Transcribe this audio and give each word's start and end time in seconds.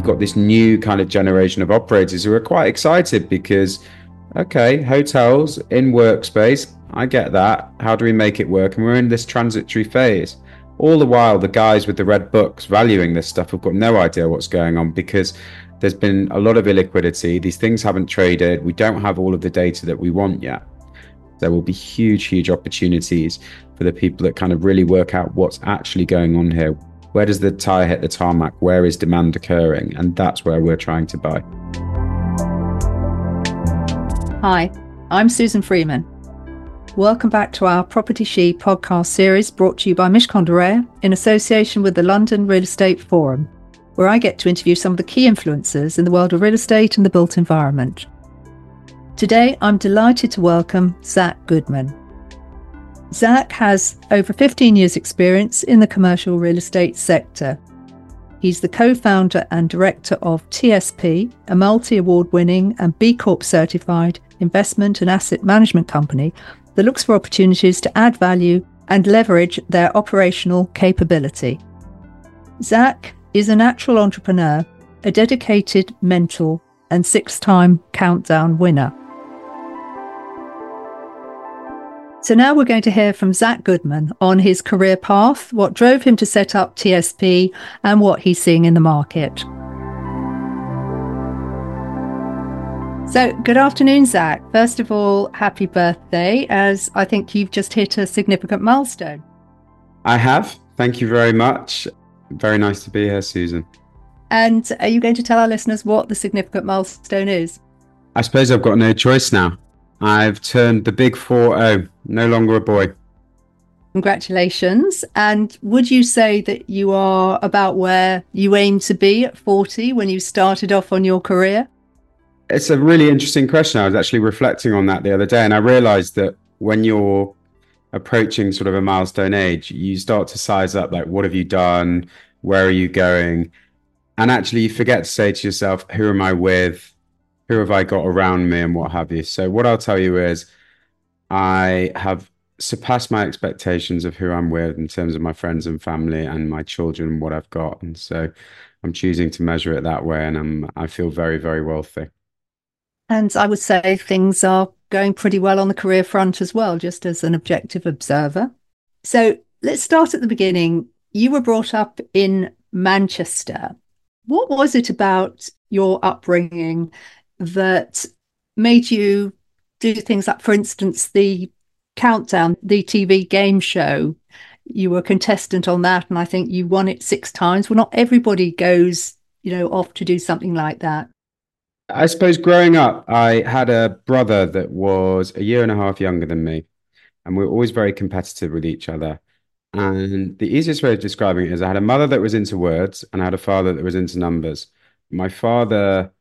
you've 0.00 0.06
got 0.06 0.18
this 0.18 0.34
new 0.34 0.78
kind 0.78 0.98
of 0.98 1.08
generation 1.08 1.60
of 1.60 1.70
operators 1.70 2.24
who 2.24 2.32
are 2.32 2.40
quite 2.40 2.68
excited 2.68 3.28
because, 3.28 3.80
okay, 4.34 4.80
hotels 4.80 5.58
in 5.68 5.92
workspace, 5.92 6.74
I 6.94 7.04
get 7.04 7.32
that. 7.32 7.70
How 7.80 7.96
do 7.96 8.06
we 8.06 8.12
make 8.12 8.40
it 8.40 8.48
work? 8.48 8.76
And 8.76 8.84
we're 8.86 8.94
in 8.94 9.08
this 9.08 9.26
transitory 9.26 9.84
phase. 9.84 10.38
All 10.78 10.98
the 10.98 11.04
while, 11.04 11.38
the 11.38 11.48
guys 11.48 11.86
with 11.86 11.98
the 11.98 12.04
red 12.06 12.30
books 12.30 12.64
valuing 12.64 13.12
this 13.12 13.28
stuff 13.28 13.50
have 13.50 13.60
got 13.60 13.74
no 13.74 13.98
idea 13.98 14.26
what's 14.26 14.46
going 14.46 14.78
on 14.78 14.92
because 14.92 15.34
there's 15.80 15.92
been 15.92 16.28
a 16.30 16.40
lot 16.40 16.56
of 16.56 16.64
illiquidity. 16.64 17.42
These 17.42 17.58
things 17.58 17.82
haven't 17.82 18.06
traded. 18.06 18.64
We 18.64 18.72
don't 18.72 19.02
have 19.02 19.18
all 19.18 19.34
of 19.34 19.42
the 19.42 19.50
data 19.50 19.84
that 19.84 19.98
we 19.98 20.08
want 20.08 20.42
yet. 20.42 20.62
There 21.40 21.50
will 21.50 21.60
be 21.60 21.74
huge, 21.74 22.24
huge 22.24 22.48
opportunities 22.48 23.38
for 23.76 23.84
the 23.84 23.92
people 23.92 24.24
that 24.24 24.34
kind 24.34 24.54
of 24.54 24.64
really 24.64 24.84
work 24.84 25.14
out 25.14 25.34
what's 25.34 25.60
actually 25.64 26.06
going 26.06 26.36
on 26.36 26.50
here. 26.50 26.74
Where 27.12 27.26
does 27.26 27.40
the 27.40 27.50
tire 27.50 27.88
hit 27.88 28.02
the 28.02 28.08
tarmac? 28.08 28.54
Where 28.60 28.86
is 28.86 28.96
demand 28.96 29.34
occurring? 29.34 29.96
And 29.96 30.14
that's 30.14 30.44
where 30.44 30.60
we're 30.60 30.76
trying 30.76 31.08
to 31.08 31.18
buy. 31.18 31.40
Hi, 34.42 34.70
I'm 35.10 35.28
Susan 35.28 35.60
Freeman. 35.60 36.06
Welcome 36.96 37.28
back 37.28 37.52
to 37.54 37.66
our 37.66 37.82
Property 37.82 38.22
She 38.22 38.54
podcast 38.54 39.06
series 39.06 39.50
brought 39.50 39.78
to 39.78 39.88
you 39.88 39.96
by 39.96 40.08
Mishcon 40.08 40.44
de 40.44 40.88
in 41.02 41.12
association 41.12 41.82
with 41.82 41.96
the 41.96 42.04
London 42.04 42.46
Real 42.46 42.62
Estate 42.62 43.00
Forum, 43.00 43.48
where 43.96 44.08
I 44.08 44.18
get 44.18 44.38
to 44.38 44.48
interview 44.48 44.76
some 44.76 44.92
of 44.92 44.96
the 44.96 45.02
key 45.02 45.28
influencers 45.28 45.98
in 45.98 46.04
the 46.04 46.12
world 46.12 46.32
of 46.32 46.42
real 46.42 46.54
estate 46.54 46.96
and 46.96 47.04
the 47.04 47.10
built 47.10 47.38
environment. 47.38 48.06
Today, 49.16 49.58
I'm 49.60 49.78
delighted 49.78 50.30
to 50.32 50.40
welcome 50.40 50.94
Zac 51.02 51.44
Goodman. 51.48 51.99
Zac 53.12 53.50
has 53.52 53.96
over 54.10 54.32
15 54.32 54.76
years' 54.76 54.96
experience 54.96 55.62
in 55.64 55.80
the 55.80 55.86
commercial 55.86 56.38
real 56.38 56.58
estate 56.58 56.96
sector. 56.96 57.58
He's 58.40 58.60
the 58.60 58.68
co 58.68 58.94
founder 58.94 59.46
and 59.50 59.68
director 59.68 60.16
of 60.22 60.48
TSP, 60.50 61.32
a 61.48 61.54
multi 61.54 61.98
award 61.98 62.32
winning 62.32 62.74
and 62.78 62.98
B 62.98 63.14
Corp 63.14 63.42
certified 63.42 64.20
investment 64.38 65.00
and 65.00 65.10
asset 65.10 65.44
management 65.44 65.88
company 65.88 66.32
that 66.74 66.84
looks 66.84 67.04
for 67.04 67.14
opportunities 67.14 67.80
to 67.80 67.98
add 67.98 68.16
value 68.16 68.64
and 68.88 69.06
leverage 69.06 69.60
their 69.68 69.94
operational 69.96 70.66
capability. 70.68 71.58
Zac 72.62 73.14
is 73.34 73.48
a 73.48 73.56
natural 73.56 73.98
entrepreneur, 73.98 74.64
a 75.04 75.10
dedicated 75.10 75.94
mentor, 76.00 76.60
and 76.90 77.04
six 77.04 77.38
time 77.38 77.80
countdown 77.92 78.58
winner. 78.58 78.92
So 82.22 82.34
now 82.34 82.54
we're 82.54 82.64
going 82.64 82.82
to 82.82 82.90
hear 82.90 83.14
from 83.14 83.32
Zac 83.32 83.64
Goodman 83.64 84.12
on 84.20 84.38
his 84.38 84.60
career 84.60 84.96
path, 84.96 85.54
what 85.54 85.72
drove 85.72 86.02
him 86.02 86.16
to 86.16 86.26
set 86.26 86.54
up 86.54 86.76
TSP, 86.76 87.50
and 87.82 88.02
what 88.02 88.20
he's 88.20 88.40
seeing 88.40 88.66
in 88.66 88.74
the 88.74 88.80
market. 88.80 89.38
So, 93.10 93.32
good 93.42 93.56
afternoon, 93.56 94.04
Zac. 94.04 94.42
First 94.52 94.80
of 94.80 94.92
all, 94.92 95.32
happy 95.32 95.64
birthday, 95.64 96.46
as 96.50 96.90
I 96.94 97.06
think 97.06 97.34
you've 97.34 97.50
just 97.50 97.72
hit 97.72 97.96
a 97.96 98.06
significant 98.06 98.60
milestone. 98.60 99.24
I 100.04 100.18
have. 100.18 100.58
Thank 100.76 101.00
you 101.00 101.08
very 101.08 101.32
much. 101.32 101.88
Very 102.32 102.58
nice 102.58 102.84
to 102.84 102.90
be 102.90 103.04
here, 103.04 103.22
Susan. 103.22 103.64
And 104.30 104.70
are 104.78 104.88
you 104.88 105.00
going 105.00 105.14
to 105.14 105.22
tell 105.22 105.38
our 105.38 105.48
listeners 105.48 105.86
what 105.86 106.10
the 106.10 106.14
significant 106.14 106.66
milestone 106.66 107.28
is? 107.28 107.60
I 108.14 108.20
suppose 108.20 108.50
I've 108.50 108.62
got 108.62 108.76
no 108.76 108.92
choice 108.92 109.32
now. 109.32 109.56
I've 110.00 110.40
turned 110.40 110.84
the 110.84 110.92
big 110.92 111.16
4 111.16 111.58
0, 111.58 111.88
no 112.06 112.26
longer 112.26 112.56
a 112.56 112.60
boy. 112.60 112.92
Congratulations. 113.92 115.04
And 115.16 115.56
would 115.62 115.90
you 115.90 116.02
say 116.02 116.40
that 116.42 116.70
you 116.70 116.92
are 116.92 117.38
about 117.42 117.76
where 117.76 118.22
you 118.32 118.54
aim 118.54 118.78
to 118.80 118.94
be 118.94 119.24
at 119.24 119.36
40 119.36 119.92
when 119.92 120.08
you 120.08 120.20
started 120.20 120.70
off 120.72 120.92
on 120.92 121.04
your 121.04 121.20
career? 121.20 121.68
It's 122.48 122.70
a 122.70 122.78
really 122.78 123.08
interesting 123.08 123.48
question. 123.48 123.80
I 123.80 123.86
was 123.86 123.94
actually 123.94 124.20
reflecting 124.20 124.72
on 124.72 124.86
that 124.86 125.02
the 125.02 125.12
other 125.12 125.26
day, 125.26 125.44
and 125.44 125.54
I 125.54 125.58
realized 125.58 126.14
that 126.16 126.36
when 126.58 126.84
you're 126.84 127.34
approaching 127.92 128.52
sort 128.52 128.68
of 128.68 128.74
a 128.74 128.80
milestone 128.80 129.34
age, 129.34 129.70
you 129.70 129.96
start 129.96 130.28
to 130.28 130.38
size 130.38 130.76
up 130.76 130.92
like, 130.92 131.06
what 131.06 131.24
have 131.24 131.34
you 131.34 131.44
done? 131.44 132.08
Where 132.42 132.66
are 132.66 132.70
you 132.70 132.88
going? 132.88 133.50
And 134.18 134.30
actually, 134.30 134.62
you 134.62 134.68
forget 134.68 135.04
to 135.04 135.10
say 135.10 135.32
to 135.32 135.46
yourself, 135.46 135.88
who 135.90 136.08
am 136.10 136.22
I 136.22 136.32
with? 136.32 136.94
who 137.50 137.58
have 137.58 137.72
I 137.72 137.82
got 137.82 138.06
around 138.06 138.48
me 138.48 138.60
and 138.60 138.76
what 138.76 138.92
have 138.92 139.10
you. 139.10 139.24
So 139.24 139.50
what 139.50 139.66
I'll 139.66 139.76
tell 139.76 139.98
you 139.98 140.18
is 140.18 140.46
I 141.30 141.92
have 141.96 142.30
surpassed 142.58 143.10
my 143.10 143.24
expectations 143.24 144.04
of 144.04 144.16
who 144.16 144.30
I'm 144.30 144.50
with 144.50 144.78
in 144.78 144.88
terms 144.88 145.14
of 145.14 145.22
my 145.22 145.32
friends 145.32 145.66
and 145.66 145.82
family 145.82 146.26
and 146.26 146.50
my 146.50 146.62
children 146.62 147.08
and 147.08 147.20
what 147.20 147.32
I've 147.32 147.48
got. 147.50 147.80
And 147.82 147.96
so 147.96 148.30
I'm 148.82 148.92
choosing 148.92 149.30
to 149.30 149.42
measure 149.42 149.72
it 149.72 149.84
that 149.84 150.04
way 150.04 150.26
and 150.26 150.36
I'm 150.36 150.70
I 150.76 150.86
feel 150.86 151.10
very, 151.10 151.38
very 151.38 151.62
wealthy. 151.62 152.08
And 153.08 153.34
I 153.34 153.46
would 153.46 153.58
say 153.58 153.96
things 153.96 154.44
are 154.44 154.70
going 154.90 155.14
pretty 155.14 155.38
well 155.38 155.58
on 155.58 155.68
the 155.68 155.74
career 155.74 156.04
front 156.04 156.40
as 156.40 156.54
well, 156.54 156.78
just 156.78 157.06
as 157.06 157.24
an 157.24 157.34
objective 157.34 157.86
observer. 157.86 158.50
So 159.02 159.38
let's 159.62 159.82
start 159.82 160.14
at 160.14 160.20
the 160.20 160.26
beginning. 160.26 160.88
You 161.12 161.30
were 161.30 161.40
brought 161.40 161.74
up 161.74 162.00
in 162.14 162.52
Manchester. 162.72 163.74
What 164.26 164.50
was 164.50 164.74
it 164.74 164.90
about 164.90 165.48
your 165.70 165.98
upbringing 166.04 166.92
that 167.38 168.04
made 168.56 168.90
you 168.90 169.32
do 169.80 169.94
things 169.94 170.28
like, 170.28 170.40
for 170.40 170.52
instance, 170.52 171.08
the 171.08 171.50
Countdown, 171.96 172.56
the 172.62 172.82
TV 172.82 173.28
game 173.28 173.60
show? 173.60 174.14
You 174.64 174.90
were 174.90 174.98
a 174.98 175.02
contestant 175.02 175.66
on 175.66 175.82
that, 175.82 176.08
and 176.08 176.18
I 176.18 176.24
think 176.24 176.50
you 176.50 176.66
won 176.66 176.86
it 176.86 177.02
six 177.02 177.32
times. 177.32 177.68
Well, 177.68 177.76
not 177.76 177.90
everybody 177.92 178.52
goes, 178.52 179.16
you 179.42 179.50
know, 179.50 179.68
off 179.68 179.92
to 179.94 180.04
do 180.04 180.18
something 180.18 180.54
like 180.54 180.78
that. 180.80 181.08
I 181.88 182.06
suppose 182.06 182.36
growing 182.36 182.76
up, 182.76 183.04
I 183.08 183.42
had 183.42 183.68
a 183.68 184.00
brother 184.06 184.46
that 184.46 184.70
was 184.70 185.34
a 185.34 185.42
year 185.42 185.62
and 185.62 185.72
a 185.72 185.76
half 185.76 186.00
younger 186.00 186.26
than 186.26 186.44
me, 186.44 186.66
and 187.24 187.36
we 187.36 187.44
were 187.44 187.50
always 187.50 187.72
very 187.72 187.92
competitive 187.92 188.52
with 188.52 188.64
each 188.64 188.88
other. 188.88 189.20
And 189.72 190.38
the 190.38 190.48
easiest 190.48 190.82
way 190.82 190.92
of 190.92 191.00
describing 191.00 191.46
it 191.46 191.52
is 191.52 191.62
I 191.62 191.68
had 191.68 191.76
a 191.76 191.80
mother 191.80 192.06
that 192.08 192.20
was 192.20 192.34
into 192.34 192.56
words, 192.56 193.04
and 193.12 193.20
I 193.20 193.24
had 193.24 193.34
a 193.34 193.38
father 193.38 193.72
that 193.72 193.84
was 193.84 193.94
into 193.94 194.18
numbers. 194.18 194.68
My 195.10 195.28
father 195.28 196.12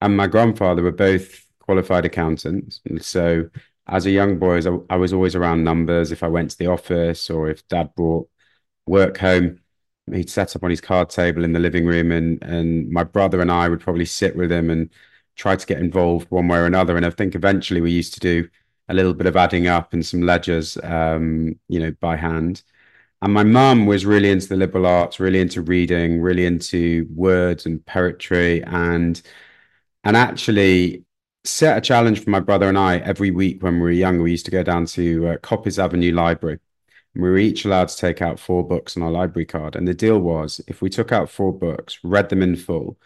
and 0.00 0.16
my 0.16 0.26
grandfather 0.26 0.82
were 0.82 0.92
both 0.92 1.46
qualified 1.62 2.04
accountants. 2.04 2.80
And 2.84 3.02
so 3.04 3.48
as 3.86 4.06
a 4.06 4.10
young 4.10 4.38
boy, 4.38 4.60
I, 4.90 4.96
was 4.96 5.12
always 5.12 5.34
around 5.34 5.64
numbers. 5.64 6.12
If 6.12 6.22
I 6.22 6.28
went 6.28 6.50
to 6.50 6.58
the 6.58 6.68
office 6.68 7.30
or 7.30 7.50
if 7.50 7.66
dad 7.68 7.94
brought 7.94 8.28
work 8.86 9.18
home, 9.18 9.60
he'd 10.12 10.30
set 10.30 10.54
up 10.56 10.64
on 10.64 10.70
his 10.70 10.80
card 10.80 11.10
table 11.10 11.44
in 11.44 11.52
the 11.52 11.60
living 11.60 11.86
room 11.86 12.10
and 12.10 12.42
and 12.42 12.90
my 12.90 13.04
brother 13.04 13.40
and 13.40 13.50
I 13.52 13.68
would 13.68 13.80
probably 13.80 14.04
sit 14.04 14.36
with 14.36 14.50
him 14.50 14.70
and 14.70 14.90
try 15.36 15.56
to 15.56 15.66
get 15.66 15.78
involved 15.80 16.30
one 16.30 16.48
way 16.48 16.58
or 16.58 16.66
another. 16.66 16.96
And 16.96 17.06
I 17.06 17.10
think 17.10 17.34
eventually 17.34 17.80
we 17.80 17.90
used 17.92 18.14
to 18.14 18.20
do 18.20 18.48
a 18.88 18.94
little 18.94 19.14
bit 19.14 19.26
of 19.26 19.36
adding 19.36 19.66
up 19.68 19.92
and 19.92 20.04
some 20.04 20.22
ledgers, 20.22 20.76
um, 20.82 21.58
you 21.68 21.80
know, 21.80 21.92
by 22.00 22.16
hand. 22.16 22.62
And 23.22 23.32
my 23.32 23.44
mum 23.44 23.86
was 23.86 24.04
really 24.04 24.30
into 24.30 24.48
the 24.48 24.56
liberal 24.56 24.86
arts, 24.86 25.20
really 25.20 25.40
into 25.40 25.62
reading, 25.62 26.20
really 26.20 26.44
into 26.46 27.06
words 27.14 27.66
and 27.66 27.84
poetry. 27.86 28.62
And 28.64 29.20
and 30.04 30.16
actually 30.16 31.04
set 31.44 31.76
a 31.76 31.80
challenge 31.80 32.22
for 32.22 32.30
my 32.30 32.40
brother 32.40 32.68
and 32.68 32.78
I 32.78 32.98
every 32.98 33.30
week 33.30 33.62
when 33.62 33.74
we 33.74 33.80
were 33.80 33.90
young. 33.90 34.20
We 34.20 34.30
used 34.30 34.44
to 34.46 34.50
go 34.50 34.62
down 34.62 34.86
to 34.86 35.28
uh, 35.28 35.36
Coppers 35.38 35.78
Avenue 35.78 36.12
Library. 36.12 36.58
And 37.14 37.22
we 37.22 37.30
were 37.30 37.38
each 37.38 37.64
allowed 37.64 37.88
to 37.88 37.96
take 37.96 38.22
out 38.22 38.38
four 38.38 38.66
books 38.66 38.96
on 38.96 39.02
our 39.02 39.10
library 39.10 39.46
card. 39.46 39.76
And 39.76 39.86
the 39.86 39.94
deal 39.94 40.18
was 40.18 40.60
if 40.66 40.80
we 40.80 40.88
took 40.88 41.12
out 41.12 41.28
four 41.28 41.52
books, 41.52 41.98
read 42.02 42.28
them 42.28 42.42
in 42.42 42.56
full, 42.56 42.98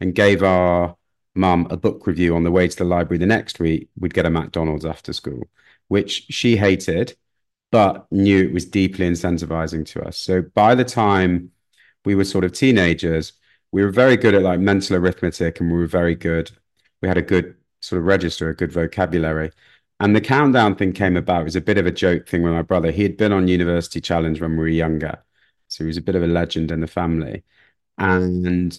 and 0.00 0.14
gave 0.14 0.42
our 0.42 0.96
mum 1.34 1.66
a 1.70 1.76
book 1.76 2.06
review 2.06 2.36
on 2.36 2.44
the 2.44 2.50
way 2.50 2.68
to 2.68 2.76
the 2.76 2.84
library 2.84 3.18
the 3.18 3.26
next 3.26 3.58
week, 3.58 3.88
we'd 3.98 4.14
get 4.14 4.26
a 4.26 4.30
McDonald's 4.30 4.84
after 4.84 5.12
school, 5.12 5.44
which 5.88 6.26
she 6.30 6.56
hated, 6.56 7.16
but 7.72 8.06
knew 8.12 8.44
it 8.44 8.52
was 8.52 8.66
deeply 8.66 9.08
incentivizing 9.08 9.86
to 9.86 10.02
us. 10.04 10.18
So 10.18 10.42
by 10.42 10.74
the 10.74 10.84
time 10.84 11.50
we 12.04 12.14
were 12.14 12.24
sort 12.24 12.44
of 12.44 12.52
teenagers, 12.52 13.32
we 13.72 13.82
were 13.82 13.90
very 13.90 14.16
good 14.16 14.34
at 14.34 14.42
like 14.42 14.60
mental 14.60 14.96
arithmetic 14.96 15.60
and 15.60 15.70
we 15.72 15.78
were 15.78 15.86
very 15.86 16.14
good. 16.14 16.50
We 17.00 17.08
had 17.08 17.18
a 17.18 17.22
good 17.22 17.56
sort 17.84 18.00
of 18.00 18.06
register, 18.06 18.48
a 18.48 18.56
good 18.56 18.72
vocabulary. 18.72 19.50
And 20.00 20.14
the 20.14 20.20
countdown 20.20 20.76
thing 20.76 20.92
came 20.92 21.16
about. 21.16 21.42
It 21.42 21.44
was 21.44 21.56
a 21.56 21.60
bit 21.60 21.78
of 21.78 21.86
a 21.86 21.90
joke 21.92 22.28
thing 22.28 22.42
with 22.42 22.52
my 22.52 22.62
brother. 22.62 22.90
He 22.90 23.02
had 23.02 23.16
been 23.16 23.32
on 23.32 23.48
University 23.48 24.00
Challenge 24.00 24.40
when 24.40 24.52
we 24.52 24.58
were 24.58 24.68
younger. 24.68 25.22
So 25.68 25.84
he 25.84 25.88
was 25.88 25.96
a 25.96 26.02
bit 26.02 26.16
of 26.16 26.22
a 26.22 26.26
legend 26.26 26.70
in 26.70 26.80
the 26.80 26.86
family. 26.86 27.44
And 27.98 28.78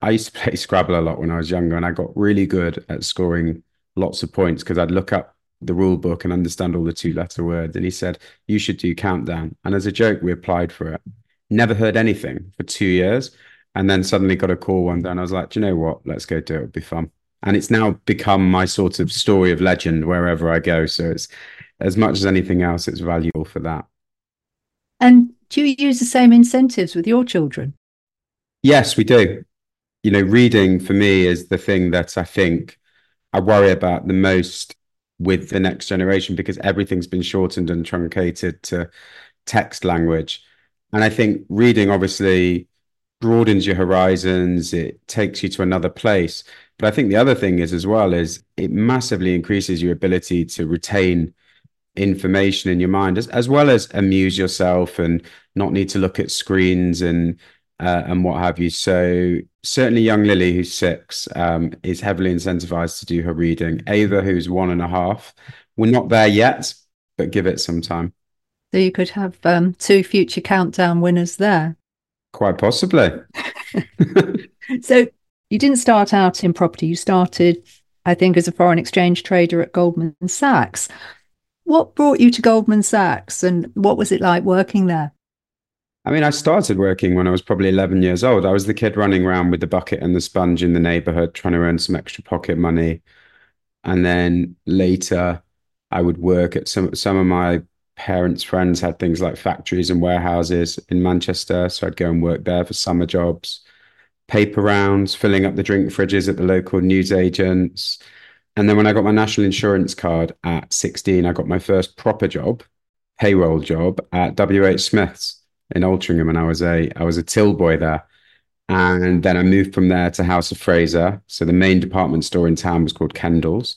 I 0.00 0.10
used 0.10 0.32
to 0.32 0.32
play 0.40 0.56
Scrabble 0.56 0.98
a 0.98 1.00
lot 1.00 1.18
when 1.18 1.30
I 1.30 1.36
was 1.36 1.50
younger, 1.50 1.76
and 1.76 1.86
I 1.86 1.92
got 1.92 2.16
really 2.16 2.46
good 2.46 2.84
at 2.88 3.04
scoring 3.04 3.62
lots 3.96 4.22
of 4.22 4.32
points 4.32 4.62
because 4.62 4.78
I'd 4.78 4.90
look 4.90 5.12
up 5.12 5.36
the 5.60 5.74
rule 5.74 5.96
book 5.96 6.24
and 6.24 6.32
understand 6.32 6.74
all 6.74 6.84
the 6.84 6.92
two 6.92 7.12
letter 7.14 7.44
words. 7.44 7.76
And 7.76 7.84
he 7.84 7.90
said, 7.90 8.18
You 8.46 8.58
should 8.58 8.78
do 8.78 8.94
countdown. 8.94 9.56
And 9.64 9.74
as 9.74 9.86
a 9.86 9.92
joke, 9.92 10.20
we 10.22 10.32
applied 10.32 10.72
for 10.72 10.92
it. 10.92 11.02
Never 11.50 11.74
heard 11.74 11.96
anything 11.96 12.52
for 12.56 12.62
two 12.64 12.86
years 12.86 13.36
and 13.74 13.88
then 13.88 14.04
suddenly 14.04 14.36
got 14.36 14.50
a 14.50 14.56
call 14.56 14.84
one 14.84 15.02
day 15.02 15.10
and 15.10 15.18
I 15.20 15.22
was 15.22 15.32
like, 15.32 15.50
do 15.50 15.60
you 15.60 15.66
know 15.66 15.76
what? 15.76 16.06
Let's 16.06 16.26
go 16.26 16.40
do 16.40 16.54
it. 16.54 16.56
It'll 16.58 16.68
be 16.68 16.80
fun. 16.80 17.10
And 17.42 17.56
it's 17.56 17.70
now 17.70 17.92
become 18.04 18.50
my 18.50 18.64
sort 18.64 19.00
of 19.00 19.12
story 19.12 19.50
of 19.52 19.60
legend 19.60 20.06
wherever 20.06 20.50
I 20.50 20.58
go. 20.60 20.86
So 20.86 21.10
it's 21.10 21.28
as 21.80 21.96
much 21.96 22.18
as 22.18 22.26
anything 22.26 22.62
else, 22.62 22.86
it's 22.88 23.00
valuable 23.00 23.44
for 23.44 23.58
that. 23.60 23.86
And 25.00 25.32
do 25.48 25.62
you 25.64 25.74
use 25.78 25.98
the 25.98 26.04
same 26.04 26.32
incentives 26.32 26.94
with 26.94 27.06
your 27.06 27.24
children? 27.24 27.74
Yes, 28.62 28.96
we 28.96 29.04
do. 29.04 29.44
you 30.02 30.10
know, 30.10 30.20
reading 30.22 30.80
for 30.80 30.92
me 30.94 31.26
is 31.26 31.48
the 31.48 31.58
thing 31.58 31.90
that 31.92 32.18
I 32.18 32.24
think 32.24 32.78
I 33.32 33.40
worry 33.40 33.70
about 33.70 34.06
the 34.08 34.14
most 34.14 34.76
with 35.18 35.50
the 35.50 35.60
next 35.60 35.86
generation 35.86 36.34
because 36.36 36.58
everything's 36.58 37.06
been 37.06 37.22
shortened 37.22 37.70
and 37.70 37.86
truncated 37.86 38.62
to 38.64 38.90
text 39.46 39.84
language. 39.84 40.44
And 40.92 41.04
I 41.04 41.10
think 41.10 41.46
reading 41.48 41.90
obviously 41.90 42.68
broadens 43.20 43.66
your 43.66 43.76
horizons, 43.76 44.72
it 44.74 45.06
takes 45.08 45.42
you 45.42 45.48
to 45.50 45.62
another 45.62 45.88
place. 45.90 46.44
But 46.82 46.92
I 46.92 46.96
think 46.96 47.10
the 47.10 47.16
other 47.16 47.36
thing 47.36 47.60
is 47.60 47.72
as 47.72 47.86
well 47.86 48.12
is 48.12 48.42
it 48.56 48.72
massively 48.72 49.36
increases 49.36 49.80
your 49.80 49.92
ability 49.92 50.44
to 50.46 50.66
retain 50.66 51.32
information 51.94 52.72
in 52.72 52.80
your 52.80 52.88
mind 52.88 53.18
as, 53.18 53.28
as 53.28 53.48
well 53.48 53.70
as 53.70 53.88
amuse 53.94 54.36
yourself 54.36 54.98
and 54.98 55.22
not 55.54 55.70
need 55.70 55.88
to 55.90 56.00
look 56.00 56.18
at 56.18 56.32
screens 56.32 57.00
and 57.00 57.38
uh, 57.78 58.02
and 58.06 58.24
what 58.24 58.40
have 58.40 58.58
you. 58.58 58.68
So 58.68 59.36
certainly, 59.62 60.00
young 60.00 60.24
Lily, 60.24 60.54
who's 60.54 60.74
six, 60.74 61.28
um, 61.36 61.72
is 61.84 62.00
heavily 62.00 62.34
incentivized 62.34 62.98
to 62.98 63.06
do 63.06 63.22
her 63.22 63.32
reading. 63.32 63.82
Ava, 63.86 64.20
who's 64.20 64.50
one 64.50 64.70
and 64.70 64.82
a 64.82 64.88
half, 64.88 65.32
we're 65.76 65.88
not 65.88 66.08
there 66.08 66.26
yet, 66.26 66.74
but 67.16 67.30
give 67.30 67.46
it 67.46 67.60
some 67.60 67.80
time. 67.80 68.12
So 68.72 68.78
you 68.78 68.90
could 68.90 69.10
have 69.10 69.38
um, 69.44 69.74
two 69.74 70.02
future 70.02 70.40
countdown 70.40 71.00
winners 71.00 71.36
there. 71.36 71.76
Quite 72.32 72.58
possibly. 72.58 73.12
so 74.80 75.06
you 75.52 75.58
didn't 75.58 75.76
start 75.76 76.14
out 76.14 76.42
in 76.42 76.54
property. 76.54 76.86
You 76.86 76.96
started, 76.96 77.62
I 78.06 78.14
think, 78.14 78.38
as 78.38 78.48
a 78.48 78.52
foreign 78.52 78.78
exchange 78.78 79.22
trader 79.22 79.60
at 79.60 79.72
Goldman 79.72 80.16
Sachs. 80.26 80.88
What 81.64 81.94
brought 81.94 82.20
you 82.20 82.30
to 82.30 82.40
Goldman 82.40 82.82
Sachs 82.82 83.42
and 83.42 83.70
what 83.74 83.98
was 83.98 84.10
it 84.10 84.22
like 84.22 84.44
working 84.44 84.86
there? 84.86 85.12
I 86.06 86.10
mean, 86.10 86.24
I 86.24 86.30
started 86.30 86.78
working 86.78 87.14
when 87.14 87.26
I 87.26 87.30
was 87.30 87.42
probably 87.42 87.68
11 87.68 88.02
years 88.02 88.24
old. 88.24 88.46
I 88.46 88.50
was 88.52 88.64
the 88.64 88.72
kid 88.72 88.96
running 88.96 89.26
around 89.26 89.50
with 89.50 89.60
the 89.60 89.66
bucket 89.66 90.02
and 90.02 90.16
the 90.16 90.22
sponge 90.22 90.62
in 90.62 90.72
the 90.72 90.80
neighborhood 90.80 91.34
trying 91.34 91.52
to 91.52 91.60
earn 91.60 91.78
some 91.78 91.96
extra 91.96 92.24
pocket 92.24 92.56
money. 92.56 93.02
And 93.84 94.06
then 94.06 94.56
later, 94.64 95.42
I 95.90 96.00
would 96.00 96.16
work 96.16 96.56
at 96.56 96.66
some 96.66 96.94
some 96.94 97.18
of 97.18 97.26
my 97.26 97.62
parents' 97.96 98.42
friends 98.42 98.80
had 98.80 98.98
things 98.98 99.20
like 99.20 99.36
factories 99.36 99.90
and 99.90 100.00
warehouses 100.00 100.78
in 100.88 101.02
Manchester. 101.02 101.68
So 101.68 101.86
I'd 101.86 101.96
go 101.96 102.08
and 102.08 102.22
work 102.22 102.44
there 102.44 102.64
for 102.64 102.72
summer 102.72 103.04
jobs, 103.04 103.60
paper 104.32 104.62
rounds, 104.62 105.14
filling 105.14 105.44
up 105.44 105.56
the 105.56 105.62
drink 105.62 105.90
fridges 105.90 106.26
at 106.26 106.38
the 106.38 106.42
local 106.42 106.80
newsagents. 106.80 107.98
And 108.56 108.66
then 108.66 108.78
when 108.78 108.86
I 108.86 108.94
got 108.94 109.04
my 109.04 109.10
national 109.10 109.44
insurance 109.44 109.94
card 109.94 110.32
at 110.42 110.72
16, 110.72 111.26
I 111.26 111.32
got 111.32 111.46
my 111.46 111.58
first 111.58 111.98
proper 111.98 112.26
job, 112.26 112.62
payroll 113.20 113.60
job 113.60 114.00
at 114.10 114.40
WH 114.40 114.80
Smith's 114.80 115.42
in 115.74 115.82
Altrincham, 115.82 116.30
and 116.30 116.38
I 116.38 116.44
was 116.44 116.62
a 116.62 116.90
I 116.96 117.04
was 117.04 117.18
a 117.18 117.22
till 117.22 117.52
boy 117.52 117.76
there. 117.76 118.06
And 118.70 119.22
then 119.22 119.36
I 119.36 119.42
moved 119.42 119.74
from 119.74 119.88
there 119.88 120.10
to 120.12 120.24
House 120.24 120.50
of 120.50 120.56
Fraser. 120.56 121.22
So 121.26 121.44
the 121.44 121.52
main 121.52 121.78
department 121.78 122.24
store 122.24 122.48
in 122.48 122.56
town 122.56 122.84
was 122.84 122.94
called 122.94 123.12
Kendals. 123.12 123.76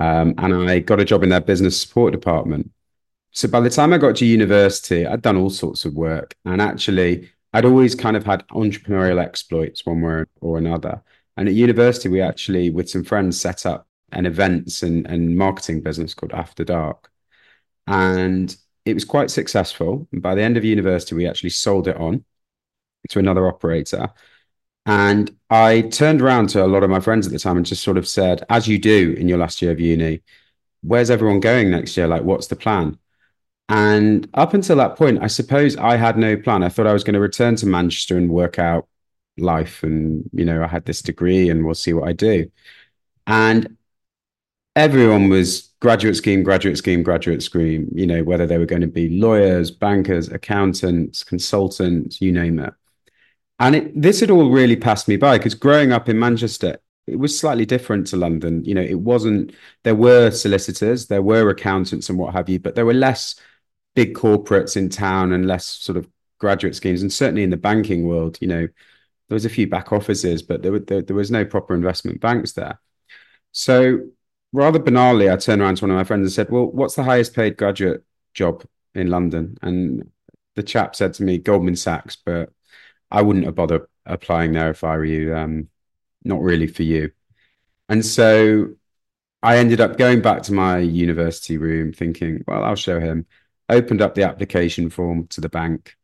Um, 0.00 0.34
and 0.38 0.70
I 0.70 0.78
got 0.78 1.00
a 1.00 1.04
job 1.04 1.22
in 1.22 1.28
their 1.28 1.40
business 1.42 1.78
support 1.78 2.12
department. 2.12 2.70
So 3.32 3.46
by 3.46 3.60
the 3.60 3.68
time 3.68 3.92
I 3.92 3.98
got 3.98 4.16
to 4.16 4.24
university, 4.26 5.06
I'd 5.06 5.20
done 5.20 5.36
all 5.36 5.50
sorts 5.50 5.84
of 5.84 5.92
work. 5.92 6.34
And 6.46 6.62
actually, 6.62 7.30
I'd 7.52 7.64
always 7.64 7.94
kind 7.94 8.16
of 8.16 8.24
had 8.24 8.46
entrepreneurial 8.48 9.22
exploits 9.22 9.84
one 9.84 10.00
way 10.00 10.24
or 10.40 10.58
another. 10.58 11.02
And 11.36 11.48
at 11.48 11.54
university, 11.54 12.08
we 12.08 12.20
actually, 12.20 12.70
with 12.70 12.88
some 12.88 13.04
friends, 13.04 13.40
set 13.40 13.66
up 13.66 13.86
an 14.12 14.26
events 14.26 14.82
and, 14.82 15.06
and 15.06 15.36
marketing 15.36 15.80
business 15.82 16.14
called 16.14 16.32
After 16.32 16.64
Dark. 16.64 17.10
And 17.86 18.54
it 18.84 18.94
was 18.94 19.04
quite 19.04 19.30
successful. 19.30 20.08
And 20.12 20.22
by 20.22 20.34
the 20.34 20.42
end 20.42 20.56
of 20.56 20.64
university, 20.64 21.14
we 21.14 21.26
actually 21.26 21.50
sold 21.50 21.88
it 21.88 21.96
on 21.96 22.24
to 23.10 23.18
another 23.18 23.46
operator. 23.46 24.10
And 24.84 25.36
I 25.48 25.82
turned 25.82 26.22
around 26.22 26.48
to 26.50 26.64
a 26.64 26.66
lot 26.66 26.82
of 26.82 26.90
my 26.90 27.00
friends 27.00 27.26
at 27.26 27.32
the 27.32 27.38
time 27.38 27.56
and 27.56 27.66
just 27.66 27.82
sort 27.84 27.98
of 27.98 28.08
said, 28.08 28.44
as 28.48 28.66
you 28.66 28.78
do 28.78 29.14
in 29.18 29.28
your 29.28 29.38
last 29.38 29.62
year 29.62 29.70
of 29.70 29.80
uni, 29.80 30.22
where's 30.82 31.10
everyone 31.10 31.40
going 31.40 31.70
next 31.70 31.96
year? 31.96 32.08
Like, 32.08 32.22
what's 32.22 32.48
the 32.48 32.56
plan? 32.56 32.98
And 33.72 34.28
up 34.34 34.52
until 34.52 34.76
that 34.76 34.96
point, 34.96 35.22
I 35.22 35.28
suppose 35.28 35.78
I 35.78 35.96
had 35.96 36.18
no 36.18 36.36
plan. 36.36 36.62
I 36.62 36.68
thought 36.68 36.86
I 36.86 36.92
was 36.92 37.04
going 37.04 37.14
to 37.14 37.20
return 37.20 37.56
to 37.56 37.66
Manchester 37.66 38.18
and 38.18 38.28
work 38.28 38.58
out 38.58 38.86
life. 39.38 39.82
And, 39.82 40.28
you 40.34 40.44
know, 40.44 40.62
I 40.62 40.66
had 40.66 40.84
this 40.84 41.00
degree 41.00 41.48
and 41.48 41.64
we'll 41.64 41.74
see 41.74 41.94
what 41.94 42.06
I 42.06 42.12
do. 42.12 42.50
And 43.26 43.78
everyone 44.76 45.30
was 45.30 45.72
graduate 45.80 46.16
scheme, 46.16 46.42
graduate 46.42 46.76
scheme, 46.76 47.02
graduate 47.02 47.42
scheme, 47.42 47.88
you 47.94 48.06
know, 48.06 48.22
whether 48.22 48.46
they 48.46 48.58
were 48.58 48.66
going 48.66 48.82
to 48.82 48.88
be 48.88 49.08
lawyers, 49.08 49.70
bankers, 49.70 50.28
accountants, 50.28 51.24
consultants, 51.24 52.20
you 52.20 52.30
name 52.30 52.58
it. 52.58 52.74
And 53.58 53.74
it, 53.74 54.02
this 54.02 54.20
had 54.20 54.30
all 54.30 54.50
really 54.50 54.76
passed 54.76 55.08
me 55.08 55.16
by 55.16 55.38
because 55.38 55.54
growing 55.54 55.92
up 55.92 56.10
in 56.10 56.18
Manchester, 56.18 56.76
it 57.06 57.16
was 57.16 57.38
slightly 57.38 57.64
different 57.64 58.06
to 58.08 58.18
London. 58.18 58.66
You 58.66 58.74
know, 58.74 58.82
it 58.82 59.00
wasn't, 59.00 59.54
there 59.82 59.94
were 59.94 60.30
solicitors, 60.30 61.06
there 61.06 61.22
were 61.22 61.48
accountants 61.48 62.10
and 62.10 62.18
what 62.18 62.34
have 62.34 62.50
you, 62.50 62.58
but 62.58 62.74
there 62.74 62.84
were 62.84 62.92
less 62.92 63.34
big 63.94 64.14
corporates 64.14 64.76
in 64.76 64.88
town 64.88 65.32
and 65.32 65.46
less 65.46 65.66
sort 65.66 65.96
of 65.96 66.08
graduate 66.38 66.74
schemes. 66.74 67.02
And 67.02 67.12
certainly 67.12 67.42
in 67.42 67.50
the 67.50 67.56
banking 67.56 68.06
world, 68.06 68.38
you 68.40 68.48
know, 68.48 68.66
there 69.28 69.36
was 69.36 69.44
a 69.44 69.50
few 69.50 69.66
back 69.66 69.92
offices, 69.92 70.42
but 70.42 70.62
there, 70.62 70.72
were, 70.72 70.80
there, 70.80 71.02
there 71.02 71.16
was 71.16 71.30
no 71.30 71.44
proper 71.44 71.74
investment 71.74 72.20
banks 72.20 72.52
there. 72.52 72.80
So 73.52 74.00
rather 74.52 74.78
banally, 74.78 75.32
I 75.32 75.36
turned 75.36 75.62
around 75.62 75.76
to 75.76 75.84
one 75.84 75.90
of 75.90 75.96
my 75.96 76.04
friends 76.04 76.24
and 76.24 76.32
said, 76.32 76.50
Well, 76.50 76.66
what's 76.66 76.94
the 76.94 77.04
highest 77.04 77.34
paid 77.34 77.56
graduate 77.56 78.02
job 78.34 78.64
in 78.94 79.08
London? 79.08 79.56
And 79.62 80.10
the 80.54 80.62
chap 80.62 80.96
said 80.96 81.14
to 81.14 81.22
me, 81.22 81.38
Goldman 81.38 81.76
Sachs, 81.76 82.16
but 82.16 82.50
I 83.10 83.22
wouldn't 83.22 83.46
have 83.46 83.54
bothered 83.54 83.86
applying 84.04 84.52
there 84.52 84.70
if 84.70 84.84
I 84.84 84.96
were 84.96 85.04
you. 85.04 85.34
Um, 85.34 85.68
not 86.24 86.40
really 86.40 86.66
for 86.66 86.82
you. 86.82 87.10
And 87.88 88.04
so 88.04 88.74
I 89.42 89.58
ended 89.58 89.80
up 89.80 89.98
going 89.98 90.22
back 90.22 90.42
to 90.44 90.52
my 90.52 90.78
university 90.78 91.58
room 91.58 91.92
thinking, 91.92 92.44
well, 92.46 92.64
I'll 92.64 92.76
show 92.76 93.00
him. 93.00 93.26
Opened 93.72 94.02
up 94.02 94.14
the 94.14 94.24
application 94.24 94.90
form 94.90 95.26
to 95.28 95.40
the 95.40 95.48
bank, 95.48 95.96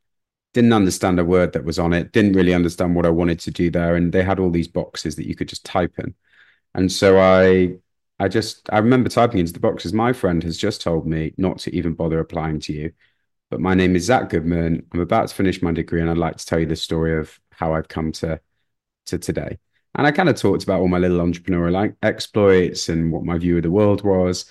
didn't 0.55 0.73
understand 0.73 1.21
a 1.21 1.25
word 1.25 1.53
that 1.53 1.65
was 1.65 1.79
on 1.79 1.93
it, 1.93 2.13
didn't 2.13 2.33
really 2.35 2.55
understand 2.55 2.97
what 2.97 3.07
I 3.07 3.11
wanted 3.11 3.41
to 3.41 3.51
do 3.51 3.71
there. 3.71 3.97
And 3.97 4.13
they 4.13 4.25
had 4.25 4.41
all 4.41 4.51
these 4.51 4.69
boxes 4.69 5.17
that 5.17 5.29
you 5.29 5.37
could 5.37 5.49
just 5.49 5.67
type 5.67 5.95
in. 5.99 6.15
And 6.75 6.91
so 6.93 7.19
I 7.21 7.77
I 8.21 8.29
just 8.29 8.69
I 8.73 8.79
remember 8.79 9.09
typing 9.11 9.41
into 9.41 9.53
the 9.53 9.61
boxes. 9.61 9.93
My 9.93 10.13
friend 10.13 10.43
has 10.45 10.59
just 10.59 10.81
told 10.83 11.07
me 11.07 11.35
not 11.39 11.59
to 11.61 11.77
even 11.77 11.95
bother 11.95 12.21
applying 12.21 12.61
to 12.61 12.73
you. 12.73 12.93
But 13.51 13.61
my 13.61 13.75
name 13.75 13.97
is 13.97 14.05
Zac 14.07 14.31
Goodman. 14.31 14.87
I'm 14.93 15.01
about 15.01 15.29
to 15.29 15.35
finish 15.35 15.63
my 15.63 15.73
degree, 15.73 16.01
and 16.03 16.11
I'd 16.11 16.19
like 16.19 16.37
to 16.37 16.47
tell 16.47 16.61
you 16.61 16.67
the 16.67 16.77
story 16.77 17.19
of 17.19 17.39
how 17.53 17.75
I've 17.75 17.89
come 17.89 18.13
to 18.15 18.41
to 19.07 19.19
today. 19.19 19.59
And 19.95 20.07
I 20.07 20.13
kind 20.13 20.29
of 20.29 20.37
talked 20.37 20.65
about 20.65 20.81
all 20.81 20.89
my 20.89 20.99
little 20.99 21.19
entrepreneurial 21.21 21.97
exploits 22.03 22.89
and 22.89 23.13
what 23.13 23.25
my 23.25 23.39
view 23.39 23.57
of 23.59 23.63
the 23.65 23.71
world 23.71 24.03
was. 24.05 24.47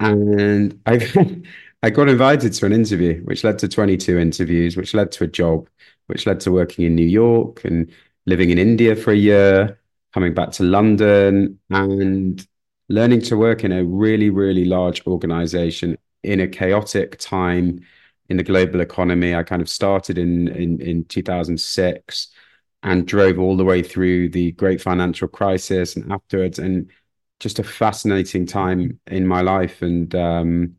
And 0.00 0.80
I 0.86 0.98
I 1.82 1.90
got 1.90 2.08
invited 2.08 2.52
to 2.52 2.66
an 2.66 2.72
interview, 2.72 3.22
which 3.24 3.42
led 3.42 3.58
to 3.58 3.68
22 3.68 4.18
interviews, 4.18 4.76
which 4.76 4.94
led 4.94 5.10
to 5.12 5.24
a 5.24 5.28
job, 5.28 5.68
which 6.06 6.26
led 6.26 6.38
to 6.40 6.52
working 6.52 6.84
in 6.84 6.94
New 6.94 7.06
York 7.06 7.64
and 7.64 7.90
living 8.24 8.50
in 8.50 8.58
India 8.58 8.94
for 8.94 9.10
a 9.10 9.16
year, 9.16 9.80
coming 10.14 10.32
back 10.32 10.52
to 10.52 10.62
London, 10.62 11.58
and 11.70 12.46
learning 12.88 13.22
to 13.22 13.36
work 13.36 13.64
in 13.64 13.72
a 13.72 13.84
really, 13.84 14.30
really 14.30 14.64
large 14.64 15.04
organization 15.08 15.98
in 16.22 16.40
a 16.40 16.46
chaotic 16.46 17.18
time 17.18 17.80
in 18.28 18.36
the 18.36 18.44
global 18.44 18.80
economy. 18.80 19.34
I 19.34 19.42
kind 19.42 19.60
of 19.60 19.68
started 19.68 20.18
in, 20.18 20.48
in, 20.48 20.80
in 20.80 21.04
2006 21.06 22.28
and 22.84 23.06
drove 23.06 23.40
all 23.40 23.56
the 23.56 23.64
way 23.64 23.82
through 23.82 24.28
the 24.28 24.52
great 24.52 24.80
financial 24.80 25.26
crisis 25.26 25.96
and 25.96 26.12
afterwards, 26.12 26.60
and 26.60 26.90
just 27.40 27.58
a 27.58 27.64
fascinating 27.64 28.46
time 28.46 29.00
in 29.08 29.26
my 29.26 29.40
life. 29.40 29.82
And 29.82 30.14
um, 30.14 30.76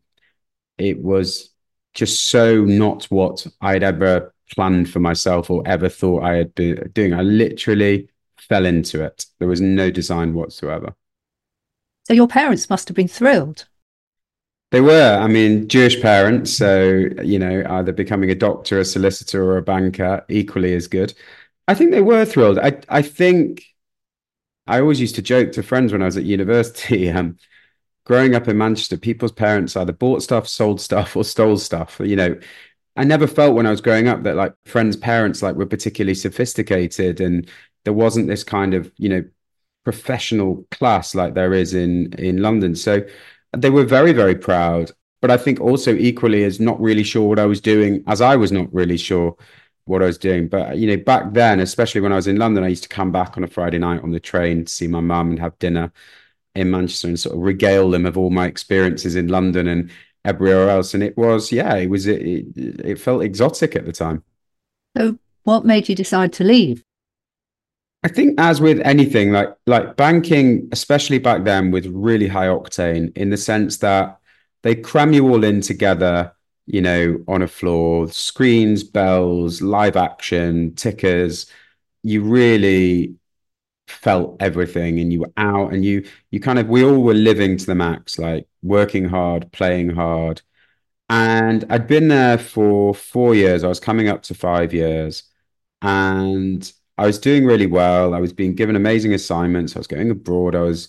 it 0.78 1.00
was 1.00 1.50
just 1.94 2.28
so 2.28 2.64
not 2.64 3.04
what 3.04 3.46
I'd 3.60 3.82
ever 3.82 4.34
planned 4.52 4.90
for 4.90 5.00
myself 5.00 5.50
or 5.50 5.62
ever 5.66 5.88
thought 5.88 6.24
I 6.24 6.34
had 6.34 6.54
been 6.54 6.90
doing. 6.92 7.14
I 7.14 7.22
literally 7.22 8.08
fell 8.38 8.66
into 8.66 9.02
it. 9.02 9.26
There 9.38 9.48
was 9.48 9.60
no 9.60 9.90
design 9.90 10.34
whatsoever. 10.34 10.94
So 12.06 12.14
your 12.14 12.28
parents 12.28 12.68
must 12.68 12.88
have 12.88 12.96
been 12.96 13.08
thrilled. 13.08 13.66
They 14.70 14.80
were. 14.80 15.18
I 15.20 15.28
mean, 15.28 15.68
Jewish 15.68 16.02
parents. 16.02 16.52
So, 16.52 17.04
you 17.22 17.38
know, 17.38 17.64
either 17.68 17.92
becoming 17.92 18.30
a 18.30 18.34
doctor, 18.34 18.80
a 18.80 18.84
solicitor, 18.84 19.42
or 19.44 19.56
a 19.56 19.62
banker, 19.62 20.24
equally 20.28 20.74
as 20.74 20.88
good. 20.88 21.14
I 21.68 21.74
think 21.74 21.92
they 21.92 22.02
were 22.02 22.24
thrilled. 22.24 22.58
I, 22.58 22.80
I 22.88 23.00
think 23.00 23.64
I 24.66 24.80
always 24.80 25.00
used 25.00 25.14
to 25.14 25.22
joke 25.22 25.52
to 25.52 25.62
friends 25.62 25.92
when 25.92 26.02
I 26.02 26.06
was 26.06 26.16
at 26.16 26.24
university. 26.24 27.08
Um, 27.14 27.38
growing 28.04 28.34
up 28.34 28.48
in 28.48 28.58
Manchester, 28.58 28.96
people's 28.96 29.32
parents 29.32 29.76
either 29.76 29.92
bought 29.92 30.22
stuff, 30.22 30.46
sold 30.46 30.80
stuff, 30.80 31.16
or 31.16 31.24
stole 31.24 31.56
stuff. 31.56 32.00
You 32.02 32.16
know, 32.16 32.38
I 32.96 33.04
never 33.04 33.26
felt 33.26 33.54
when 33.54 33.66
I 33.66 33.70
was 33.70 33.80
growing 33.80 34.08
up 34.08 34.22
that 34.22 34.36
like 34.36 34.54
friends' 34.66 34.96
parents 34.96 35.42
like 35.42 35.56
were 35.56 35.66
particularly 35.66 36.14
sophisticated 36.14 37.20
and 37.20 37.50
there 37.84 37.92
wasn't 37.92 38.28
this 38.28 38.44
kind 38.44 38.74
of, 38.74 38.92
you 38.96 39.08
know, 39.08 39.24
professional 39.84 40.66
class 40.70 41.14
like 41.14 41.34
there 41.34 41.52
is 41.52 41.74
in 41.74 42.12
in 42.14 42.38
London. 42.38 42.74
So 42.74 43.02
they 43.56 43.70
were 43.70 43.84
very 43.84 44.12
very 44.12 44.34
proud, 44.34 44.90
but 45.20 45.30
I 45.30 45.36
think 45.36 45.60
also 45.60 45.94
equally 45.94 46.44
as 46.44 46.60
not 46.60 46.80
really 46.80 47.02
sure 47.02 47.28
what 47.28 47.38
I 47.38 47.46
was 47.46 47.60
doing, 47.60 48.04
as 48.06 48.20
I 48.20 48.36
was 48.36 48.52
not 48.52 48.72
really 48.72 48.96
sure 48.96 49.36
what 49.86 50.02
I 50.02 50.06
was 50.06 50.18
doing. 50.18 50.48
But 50.48 50.78
you 50.78 50.86
know, 50.88 51.02
back 51.02 51.32
then, 51.32 51.60
especially 51.60 52.00
when 52.00 52.12
I 52.12 52.16
was 52.16 52.26
in 52.28 52.36
London, 52.38 52.64
I 52.64 52.68
used 52.68 52.84
to 52.84 52.88
come 52.88 53.12
back 53.12 53.36
on 53.36 53.44
a 53.44 53.48
Friday 53.48 53.78
night 53.78 54.02
on 54.02 54.10
the 54.12 54.20
train 54.20 54.64
to 54.64 54.72
see 54.72 54.86
my 54.88 55.00
mum 55.00 55.30
and 55.30 55.38
have 55.40 55.58
dinner 55.58 55.92
in 56.54 56.70
Manchester 56.70 57.08
and 57.08 57.18
sort 57.18 57.36
of 57.36 57.42
regale 57.42 57.90
them 57.90 58.06
of 58.06 58.16
all 58.16 58.30
my 58.30 58.46
experiences 58.46 59.16
in 59.16 59.28
London 59.28 59.66
and 59.68 59.90
everywhere 60.24 60.68
else. 60.68 60.94
And 60.94 61.02
it 61.02 61.16
was, 61.16 61.52
yeah, 61.52 61.74
it 61.76 61.90
was, 61.90 62.06
it, 62.06 62.46
it 62.56 62.98
felt 62.98 63.22
exotic 63.22 63.76
at 63.76 63.86
the 63.86 63.92
time. 63.92 64.22
So, 64.96 65.18
what 65.42 65.64
made 65.64 65.88
you 65.88 65.94
decide 65.94 66.32
to 66.34 66.44
leave? 66.44 66.82
I 68.02 68.08
think, 68.08 68.38
as 68.38 68.60
with 68.60 68.80
anything, 68.80 69.32
like 69.32 69.54
like 69.66 69.96
banking, 69.96 70.68
especially 70.72 71.18
back 71.18 71.44
then, 71.44 71.70
with 71.70 71.86
really 71.86 72.28
high 72.28 72.46
octane, 72.46 73.16
in 73.16 73.30
the 73.30 73.36
sense 73.36 73.78
that 73.78 74.18
they 74.62 74.74
cram 74.74 75.12
you 75.12 75.26
all 75.28 75.42
in 75.42 75.62
together 75.62 76.34
you 76.66 76.80
know, 76.80 77.22
on 77.28 77.42
a 77.42 77.48
floor, 77.48 78.08
screens, 78.08 78.82
bells, 78.82 79.60
live 79.60 79.96
action, 79.96 80.74
tickers. 80.74 81.46
You 82.02 82.22
really 82.22 83.16
felt 83.88 84.36
everything 84.40 84.98
and 85.00 85.12
you 85.12 85.20
were 85.20 85.32
out 85.36 85.72
and 85.72 85.84
you 85.84 86.06
you 86.30 86.40
kind 86.40 86.58
of 86.58 86.68
we 86.68 86.84
all 86.84 87.02
were 87.02 87.14
living 87.14 87.56
to 87.56 87.66
the 87.66 87.74
max, 87.74 88.18
like 88.18 88.46
working 88.62 89.04
hard, 89.06 89.50
playing 89.52 89.90
hard. 89.90 90.42
And 91.10 91.64
I'd 91.70 91.86
been 91.86 92.08
there 92.08 92.38
for 92.38 92.94
four 92.94 93.34
years. 93.34 93.64
I 93.64 93.68
was 93.68 93.80
coming 93.80 94.08
up 94.08 94.22
to 94.24 94.34
five 94.34 94.72
years. 94.74 95.24
And 95.82 96.70
I 96.98 97.06
was 97.06 97.18
doing 97.18 97.44
really 97.44 97.66
well. 97.66 98.14
I 98.14 98.20
was 98.20 98.32
being 98.32 98.54
given 98.54 98.76
amazing 98.76 99.14
assignments. 99.14 99.76
I 99.76 99.80
was 99.80 99.86
going 99.86 100.10
abroad. 100.10 100.54
I 100.54 100.62
was, 100.62 100.88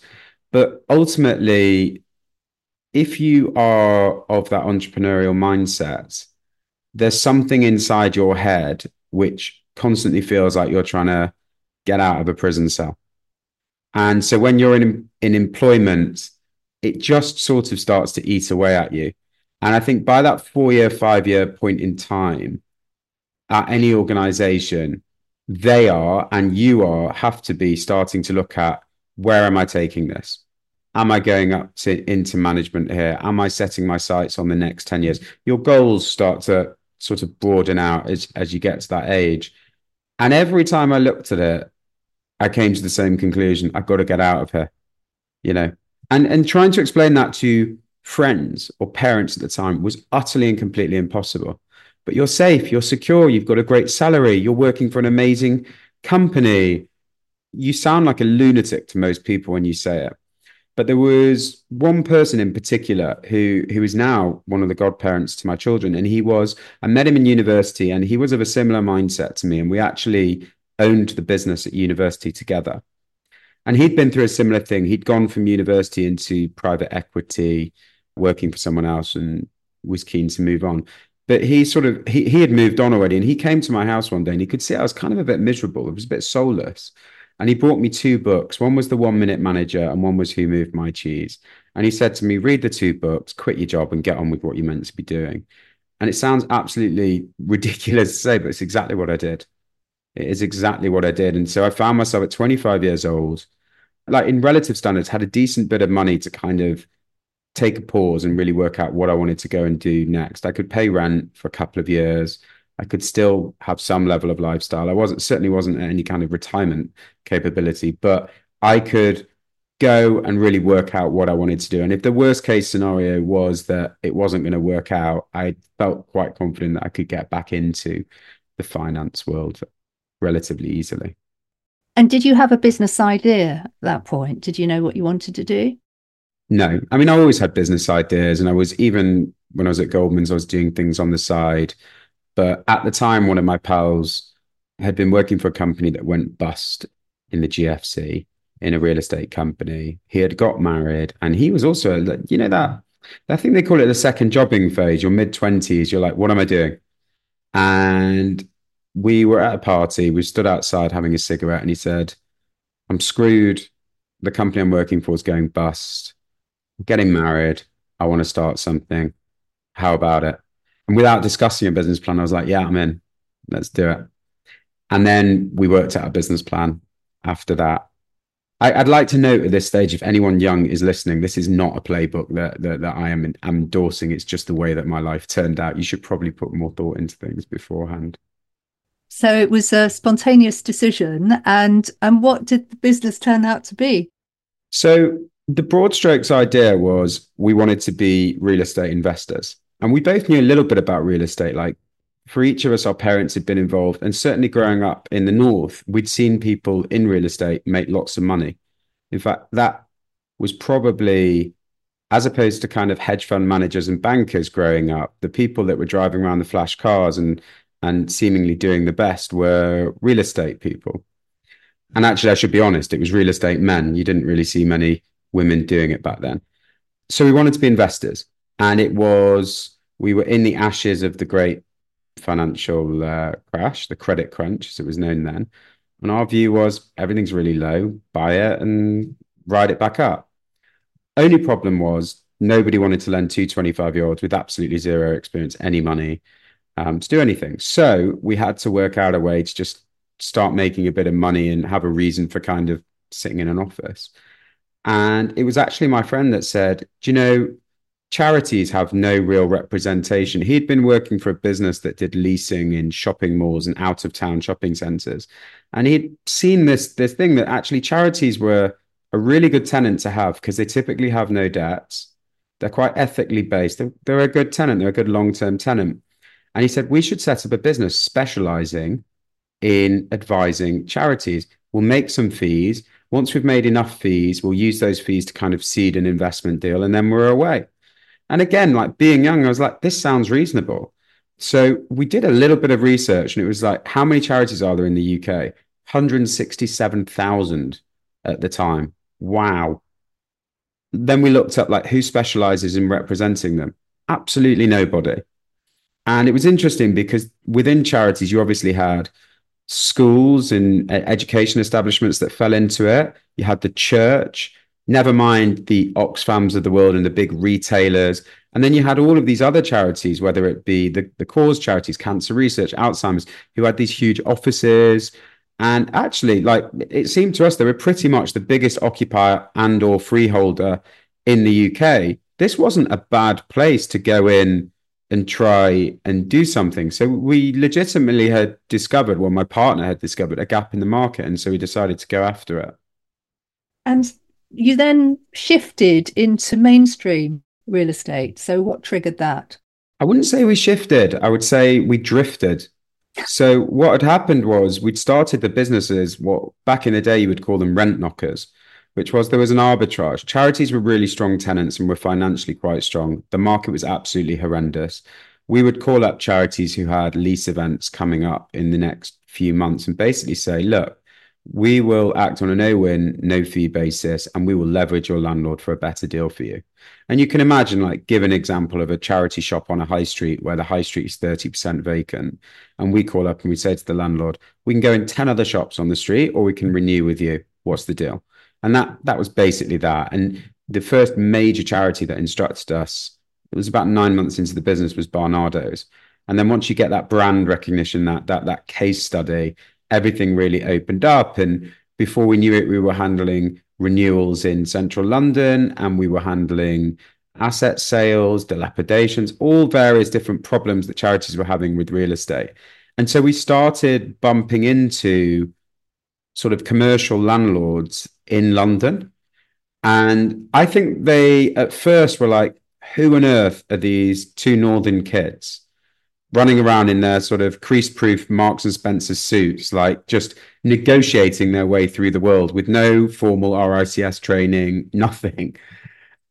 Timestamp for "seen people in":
206.10-207.08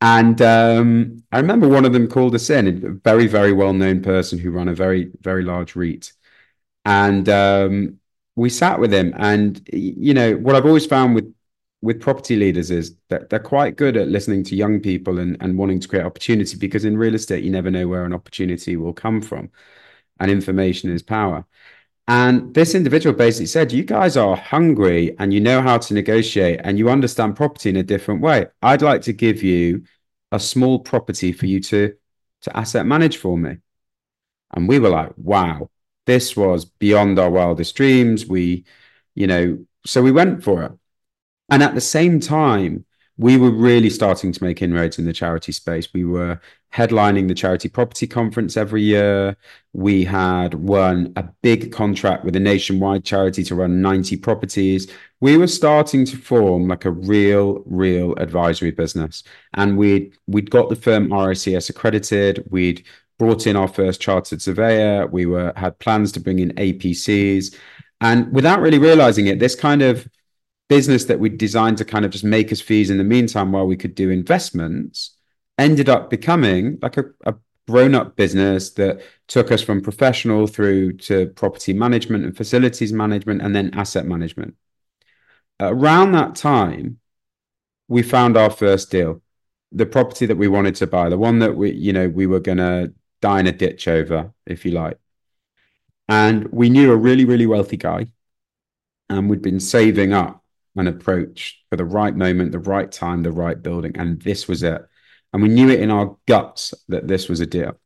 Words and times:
And 0.01 0.41
um, 0.43 1.23
I 1.33 1.39
remember 1.39 1.67
one 1.67 1.87
of 1.87 1.95
them 1.95 2.09
called 2.09 2.35
us 2.35 2.51
in, 2.51 2.67
a 2.69 2.91
very, 2.91 3.27
very 3.27 3.53
well-known 3.53 4.03
person 4.03 4.39
who 4.39 4.51
ran 4.51 4.69
a 4.69 4.75
very, 4.75 5.11
very 5.23 5.43
large 5.43 5.75
REIT. 5.75 6.13
And 6.85 7.27
um, 7.31 8.01
we 8.37 8.51
sat 8.51 8.79
with 8.79 8.93
him. 8.93 9.15
And 9.17 9.67
you 9.73 10.13
know, 10.13 10.35
what 10.35 10.55
I've 10.55 10.67
always 10.67 10.85
found 10.85 11.15
with 11.15 11.33
with 11.85 12.01
property 12.01 12.35
leaders 12.35 12.71
is 12.71 12.97
that 13.11 13.29
they're 13.29 13.39
quite 13.39 13.77
good 13.77 13.97
at 13.97 14.09
listening 14.09 14.43
to 14.43 14.57
young 14.57 14.81
people 14.81 15.19
and, 15.19 15.37
and 15.41 15.59
wanting 15.59 15.79
to 15.79 15.87
create 15.87 16.07
opportunity 16.07 16.57
because 16.57 16.87
in 16.87 16.97
real 16.97 17.15
estate 17.15 17.45
you 17.45 17.51
never 17.51 17.71
know 17.71 17.87
where 17.87 18.07
an 18.07 18.15
opportunity 18.15 18.77
will 18.77 18.95
come 18.95 19.21
from 19.21 19.51
and 20.19 20.31
information 20.31 20.91
is 20.91 21.03
power. 21.03 21.45
And 22.09 22.55
this 22.55 22.75
individual 22.75 23.15
basically 23.15 23.47
said, 23.47 23.71
You 23.71 23.85
guys 23.85 24.17
are 24.17 24.35
hungry 24.35 25.15
and 25.19 25.33
you 25.33 25.41
know 25.41 25.61
how 25.61 25.77
to 25.77 25.95
negotiate 25.95 26.61
and 26.65 26.79
you 26.79 26.89
understand 26.89 27.37
property 27.37 27.69
in 27.69 27.77
a 27.77 27.83
different 27.83 28.23
way. 28.23 28.47
I'd 28.63 28.83
like 28.83 29.03
to 29.03 29.13
give 29.13 29.43
you 29.43 29.85
a 30.33 30.41
small 30.41 30.79
property 30.79 31.33
for 31.33 31.45
you 31.45 31.61
to, 31.61 31.95
to 32.43 32.57
asset 32.57 32.87
manage 32.87 33.19
for 33.19 33.37
me. 33.37 33.59
And 34.55 34.69
we 34.69 34.79
were 34.79 34.89
like, 34.91 35.13
Wow, 35.19 35.69
this 36.07 36.35
was 36.35 36.65
beyond 36.65 37.19
our 37.19 37.31
wildest 37.31 37.77
dreams. 37.77 38.27
We, 38.27 38.65
you 39.15 39.27
know, 39.27 39.67
so 39.85 40.01
we 40.03 40.13
went 40.13 40.43
for 40.43 40.63
it. 40.63 40.73
And 41.51 41.63
at 41.63 41.75
the 41.75 41.81
same 41.81 42.21
time, 42.21 42.85
we 43.17 43.37
were 43.37 43.51
really 43.51 43.91
starting 43.91 44.33
to 44.33 44.43
make 44.43 44.61
inroads 44.61 44.99
in 44.99 45.05
the 45.05 45.13
charity 45.13 45.53
space. 45.53 45.93
We 45.93 46.05
were 46.05 46.41
headlining 46.73 47.29
the 47.29 47.35
charity 47.35 47.69
property 47.69 48.09
conference 48.09 48.57
every 48.57 48.83
year. 48.83 49.37
We 49.73 50.05
had 50.05 50.55
won 50.55 51.13
a 51.15 51.23
big 51.43 51.71
contract 51.71 52.25
with 52.25 52.35
a 52.35 52.41
nationwide 52.41 53.05
charity 53.05 53.45
to 53.45 53.55
run 53.55 53.81
90 53.81 54.17
properties. 54.17 54.91
We 55.21 55.37
were 55.37 55.47
starting 55.47 56.05
to 56.07 56.17
form 56.17 56.67
like 56.67 56.85
a 56.87 56.91
real, 56.91 57.63
real 57.67 58.15
advisory 58.17 58.73
business. 58.73 59.23
And 59.55 59.79
we'd 59.79 60.17
we'd 60.27 60.51
got 60.51 60.69
the 60.69 60.77
firm 60.77 61.11
RICS 61.11 61.71
accredited. 61.71 62.45
We'd 62.51 62.85
brought 63.17 63.47
in 63.47 63.55
our 63.55 63.69
first 63.69 64.01
chartered 64.01 64.43
surveyor. 64.43 65.07
We 65.07 65.27
were 65.27 65.53
had 65.55 65.79
plans 65.79 66.11
to 66.13 66.21
bring 66.21 66.41
in 66.41 66.51
APCs. 66.55 67.55
And 68.01 68.33
without 68.33 68.61
really 68.61 68.79
realizing 68.79 69.29
it, 69.29 69.39
this 69.39 69.55
kind 69.55 69.83
of 69.83 70.09
business 70.69 71.05
that 71.05 71.21
we 71.21 71.29
designed 71.29 71.79
to 71.79 71.85
kind 71.85 72.05
of 72.05 72.11
just 72.11 72.25
make 72.25 72.51
us 72.53 72.61
fees 72.61 72.91
in 72.91 72.99
the 72.99 73.05
meantime 73.05 73.53
while 73.53 73.67
we 73.67 73.77
could 73.77 73.95
do 73.95 74.11
investments 74.11 75.17
ended 75.59 75.89
up 75.89 76.11
becoming 76.11 76.79
like 76.83 76.97
a, 76.97 77.05
a 77.27 77.35
grown 77.69 77.95
up 77.95 78.17
business 78.17 78.71
that 78.73 79.01
took 79.27 79.51
us 79.51 79.63
from 79.63 79.81
professional 79.81 80.47
through 80.47 80.93
to 80.93 81.29
property 81.29 81.73
management 81.73 82.25
and 82.25 82.37
facilities 82.37 82.93
management 82.93 83.41
and 83.41 83.55
then 83.55 83.73
asset 83.75 84.07
management. 84.07 84.55
Around 85.61 86.13
that 86.13 86.35
time, 86.35 86.99
we 87.89 88.03
found 88.03 88.37
our 88.37 88.51
first 88.51 88.91
deal, 88.91 89.23
the 89.73 89.87
property 89.87 90.27
that 90.27 90.37
we 90.37 90.49
wanted 90.49 90.75
to 90.77 90.87
buy, 90.87 91.09
the 91.09 91.19
one 91.19 91.39
that 91.39 91.57
we, 91.57 91.73
you 91.73 91.93
know, 91.93 92.09
we 92.09 92.27
were 92.27 92.41
going 92.41 92.59
to 92.59 92.93
die 93.21 93.41
in 93.41 93.47
a 93.47 93.53
ditch 93.53 93.89
over, 93.89 94.33
if 94.47 94.65
you 94.65 94.73
like. 94.73 94.99
And 96.09 96.47
we 96.53 96.69
knew 96.69 96.93
a 96.93 96.97
really, 96.97 97.25
really 97.25 97.47
wealthy 97.47 97.77
guy. 97.77 98.09
And 99.09 99.31
we'd 99.31 99.43
been 99.43 99.61
saving 99.61 100.13
up 100.13 100.44
an 100.77 100.89
approach 100.89 101.63
for 101.71 101.77
the 101.77 101.85
right 101.85 102.15
moment, 102.15 102.53
the 102.53 102.59
right 102.59 102.91
time, 102.91 103.23
the 103.23 103.33
right 103.33 103.61
building. 103.61 103.97
And 103.97 104.21
this 104.23 104.49
was 104.49 104.63
it. 104.63 104.83
And 105.33 105.43
we 105.43 105.49
knew 105.49 105.69
it 105.69 105.81
in 105.81 105.91
our 105.91 106.17
guts 106.27 106.75
that 106.89 107.09
this 107.09 107.29
was 107.29 107.41
a 107.41 107.47
deal. 107.47 107.79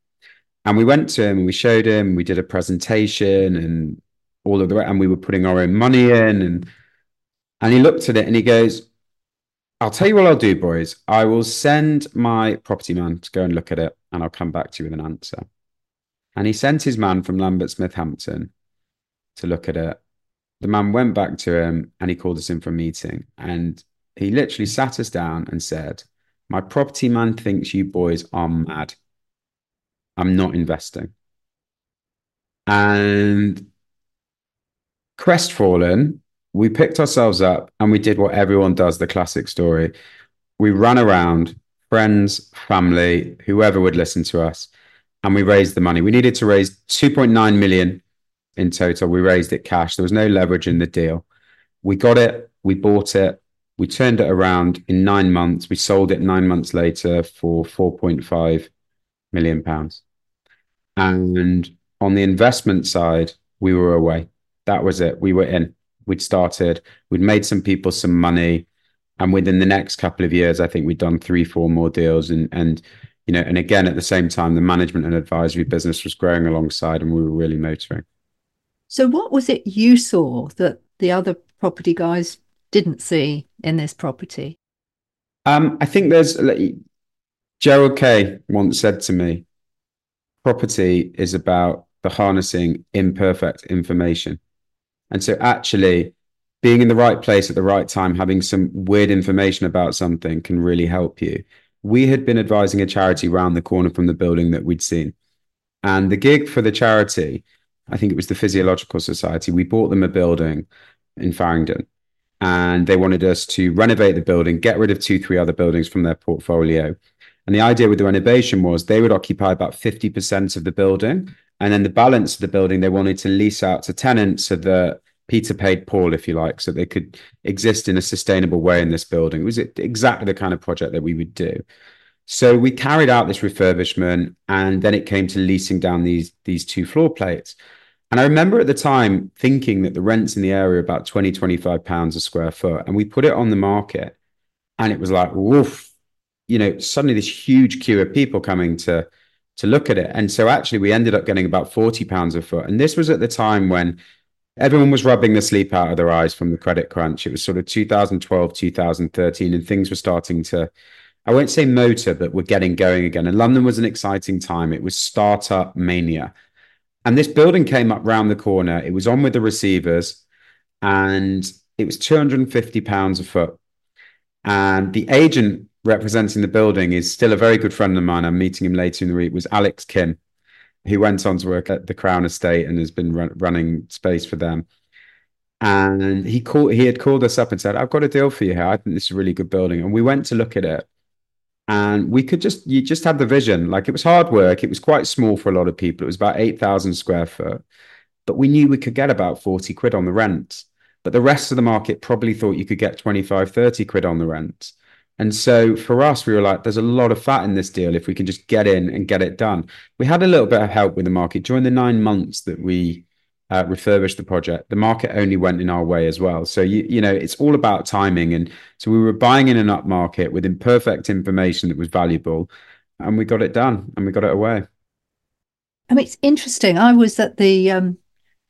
And 0.65 0.77
we 0.77 0.85
went 0.85 1.09
to 1.09 1.23
him 1.23 1.37
and 1.37 1.45
we 1.45 1.51
showed 1.51 1.85
him, 1.85 2.15
we 2.15 2.23
did 2.23 2.37
a 2.37 2.43
presentation 2.43 3.55
and 3.55 4.01
all 4.43 4.61
of 4.61 4.69
the 4.69 4.77
and 4.77 4.99
we 4.99 5.07
were 5.07 5.17
putting 5.17 5.45
our 5.45 5.59
own 5.59 5.73
money 5.73 6.11
in 6.11 6.41
and 6.41 6.67
and 7.61 7.73
he 7.73 7.79
looked 7.79 8.07
at 8.07 8.17
it 8.17 8.25
and 8.25 8.35
he 8.35 8.41
goes, 8.41 8.89
I'll 9.81 9.91
tell 9.91 10.07
you 10.07 10.15
what 10.15 10.27
I'll 10.27 10.35
do, 10.35 10.55
boys. 10.59 10.97
I 11.07 11.25
will 11.25 11.43
send 11.43 12.13
my 12.15 12.55
property 12.55 12.93
man 12.93 13.19
to 13.19 13.31
go 13.31 13.43
and 13.43 13.53
look 13.53 13.71
at 13.71 13.79
it 13.79 13.97
and 14.11 14.23
I'll 14.23 14.29
come 14.29 14.51
back 14.51 14.71
to 14.71 14.83
you 14.83 14.89
with 14.89 14.99
an 14.99 15.05
answer. 15.05 15.45
And 16.35 16.47
he 16.47 16.53
sent 16.53 16.83
his 16.83 16.97
man 16.97 17.23
from 17.23 17.37
Lambert 17.37 17.71
Smith 17.71 17.95
Hampton 17.95 18.51
to 19.37 19.47
look 19.47 19.67
at 19.67 19.77
it. 19.77 19.99
The 20.61 20.67
man 20.67 20.91
went 20.91 21.13
back 21.13 21.37
to 21.39 21.55
him 21.55 21.91
and 21.99 22.09
he 22.09 22.15
called 22.15 22.37
us 22.37 22.49
in 22.49 22.61
for 22.61 22.69
a 22.69 22.73
meeting. 22.73 23.25
And 23.37 23.83
he 24.15 24.31
literally 24.31 24.65
sat 24.65 24.99
us 24.99 25.09
down 25.09 25.47
and 25.49 25.63
said, 25.63 26.03
My 26.49 26.61
property 26.61 27.09
man 27.09 27.35
thinks 27.35 27.73
you 27.73 27.85
boys 27.85 28.25
are 28.33 28.49
mad. 28.49 28.95
I'm 30.17 30.35
not 30.35 30.55
investing. 30.55 31.13
And 32.67 33.71
crestfallen, 35.17 36.21
we 36.53 36.69
picked 36.69 36.99
ourselves 36.99 37.41
up 37.41 37.71
and 37.79 37.91
we 37.91 37.99
did 37.99 38.17
what 38.17 38.33
everyone 38.33 38.75
does 38.75 38.97
the 38.97 39.07
classic 39.07 39.47
story. 39.47 39.93
We 40.57 40.71
ran 40.71 40.99
around, 40.99 41.59
friends, 41.89 42.51
family, 42.67 43.37
whoever 43.45 43.79
would 43.79 43.95
listen 43.95 44.23
to 44.25 44.41
us, 44.41 44.67
and 45.23 45.33
we 45.33 45.43
raised 45.43 45.75
the 45.75 45.81
money. 45.81 46.01
We 46.01 46.11
needed 46.11 46.35
to 46.35 46.45
raise 46.45 46.77
2.9 46.87 47.57
million 47.57 48.01
in 48.59 48.71
total. 48.71 49.07
We 49.07 49.21
raised 49.21 49.53
it 49.53 49.63
cash. 49.63 49.95
There 49.95 50.03
was 50.03 50.11
no 50.11 50.27
leverage 50.27 50.67
in 50.67 50.79
the 50.79 50.87
deal. 50.87 51.25
We 51.81 51.95
got 51.95 52.17
it, 52.17 52.51
we 52.61 52.75
bought 52.75 53.15
it, 53.15 53.41
we 53.79 53.87
turned 53.87 54.19
it 54.19 54.29
around 54.29 54.83
in 54.89 55.05
nine 55.05 55.31
months. 55.31 55.69
We 55.69 55.77
sold 55.77 56.11
it 56.11 56.19
nine 56.19 56.47
months 56.47 56.73
later 56.73 57.23
for 57.23 57.63
4.5 57.63 58.67
million 59.31 59.63
pounds. 59.63 60.01
And 60.97 61.77
on 62.01 62.13
the 62.13 62.23
investment 62.23 62.87
side, 62.87 63.31
we 63.61 63.73
were 63.73 63.93
away. 63.93 64.27
That 64.65 64.83
was 64.83 64.99
it. 64.99 65.21
We 65.21 65.31
were 65.31 65.45
in. 65.45 65.75
We'd 66.05 66.21
started, 66.21 66.81
we'd 67.09 67.21
made 67.21 67.45
some 67.45 67.61
people 67.61 67.93
some 67.93 68.19
money. 68.19 68.67
And 69.17 69.31
within 69.31 69.59
the 69.59 69.65
next 69.65 69.95
couple 69.95 70.25
of 70.25 70.33
years, 70.33 70.59
I 70.59 70.67
think 70.67 70.85
we'd 70.85 70.97
done 70.97 71.17
three, 71.17 71.45
four 71.45 71.69
more 71.69 71.89
deals. 71.89 72.31
And 72.31 72.49
and 72.51 72.81
you 73.27 73.33
know, 73.33 73.41
and 73.41 73.57
again 73.57 73.87
at 73.87 73.95
the 73.95 74.01
same 74.01 74.27
time, 74.27 74.55
the 74.55 74.61
management 74.61 75.05
and 75.05 75.15
advisory 75.15 75.63
business 75.63 76.03
was 76.03 76.15
growing 76.15 76.47
alongside 76.47 77.01
and 77.01 77.13
we 77.13 77.23
were 77.23 77.29
really 77.29 77.57
motoring. 77.57 78.03
So 78.89 79.07
what 79.07 79.31
was 79.31 79.49
it 79.49 79.67
you 79.67 79.97
saw 79.97 80.47
that 80.57 80.81
the 80.97 81.11
other 81.11 81.35
property 81.59 81.93
guys 81.93 82.39
didn't 82.71 83.01
see 83.01 83.47
in 83.63 83.77
this 83.77 83.93
property? 83.93 84.57
Um, 85.45 85.77
I 85.79 85.85
think 85.85 86.09
there's 86.09 86.37
Gerald 87.59 87.97
Kaye 87.97 88.39
once 88.49 88.79
said 88.79 88.99
to 89.01 89.13
me, 89.13 89.45
property 90.43 91.11
is 91.13 91.35
about 91.35 91.85
the 92.01 92.09
harnessing 92.09 92.83
imperfect 92.93 93.65
information. 93.67 94.39
And 95.11 95.23
so 95.23 95.37
actually 95.39 96.15
being 96.63 96.81
in 96.81 96.87
the 96.87 96.95
right 96.95 97.21
place 97.21 97.49
at 97.49 97.55
the 97.55 97.61
right 97.61 97.87
time, 97.87 98.15
having 98.15 98.41
some 98.41 98.71
weird 98.73 99.11
information 99.11 99.67
about 99.67 99.93
something 99.93 100.41
can 100.41 100.59
really 100.59 100.87
help 100.87 101.21
you. 101.21 101.43
We 101.83 102.07
had 102.07 102.25
been 102.25 102.39
advising 102.39 102.81
a 102.81 102.87
charity 102.87 103.27
round 103.27 103.55
the 103.55 103.61
corner 103.61 103.91
from 103.91 104.07
the 104.07 104.13
building 104.15 104.49
that 104.51 104.65
we'd 104.65 104.81
seen. 104.81 105.13
And 105.83 106.11
the 106.11 106.17
gig 106.17 106.49
for 106.49 106.61
the 106.61 106.71
charity, 106.71 107.43
I 107.91 107.97
think 107.97 108.11
it 108.11 108.15
was 108.15 108.27
the 108.27 108.35
Physiological 108.35 108.99
Society, 108.99 109.51
we 109.51 109.63
bought 109.63 109.89
them 109.89 110.03
a 110.03 110.07
building 110.07 110.67
in 111.17 111.33
Farringdon 111.33 111.87
and 112.41 112.87
they 112.87 112.95
wanted 112.95 113.23
us 113.23 113.45
to 113.45 113.73
renovate 113.73 114.15
the 114.15 114.21
building, 114.21 114.59
get 114.59 114.77
rid 114.79 114.91
of 114.91 114.99
two, 114.99 115.19
three 115.19 115.37
other 115.37 115.53
buildings 115.53 115.87
from 115.87 116.03
their 116.03 116.15
portfolio. 116.15 116.95
And 117.45 117.55
the 117.55 117.61
idea 117.61 117.89
with 117.89 117.97
the 117.97 118.05
renovation 118.05 118.63
was 118.63 118.85
they 118.85 119.01
would 119.01 119.11
occupy 119.11 119.51
about 119.51 119.73
50% 119.73 120.55
of 120.55 120.63
the 120.63 120.71
building. 120.71 121.35
And 121.59 121.73
then 121.73 121.83
the 121.83 121.89
balance 121.89 122.35
of 122.35 122.41
the 122.41 122.47
building, 122.47 122.79
they 122.79 122.89
wanted 122.89 123.17
to 123.19 123.29
lease 123.29 123.63
out 123.63 123.83
to 123.83 123.93
tenants 123.93 124.45
so 124.45 124.55
that 124.57 125.01
Peter 125.27 125.53
paid 125.53 125.85
Paul, 125.85 126.13
if 126.13 126.27
you 126.27 126.35
like, 126.35 126.61
so 126.61 126.71
they 126.71 126.85
could 126.85 127.19
exist 127.43 127.89
in 127.89 127.97
a 127.97 128.01
sustainable 128.01 128.61
way 128.61 128.81
in 128.81 128.89
this 128.89 129.03
building. 129.03 129.41
It 129.41 129.45
was 129.45 129.57
exactly 129.57 130.25
the 130.25 130.33
kind 130.33 130.53
of 130.53 130.61
project 130.61 130.93
that 130.93 131.03
we 131.03 131.13
would 131.13 131.33
do. 131.33 131.61
So 132.25 132.57
we 132.57 132.71
carried 132.71 133.09
out 133.09 133.27
this 133.27 133.39
refurbishment 133.39 134.35
and 134.47 134.81
then 134.81 134.93
it 134.93 135.07
came 135.07 135.27
to 135.27 135.39
leasing 135.39 135.79
down 135.79 136.03
these, 136.03 136.31
these 136.45 136.65
two 136.65 136.85
floor 136.85 137.11
plates. 137.11 137.55
And 138.11 138.19
I 138.19 138.23
remember 138.23 138.59
at 138.59 138.67
the 138.67 138.73
time 138.73 139.31
thinking 139.37 139.83
that 139.83 139.93
the 139.93 140.01
rents 140.01 140.35
in 140.35 140.41
the 140.41 140.51
area 140.51 140.77
are 140.77 140.83
about 140.83 141.05
20, 141.05 141.31
25 141.31 141.85
pounds 141.85 142.15
a 142.15 142.19
square 142.19 142.51
foot. 142.51 142.87
And 142.87 142.95
we 142.95 143.05
put 143.05 143.25
it 143.25 143.33
on 143.33 143.49
the 143.49 143.55
market 143.55 144.17
and 144.79 144.91
it 144.91 144.99
was 144.99 145.11
like, 145.11 145.33
woof, 145.33 145.91
you 146.47 146.57
know, 146.57 146.79
suddenly 146.79 147.13
this 147.13 147.47
huge 147.47 147.81
queue 147.81 148.01
of 148.01 148.13
people 148.13 148.39
coming 148.39 148.77
to 148.77 149.07
to 149.57 149.67
look 149.67 149.89
at 149.89 149.97
it. 149.97 150.09
And 150.13 150.31
so 150.31 150.47
actually 150.47 150.79
we 150.79 150.93
ended 150.93 151.13
up 151.13 151.25
getting 151.25 151.45
about 151.45 151.73
40 151.73 152.05
pounds 152.05 152.33
a 152.33 152.41
foot. 152.41 152.69
And 152.69 152.79
this 152.79 152.95
was 152.95 153.09
at 153.09 153.19
the 153.19 153.27
time 153.27 153.67
when 153.67 153.99
everyone 154.57 154.89
was 154.89 155.03
rubbing 155.03 155.33
the 155.33 155.41
sleep 155.41 155.73
out 155.73 155.91
of 155.91 155.97
their 155.97 156.09
eyes 156.09 156.33
from 156.33 156.51
the 156.51 156.57
credit 156.57 156.89
crunch. 156.89 157.27
It 157.27 157.31
was 157.33 157.43
sort 157.43 157.57
of 157.57 157.65
2012, 157.65 158.53
2013, 158.53 159.53
and 159.53 159.67
things 159.67 159.89
were 159.89 159.97
starting 159.97 160.43
to, 160.43 160.71
I 161.25 161.33
won't 161.33 161.49
say 161.49 161.65
motor, 161.65 162.13
but 162.13 162.33
we're 162.33 162.43
getting 162.43 162.75
going 162.75 163.03
again. 163.03 163.27
And 163.27 163.37
London 163.37 163.65
was 163.65 163.77
an 163.77 163.83
exciting 163.83 164.39
time. 164.39 164.71
It 164.71 164.81
was 164.81 164.95
startup 164.95 165.75
mania. 165.75 166.33
And 167.05 167.17
this 167.17 167.27
building 167.27 167.65
came 167.65 167.91
up 167.91 168.01
round 168.03 168.29
the 168.29 168.35
corner. 168.35 168.79
It 168.79 168.93
was 168.93 169.07
on 169.07 169.23
with 169.23 169.33
the 169.33 169.41
receivers 169.41 170.25
and 170.81 171.49
it 171.77 171.85
was 171.85 171.97
250 171.97 172.81
pounds 172.81 173.19
a 173.19 173.23
foot. 173.23 173.57
And 174.43 174.93
the 174.93 175.07
agent 175.09 175.69
representing 175.83 176.41
the 176.41 176.47
building 176.47 176.93
is 176.93 177.11
still 177.11 177.33
a 177.33 177.37
very 177.37 177.57
good 177.57 177.73
friend 177.73 177.97
of 177.97 178.03
mine. 178.03 178.25
I'm 178.25 178.37
meeting 178.37 178.65
him 178.65 178.73
later 178.73 179.05
in 179.05 179.09
the 179.09 179.15
week. 179.15 179.33
Was 179.33 179.47
Alex 179.51 179.85
Kim, 179.85 180.17
who 180.85 180.99
went 180.99 181.25
on 181.25 181.37
to 181.37 181.47
work 181.47 181.69
at 181.69 181.87
the 181.87 181.93
Crown 181.93 182.25
Estate 182.25 182.67
and 182.67 182.77
has 182.79 182.91
been 182.91 183.13
run, 183.13 183.31
running 183.37 183.85
space 183.89 184.25
for 184.25 184.35
them. 184.35 184.65
And 185.61 186.25
he 186.25 186.39
called. 186.39 186.73
He 186.73 186.85
had 186.85 186.99
called 186.99 187.23
us 187.23 187.37
up 187.37 187.51
and 187.51 187.59
said, 187.59 187.75
"I've 187.75 187.89
got 187.89 188.03
a 188.03 188.07
deal 188.07 188.29
for 188.29 188.45
you 188.45 188.53
here. 188.53 188.65
I 188.65 188.77
think 188.77 188.95
this 188.95 189.05
is 189.05 189.11
a 189.11 189.15
really 189.15 189.33
good 189.33 189.49
building." 189.49 189.81
And 189.81 189.91
we 189.91 190.01
went 190.01 190.25
to 190.27 190.35
look 190.35 190.55
at 190.55 190.63
it, 190.63 190.87
and 191.69 192.09
we 192.11 192.23
could 192.23 192.41
just 192.41 192.67
you 192.67 192.81
just 192.81 193.03
had 193.05 193.19
the 193.19 193.25
vision. 193.27 193.69
Like 193.69 193.87
it 193.87 193.91
was 193.91 194.03
hard 194.03 194.31
work. 194.31 194.63
It 194.63 194.69
was 194.69 194.79
quite 194.79 195.07
small 195.07 195.37
for 195.37 195.49
a 195.49 195.55
lot 195.55 195.67
of 195.69 195.77
people. 195.77 196.05
It 196.05 196.07
was 196.07 196.15
about 196.17 196.39
eight 196.39 196.59
thousand 196.59 196.95
square 196.95 197.27
foot, 197.27 197.63
but 198.25 198.37
we 198.37 198.47
knew 198.49 198.67
we 198.67 198.77
could 198.77 198.95
get 198.95 199.11
about 199.11 199.41
forty 199.43 199.73
quid 199.73 199.95
on 199.95 200.05
the 200.05 200.11
rent. 200.11 200.65
But 201.03 201.13
the 201.13 201.21
rest 201.21 201.51
of 201.51 201.55
the 201.57 201.61
market 201.61 202.01
probably 202.01 202.33
thought 202.33 202.57
you 202.57 202.65
could 202.65 202.79
get 202.79 202.97
25, 202.97 203.51
30 203.51 203.85
quid 203.85 204.05
on 204.05 204.19
the 204.19 204.27
rent. 204.27 204.73
And 205.17 205.33
so 205.33 205.75
for 205.75 206.01
us, 206.01 206.25
we 206.25 206.33
were 206.33 206.41
like, 206.41 206.63
there's 206.63 206.77
a 206.77 206.81
lot 206.81 207.11
of 207.11 207.23
fat 207.23 207.45
in 207.45 207.53
this 207.55 207.69
deal 207.69 207.95
if 207.95 208.07
we 208.07 208.13
can 208.13 208.25
just 208.25 208.47
get 208.47 208.67
in 208.67 208.89
and 208.89 209.07
get 209.07 209.21
it 209.21 209.37
done. 209.37 209.69
We 209.97 210.05
had 210.05 210.23
a 210.23 210.27
little 210.27 210.45
bit 210.45 210.61
of 210.61 210.69
help 210.69 210.95
with 210.95 211.05
the 211.05 211.11
market 211.11 211.43
during 211.43 211.63
the 211.63 211.71
nine 211.71 212.01
months 212.01 212.41
that 212.41 212.61
we 212.61 213.05
uh, 213.49 213.65
refurbished 213.67 214.17
the 214.17 214.23
project. 214.23 214.69
The 214.69 214.75
market 214.75 215.17
only 215.17 215.37
went 215.37 215.61
in 215.61 215.69
our 215.69 215.83
way 215.83 216.07
as 216.07 216.19
well. 216.19 216.45
So 216.45 216.61
you 216.61 216.85
you 216.89 217.01
know 217.01 217.13
it's 217.13 217.35
all 217.35 217.55
about 217.55 217.85
timing, 217.85 218.33
and 218.33 218.51
so 218.77 218.91
we 218.91 218.99
were 218.99 219.13
buying 219.13 219.47
in 219.47 219.57
an 219.57 219.69
up 219.69 219.85
market 219.85 220.31
with 220.31 220.45
imperfect 220.45 221.09
information 221.09 221.69
that 221.69 221.77
was 221.77 221.87
valuable, 221.87 222.49
and 222.99 223.17
we 223.17 223.25
got 223.25 223.41
it 223.41 223.53
done 223.53 223.91
and 223.95 224.05
we 224.05 224.11
got 224.11 224.23
it 224.23 224.31
away. 224.31 224.63
I 225.89 225.95
mean, 225.95 226.05
it's 226.05 226.17
interesting. 226.21 226.77
I 226.77 226.93
was 226.93 227.19
at 227.19 227.37
the 227.37 227.71
um, 227.71 227.97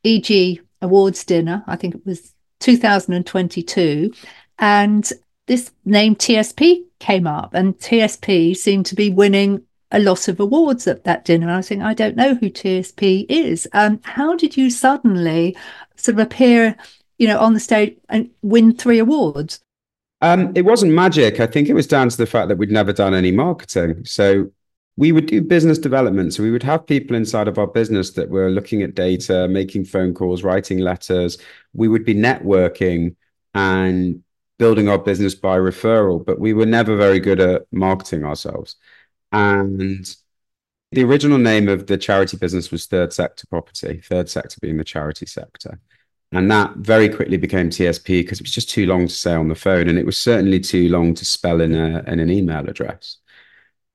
EG 0.03 0.59
Awards 0.81 1.23
dinner. 1.23 1.63
I 1.67 1.77
think 1.77 1.95
it 1.95 2.05
was 2.05 2.33
2022, 2.59 4.11
and 4.57 5.09
this 5.47 5.71
name 5.85 6.15
TSP 6.15 6.83
came 6.99 7.25
up, 7.25 7.53
and 7.53 7.77
TSP 7.77 8.55
seemed 8.55 8.85
to 8.87 8.95
be 8.95 9.09
winning 9.09 9.63
a 9.91 9.99
lot 9.99 10.27
of 10.27 10.39
awards 10.39 10.87
at 10.87 11.03
that 11.03 11.25
dinner. 11.25 11.49
I 11.49 11.57
was 11.57 11.67
thinking, 11.67 11.85
I 11.85 11.93
don't 11.93 12.15
know 12.15 12.35
who 12.35 12.49
TSP 12.49 13.25
is. 13.27 13.67
Um, 13.73 13.99
how 14.03 14.35
did 14.35 14.55
you 14.55 14.69
suddenly 14.69 15.57
sort 15.95 16.19
of 16.19 16.25
appear, 16.25 16.75
you 17.17 17.27
know, 17.27 17.39
on 17.39 17.53
the 17.53 17.59
stage 17.59 17.97
and 18.09 18.29
win 18.41 18.75
three 18.75 18.99
awards? 18.99 19.61
Um, 20.21 20.51
it 20.55 20.63
wasn't 20.63 20.93
magic. 20.93 21.39
I 21.39 21.47
think 21.47 21.69
it 21.69 21.73
was 21.73 21.87
down 21.87 22.09
to 22.09 22.17
the 22.17 22.25
fact 22.25 22.49
that 22.49 22.57
we'd 22.57 22.71
never 22.71 22.93
done 22.93 23.13
any 23.13 23.31
marketing. 23.31 24.05
So 24.05 24.51
we 24.97 25.11
would 25.13 25.27
do 25.27 25.41
business 25.41 25.77
development. 25.77 26.33
So 26.33 26.43
we 26.43 26.51
would 26.51 26.63
have 26.63 26.85
people 26.85 27.15
inside 27.15 27.47
of 27.47 27.57
our 27.57 27.67
business 27.67 28.11
that 28.11 28.29
were 28.29 28.49
looking 28.49 28.81
at 28.81 28.95
data, 28.95 29.47
making 29.47 29.85
phone 29.85 30.13
calls, 30.13 30.43
writing 30.43 30.79
letters. 30.79 31.37
We 31.73 31.87
would 31.87 32.03
be 32.03 32.13
networking 32.13 33.15
and 33.53 34.21
building 34.57 34.89
our 34.89 34.97
business 34.97 35.33
by 35.33 35.57
referral, 35.57 36.23
but 36.23 36.37
we 36.37 36.51
were 36.51 36.65
never 36.65 36.97
very 36.97 37.19
good 37.21 37.39
at 37.39 37.65
marketing 37.71 38.25
ourselves. 38.25 38.75
And 39.31 40.05
the 40.91 41.03
original 41.03 41.37
name 41.37 41.69
of 41.69 41.87
the 41.87 41.97
charity 41.97 42.37
business 42.37 42.71
was 42.71 42.85
Third 42.85 43.13
Sector 43.13 43.45
Property, 43.47 44.01
third 44.03 44.29
sector 44.29 44.57
being 44.61 44.77
the 44.77 44.83
charity 44.83 45.25
sector. 45.25 45.79
And 46.31 46.49
that 46.51 46.75
very 46.77 47.09
quickly 47.09 47.37
became 47.37 47.69
TSP 47.69 48.23
because 48.23 48.39
it 48.39 48.43
was 48.43 48.53
just 48.53 48.69
too 48.69 48.85
long 48.85 49.07
to 49.07 49.13
say 49.13 49.33
on 49.33 49.47
the 49.47 49.55
phone. 49.55 49.87
And 49.89 49.97
it 49.97 50.05
was 50.05 50.17
certainly 50.17 50.59
too 50.59 50.89
long 50.89 51.13
to 51.15 51.25
spell 51.25 51.61
in, 51.61 51.73
a, 51.73 52.03
in 52.05 52.19
an 52.19 52.29
email 52.29 52.69
address. 52.69 53.17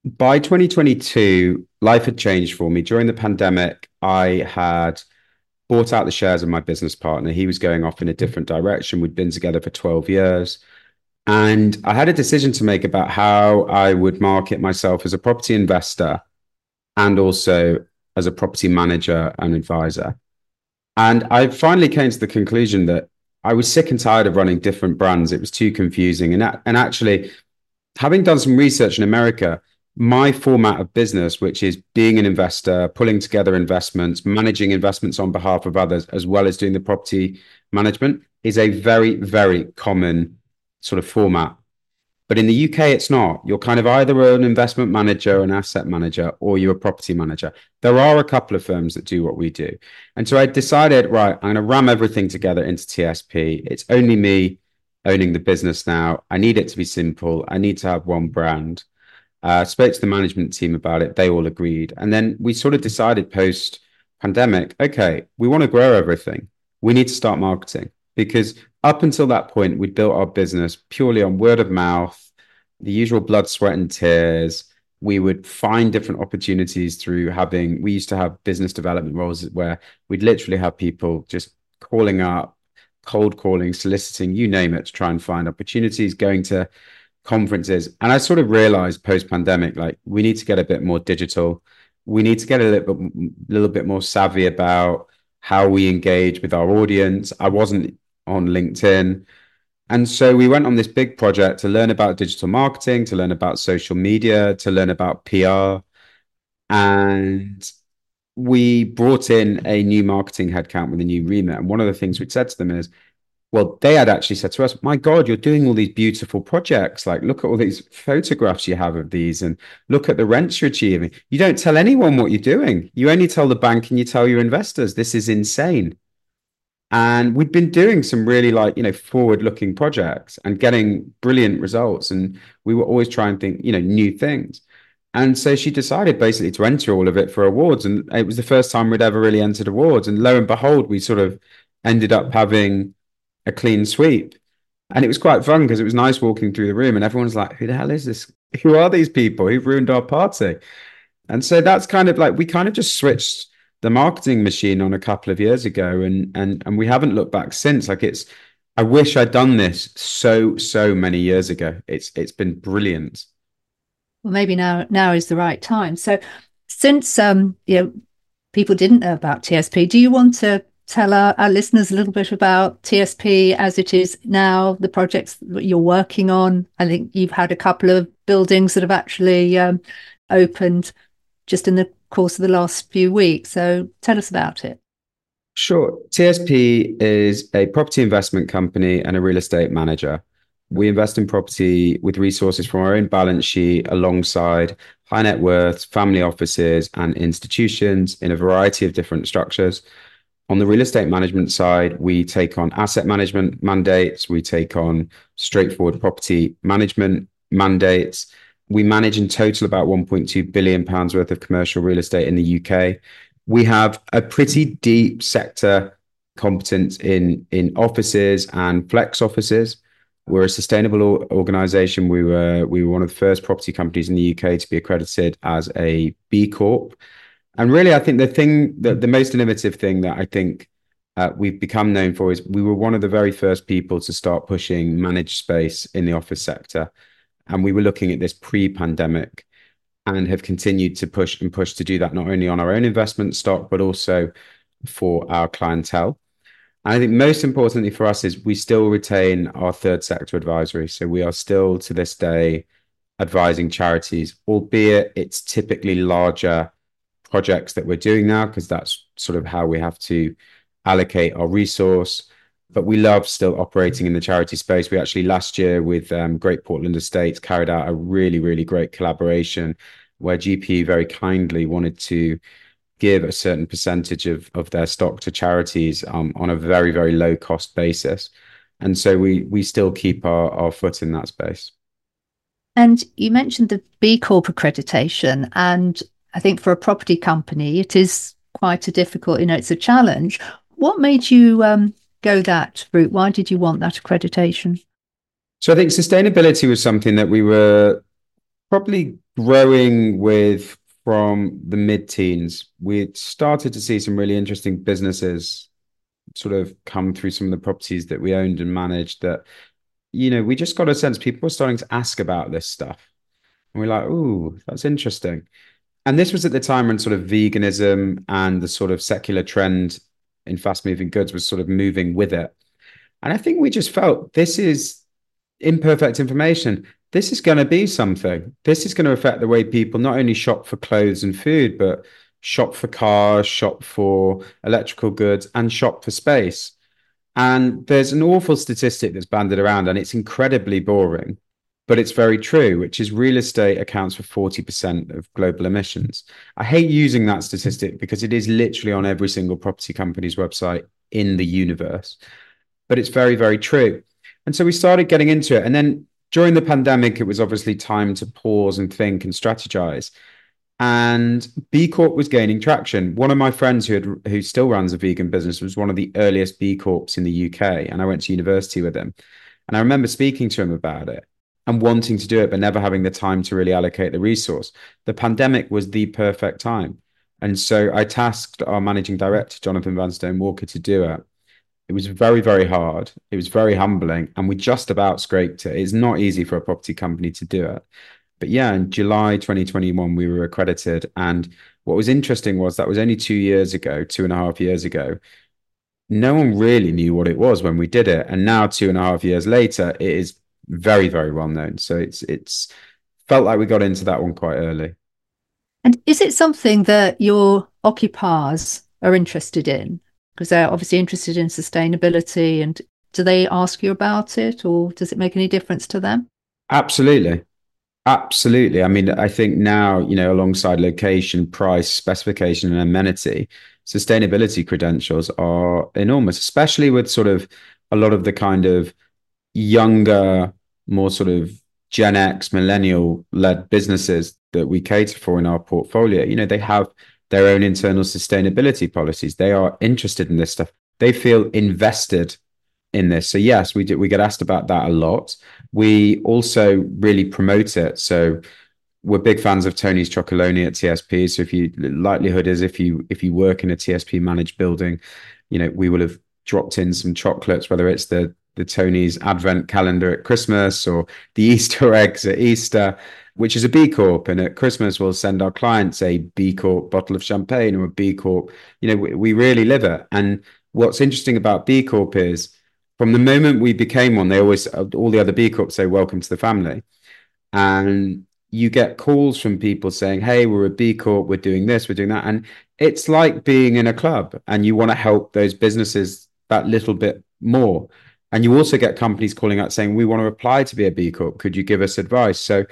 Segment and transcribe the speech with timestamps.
[0.04, 2.82] By 2022, life had changed for me.
[2.82, 5.00] During the pandemic, I had
[5.68, 7.30] bought out the shares of my business partner.
[7.30, 9.00] He was going off in a different direction.
[9.00, 10.58] We'd been together for 12 years.
[11.26, 15.18] And I had a decision to make about how I would market myself as a
[15.18, 16.20] property investor
[16.96, 17.84] and also
[18.16, 20.18] as a property manager and advisor.
[20.96, 23.08] And I finally came to the conclusion that
[23.42, 25.32] I was sick and tired of running different brands.
[25.32, 26.34] It was too confusing.
[26.34, 27.30] And, and actually,
[27.98, 29.60] having done some research in America,
[29.96, 35.32] my format of business, which is being an investor, pulling together investments, managing investments on
[35.32, 37.40] behalf of others, as well as doing the property
[37.72, 40.38] management, is a very, very common
[40.84, 41.56] sort of format.
[42.28, 43.42] But in the UK, it's not.
[43.44, 47.52] You're kind of either an investment manager, an asset manager, or you're a property manager.
[47.82, 49.76] There are a couple of firms that do what we do.
[50.16, 53.66] And so I decided, right, I'm going to ram everything together into TSP.
[53.66, 54.58] It's only me
[55.04, 56.24] owning the business now.
[56.30, 57.44] I need it to be simple.
[57.48, 58.84] I need to have one brand.
[59.42, 61.16] Uh, spoke to the management team about it.
[61.16, 61.92] They all agreed.
[61.98, 63.80] And then we sort of decided post
[64.20, 66.48] pandemic, okay, we want to grow everything.
[66.80, 71.22] We need to start marketing because up until that point, we'd built our business purely
[71.22, 72.20] on word of mouth,
[72.80, 74.64] the usual blood, sweat, and tears.
[75.00, 79.80] We would find different opportunities through having, we used to have business development roles where
[80.08, 82.58] we'd literally have people just calling up,
[83.06, 86.68] cold calling, soliciting, you name it, to try and find opportunities, going to
[87.24, 87.96] conferences.
[88.02, 90.98] And I sort of realized post pandemic, like we need to get a bit more
[90.98, 91.62] digital.
[92.04, 93.12] We need to get a little bit,
[93.48, 95.08] little bit more savvy about
[95.40, 97.32] how we engage with our audience.
[97.40, 99.26] I wasn't on LinkedIn.
[99.90, 103.32] And so we went on this big project to learn about digital marketing, to learn
[103.32, 105.84] about social media, to learn about PR.
[106.70, 107.70] And
[108.36, 111.58] we brought in a new marketing headcount with a new remit.
[111.58, 112.88] And one of the things we said to them is,
[113.52, 117.06] well, they had actually said to us, My God, you're doing all these beautiful projects.
[117.06, 119.56] Like, look at all these photographs you have of these and
[119.88, 121.12] look at the rents you're achieving.
[121.30, 122.90] You don't tell anyone what you're doing.
[122.94, 124.94] You only tell the bank and you tell your investors.
[124.94, 125.96] This is insane.
[126.94, 131.60] And we'd been doing some really like, you know, forward looking projects and getting brilliant
[131.60, 132.12] results.
[132.12, 134.60] And we were always trying to think, you know, new things.
[135.12, 137.84] And so she decided basically to enter all of it for awards.
[137.84, 140.06] And it was the first time we'd ever really entered awards.
[140.06, 141.36] And lo and behold, we sort of
[141.82, 142.94] ended up having
[143.44, 144.36] a clean sweep.
[144.90, 147.34] And it was quite fun because it was nice walking through the room and everyone's
[147.34, 148.30] like, who the hell is this?
[148.62, 150.58] Who are these people who've ruined our party?
[151.28, 153.48] And so that's kind of like we kind of just switched
[153.84, 157.30] the marketing machine on a couple of years ago and and and we haven't looked
[157.32, 157.86] back since.
[157.86, 158.24] Like it's
[158.76, 161.82] i wish i'd done this so so many years ago.
[161.86, 163.26] It's it's been brilliant.
[164.22, 165.96] Well maybe now now is the right time.
[165.96, 166.18] So
[166.66, 167.92] since um you know
[168.54, 172.12] people didn't know about tsp do you want to tell our, our listeners a little
[172.12, 176.66] bit about tsp as it is now the projects that you're working on?
[176.78, 179.82] I think you've had a couple of buildings that have actually um,
[180.30, 180.92] opened
[181.46, 183.50] just in the course of the last few weeks.
[183.50, 184.80] So tell us about it.
[185.54, 185.98] Sure.
[186.10, 190.22] TSP is a property investment company and a real estate manager.
[190.70, 195.84] We invest in property with resources from our own balance sheet alongside high net worth,
[195.84, 199.82] family offices, and institutions in a variety of different structures.
[200.48, 205.08] On the real estate management side, we take on asset management mandates, we take on
[205.36, 208.34] straightforward property management mandates,
[208.68, 212.60] we manage in total about 1.2 billion pounds worth of commercial real estate in the
[212.60, 212.96] UK.
[213.46, 215.98] We have a pretty deep sector
[216.36, 219.76] competence in in offices and flex offices.
[220.26, 222.08] We're a sustainable organization.
[222.08, 224.78] We were we were one of the first property companies in the UK to be
[224.78, 226.96] accredited as a B Corp.
[227.56, 230.68] And really, I think the thing that the most innovative thing that I think
[231.16, 234.12] uh, we've become known for is we were one of the very first people to
[234.12, 236.90] start pushing managed space in the office sector.
[237.46, 239.44] And we were looking at this pre pandemic
[240.06, 242.84] and have continued to push and push to do that, not only on our own
[242.84, 244.30] investment stock, but also
[244.86, 246.18] for our clientele.
[246.84, 250.88] And I think most importantly for us is we still retain our third sector advisory.
[250.88, 252.66] So we are still to this day
[253.18, 256.70] advising charities, albeit it's typically larger
[257.30, 260.36] projects that we're doing now, because that's sort of how we have to
[260.84, 262.30] allocate our resource
[262.74, 264.90] but we love still operating in the charity space.
[264.90, 268.92] We actually last year with um, Great Portland Estates carried out a really, really great
[268.92, 269.76] collaboration
[270.18, 272.38] where GP very kindly wanted to
[272.98, 277.12] give a certain percentage of, of their stock to charities um, on a very, very
[277.12, 278.30] low cost basis.
[278.80, 281.72] And so we we still keep our, our foot in that space.
[282.76, 285.48] And you mentioned the B Corp accreditation.
[285.52, 286.02] And
[286.34, 289.76] I think for a property company, it is quite a difficult, you know, it's a
[289.76, 290.40] challenge.
[290.74, 293.12] What made you um, go that route?
[293.12, 294.82] Why did you want that accreditation?
[295.60, 298.02] So I think sustainability was something that we were
[298.70, 302.66] probably growing with from the mid teens.
[302.80, 305.68] We started to see some really interesting businesses
[306.34, 309.44] sort of come through some of the properties that we owned and managed that,
[310.12, 312.98] you know, we just got a sense people were starting to ask about this stuff.
[313.72, 315.46] And we're like, ooh, that's interesting.
[316.06, 319.42] And this was at the time when sort of veganism and the sort of secular
[319.42, 320.00] trend
[320.46, 322.54] in fast moving goods was sort of moving with it.
[323.22, 325.00] And I think we just felt this is
[325.60, 326.86] imperfect information.
[327.12, 328.54] This is going to be something.
[328.64, 331.78] This is going to affect the way people not only shop for clothes and food,
[331.78, 332.04] but
[332.40, 336.72] shop for cars, shop for electrical goods, and shop for space.
[337.36, 341.38] And there's an awful statistic that's banded around, and it's incredibly boring
[341.86, 346.24] but it's very true, which is real estate accounts for 40% of global emissions.
[346.56, 350.84] I hate using that statistic because it is literally on every single property company's website
[351.10, 352.16] in the universe,
[352.88, 354.02] but it's very, very true.
[354.46, 355.64] And so we started getting into it.
[355.64, 360.10] And then during the pandemic, it was obviously time to pause and think and strategize.
[360.80, 363.14] And B Corp was gaining traction.
[363.14, 365.96] One of my friends who had, who still runs a vegan business was one of
[365.96, 369.14] the earliest B Corps in the UK, and I went to university with him.
[369.68, 371.24] And I remember speaking to him about it
[371.66, 374.72] and wanting to do it, but never having the time to really allocate the resource.
[375.06, 377.00] The pandemic was the perfect time.
[377.40, 381.24] And so I tasked our managing director, Jonathan Vanstone Walker, to do it.
[381.88, 383.12] It was very, very hard.
[383.30, 384.32] It was very humbling.
[384.36, 385.76] And we just about scraped it.
[385.76, 387.84] It's not easy for a property company to do it.
[388.40, 391.10] But yeah, in July 2021, we were accredited.
[391.16, 391.48] And
[391.84, 394.84] what was interesting was that was only two years ago, two and a half years
[394.84, 395.18] ago.
[396.08, 398.26] No one really knew what it was when we did it.
[398.28, 400.34] And now, two and a half years later, it is
[400.68, 401.78] very very well known.
[401.78, 402.68] So it's it's
[403.28, 404.94] felt like we got into that one quite early.
[405.82, 410.00] And is it something that your occupiers are interested in?
[410.34, 412.80] Because they're obviously interested in sustainability and
[413.12, 416.28] do they ask you about it or does it make any difference to them?
[416.70, 417.42] Absolutely.
[418.06, 418.82] Absolutely.
[418.82, 423.48] I mean, I think now, you know, alongside location, price, specification, and amenity,
[423.86, 427.48] sustainability credentials are enormous, especially with sort of
[427.90, 428.92] a lot of the kind of
[429.54, 430.52] younger,
[430.86, 431.50] more sort of
[431.90, 436.58] Gen X, millennial led businesses that we cater for in our portfolio, you know, they
[436.58, 436.88] have
[437.30, 439.36] their own internal sustainability policies.
[439.36, 440.72] They are interested in this stuff.
[440.98, 442.36] They feel invested
[442.92, 443.28] in this.
[443.28, 445.36] So yes, we do, we get asked about that a lot.
[445.72, 447.98] We also really promote it.
[447.98, 448.40] So
[449.02, 451.30] we're big fans of Tony's Chocolonely at TSP.
[451.30, 455.00] So if you likelihood is if you if you work in a TSP managed building,
[455.50, 459.68] you know, we will have dropped in some chocolates, whether it's the the Tony's Advent
[459.68, 462.98] calendar at Christmas or the Easter eggs at Easter,
[463.34, 464.28] which is a B Corp.
[464.28, 467.90] And at Christmas, we'll send our clients a B Corp bottle of champagne or a
[467.90, 468.50] B Corp.
[468.80, 470.06] You know, we, we really live it.
[470.12, 472.50] And what's interesting about B Corp is
[472.98, 476.20] from the moment we became one, they always, all the other B Corps say, Welcome
[476.20, 476.82] to the family.
[477.52, 481.88] And you get calls from people saying, Hey, we're a B Corp, we're doing this,
[481.88, 482.24] we're doing that.
[482.24, 482.46] And
[482.78, 486.94] it's like being in a club and you want to help those businesses that little
[486.94, 487.88] bit more.
[488.34, 490.90] And you also get companies calling out saying, we want to apply to be a
[490.90, 491.38] B Corp.
[491.38, 492.40] Could you give us advice?
[492.40, 492.64] So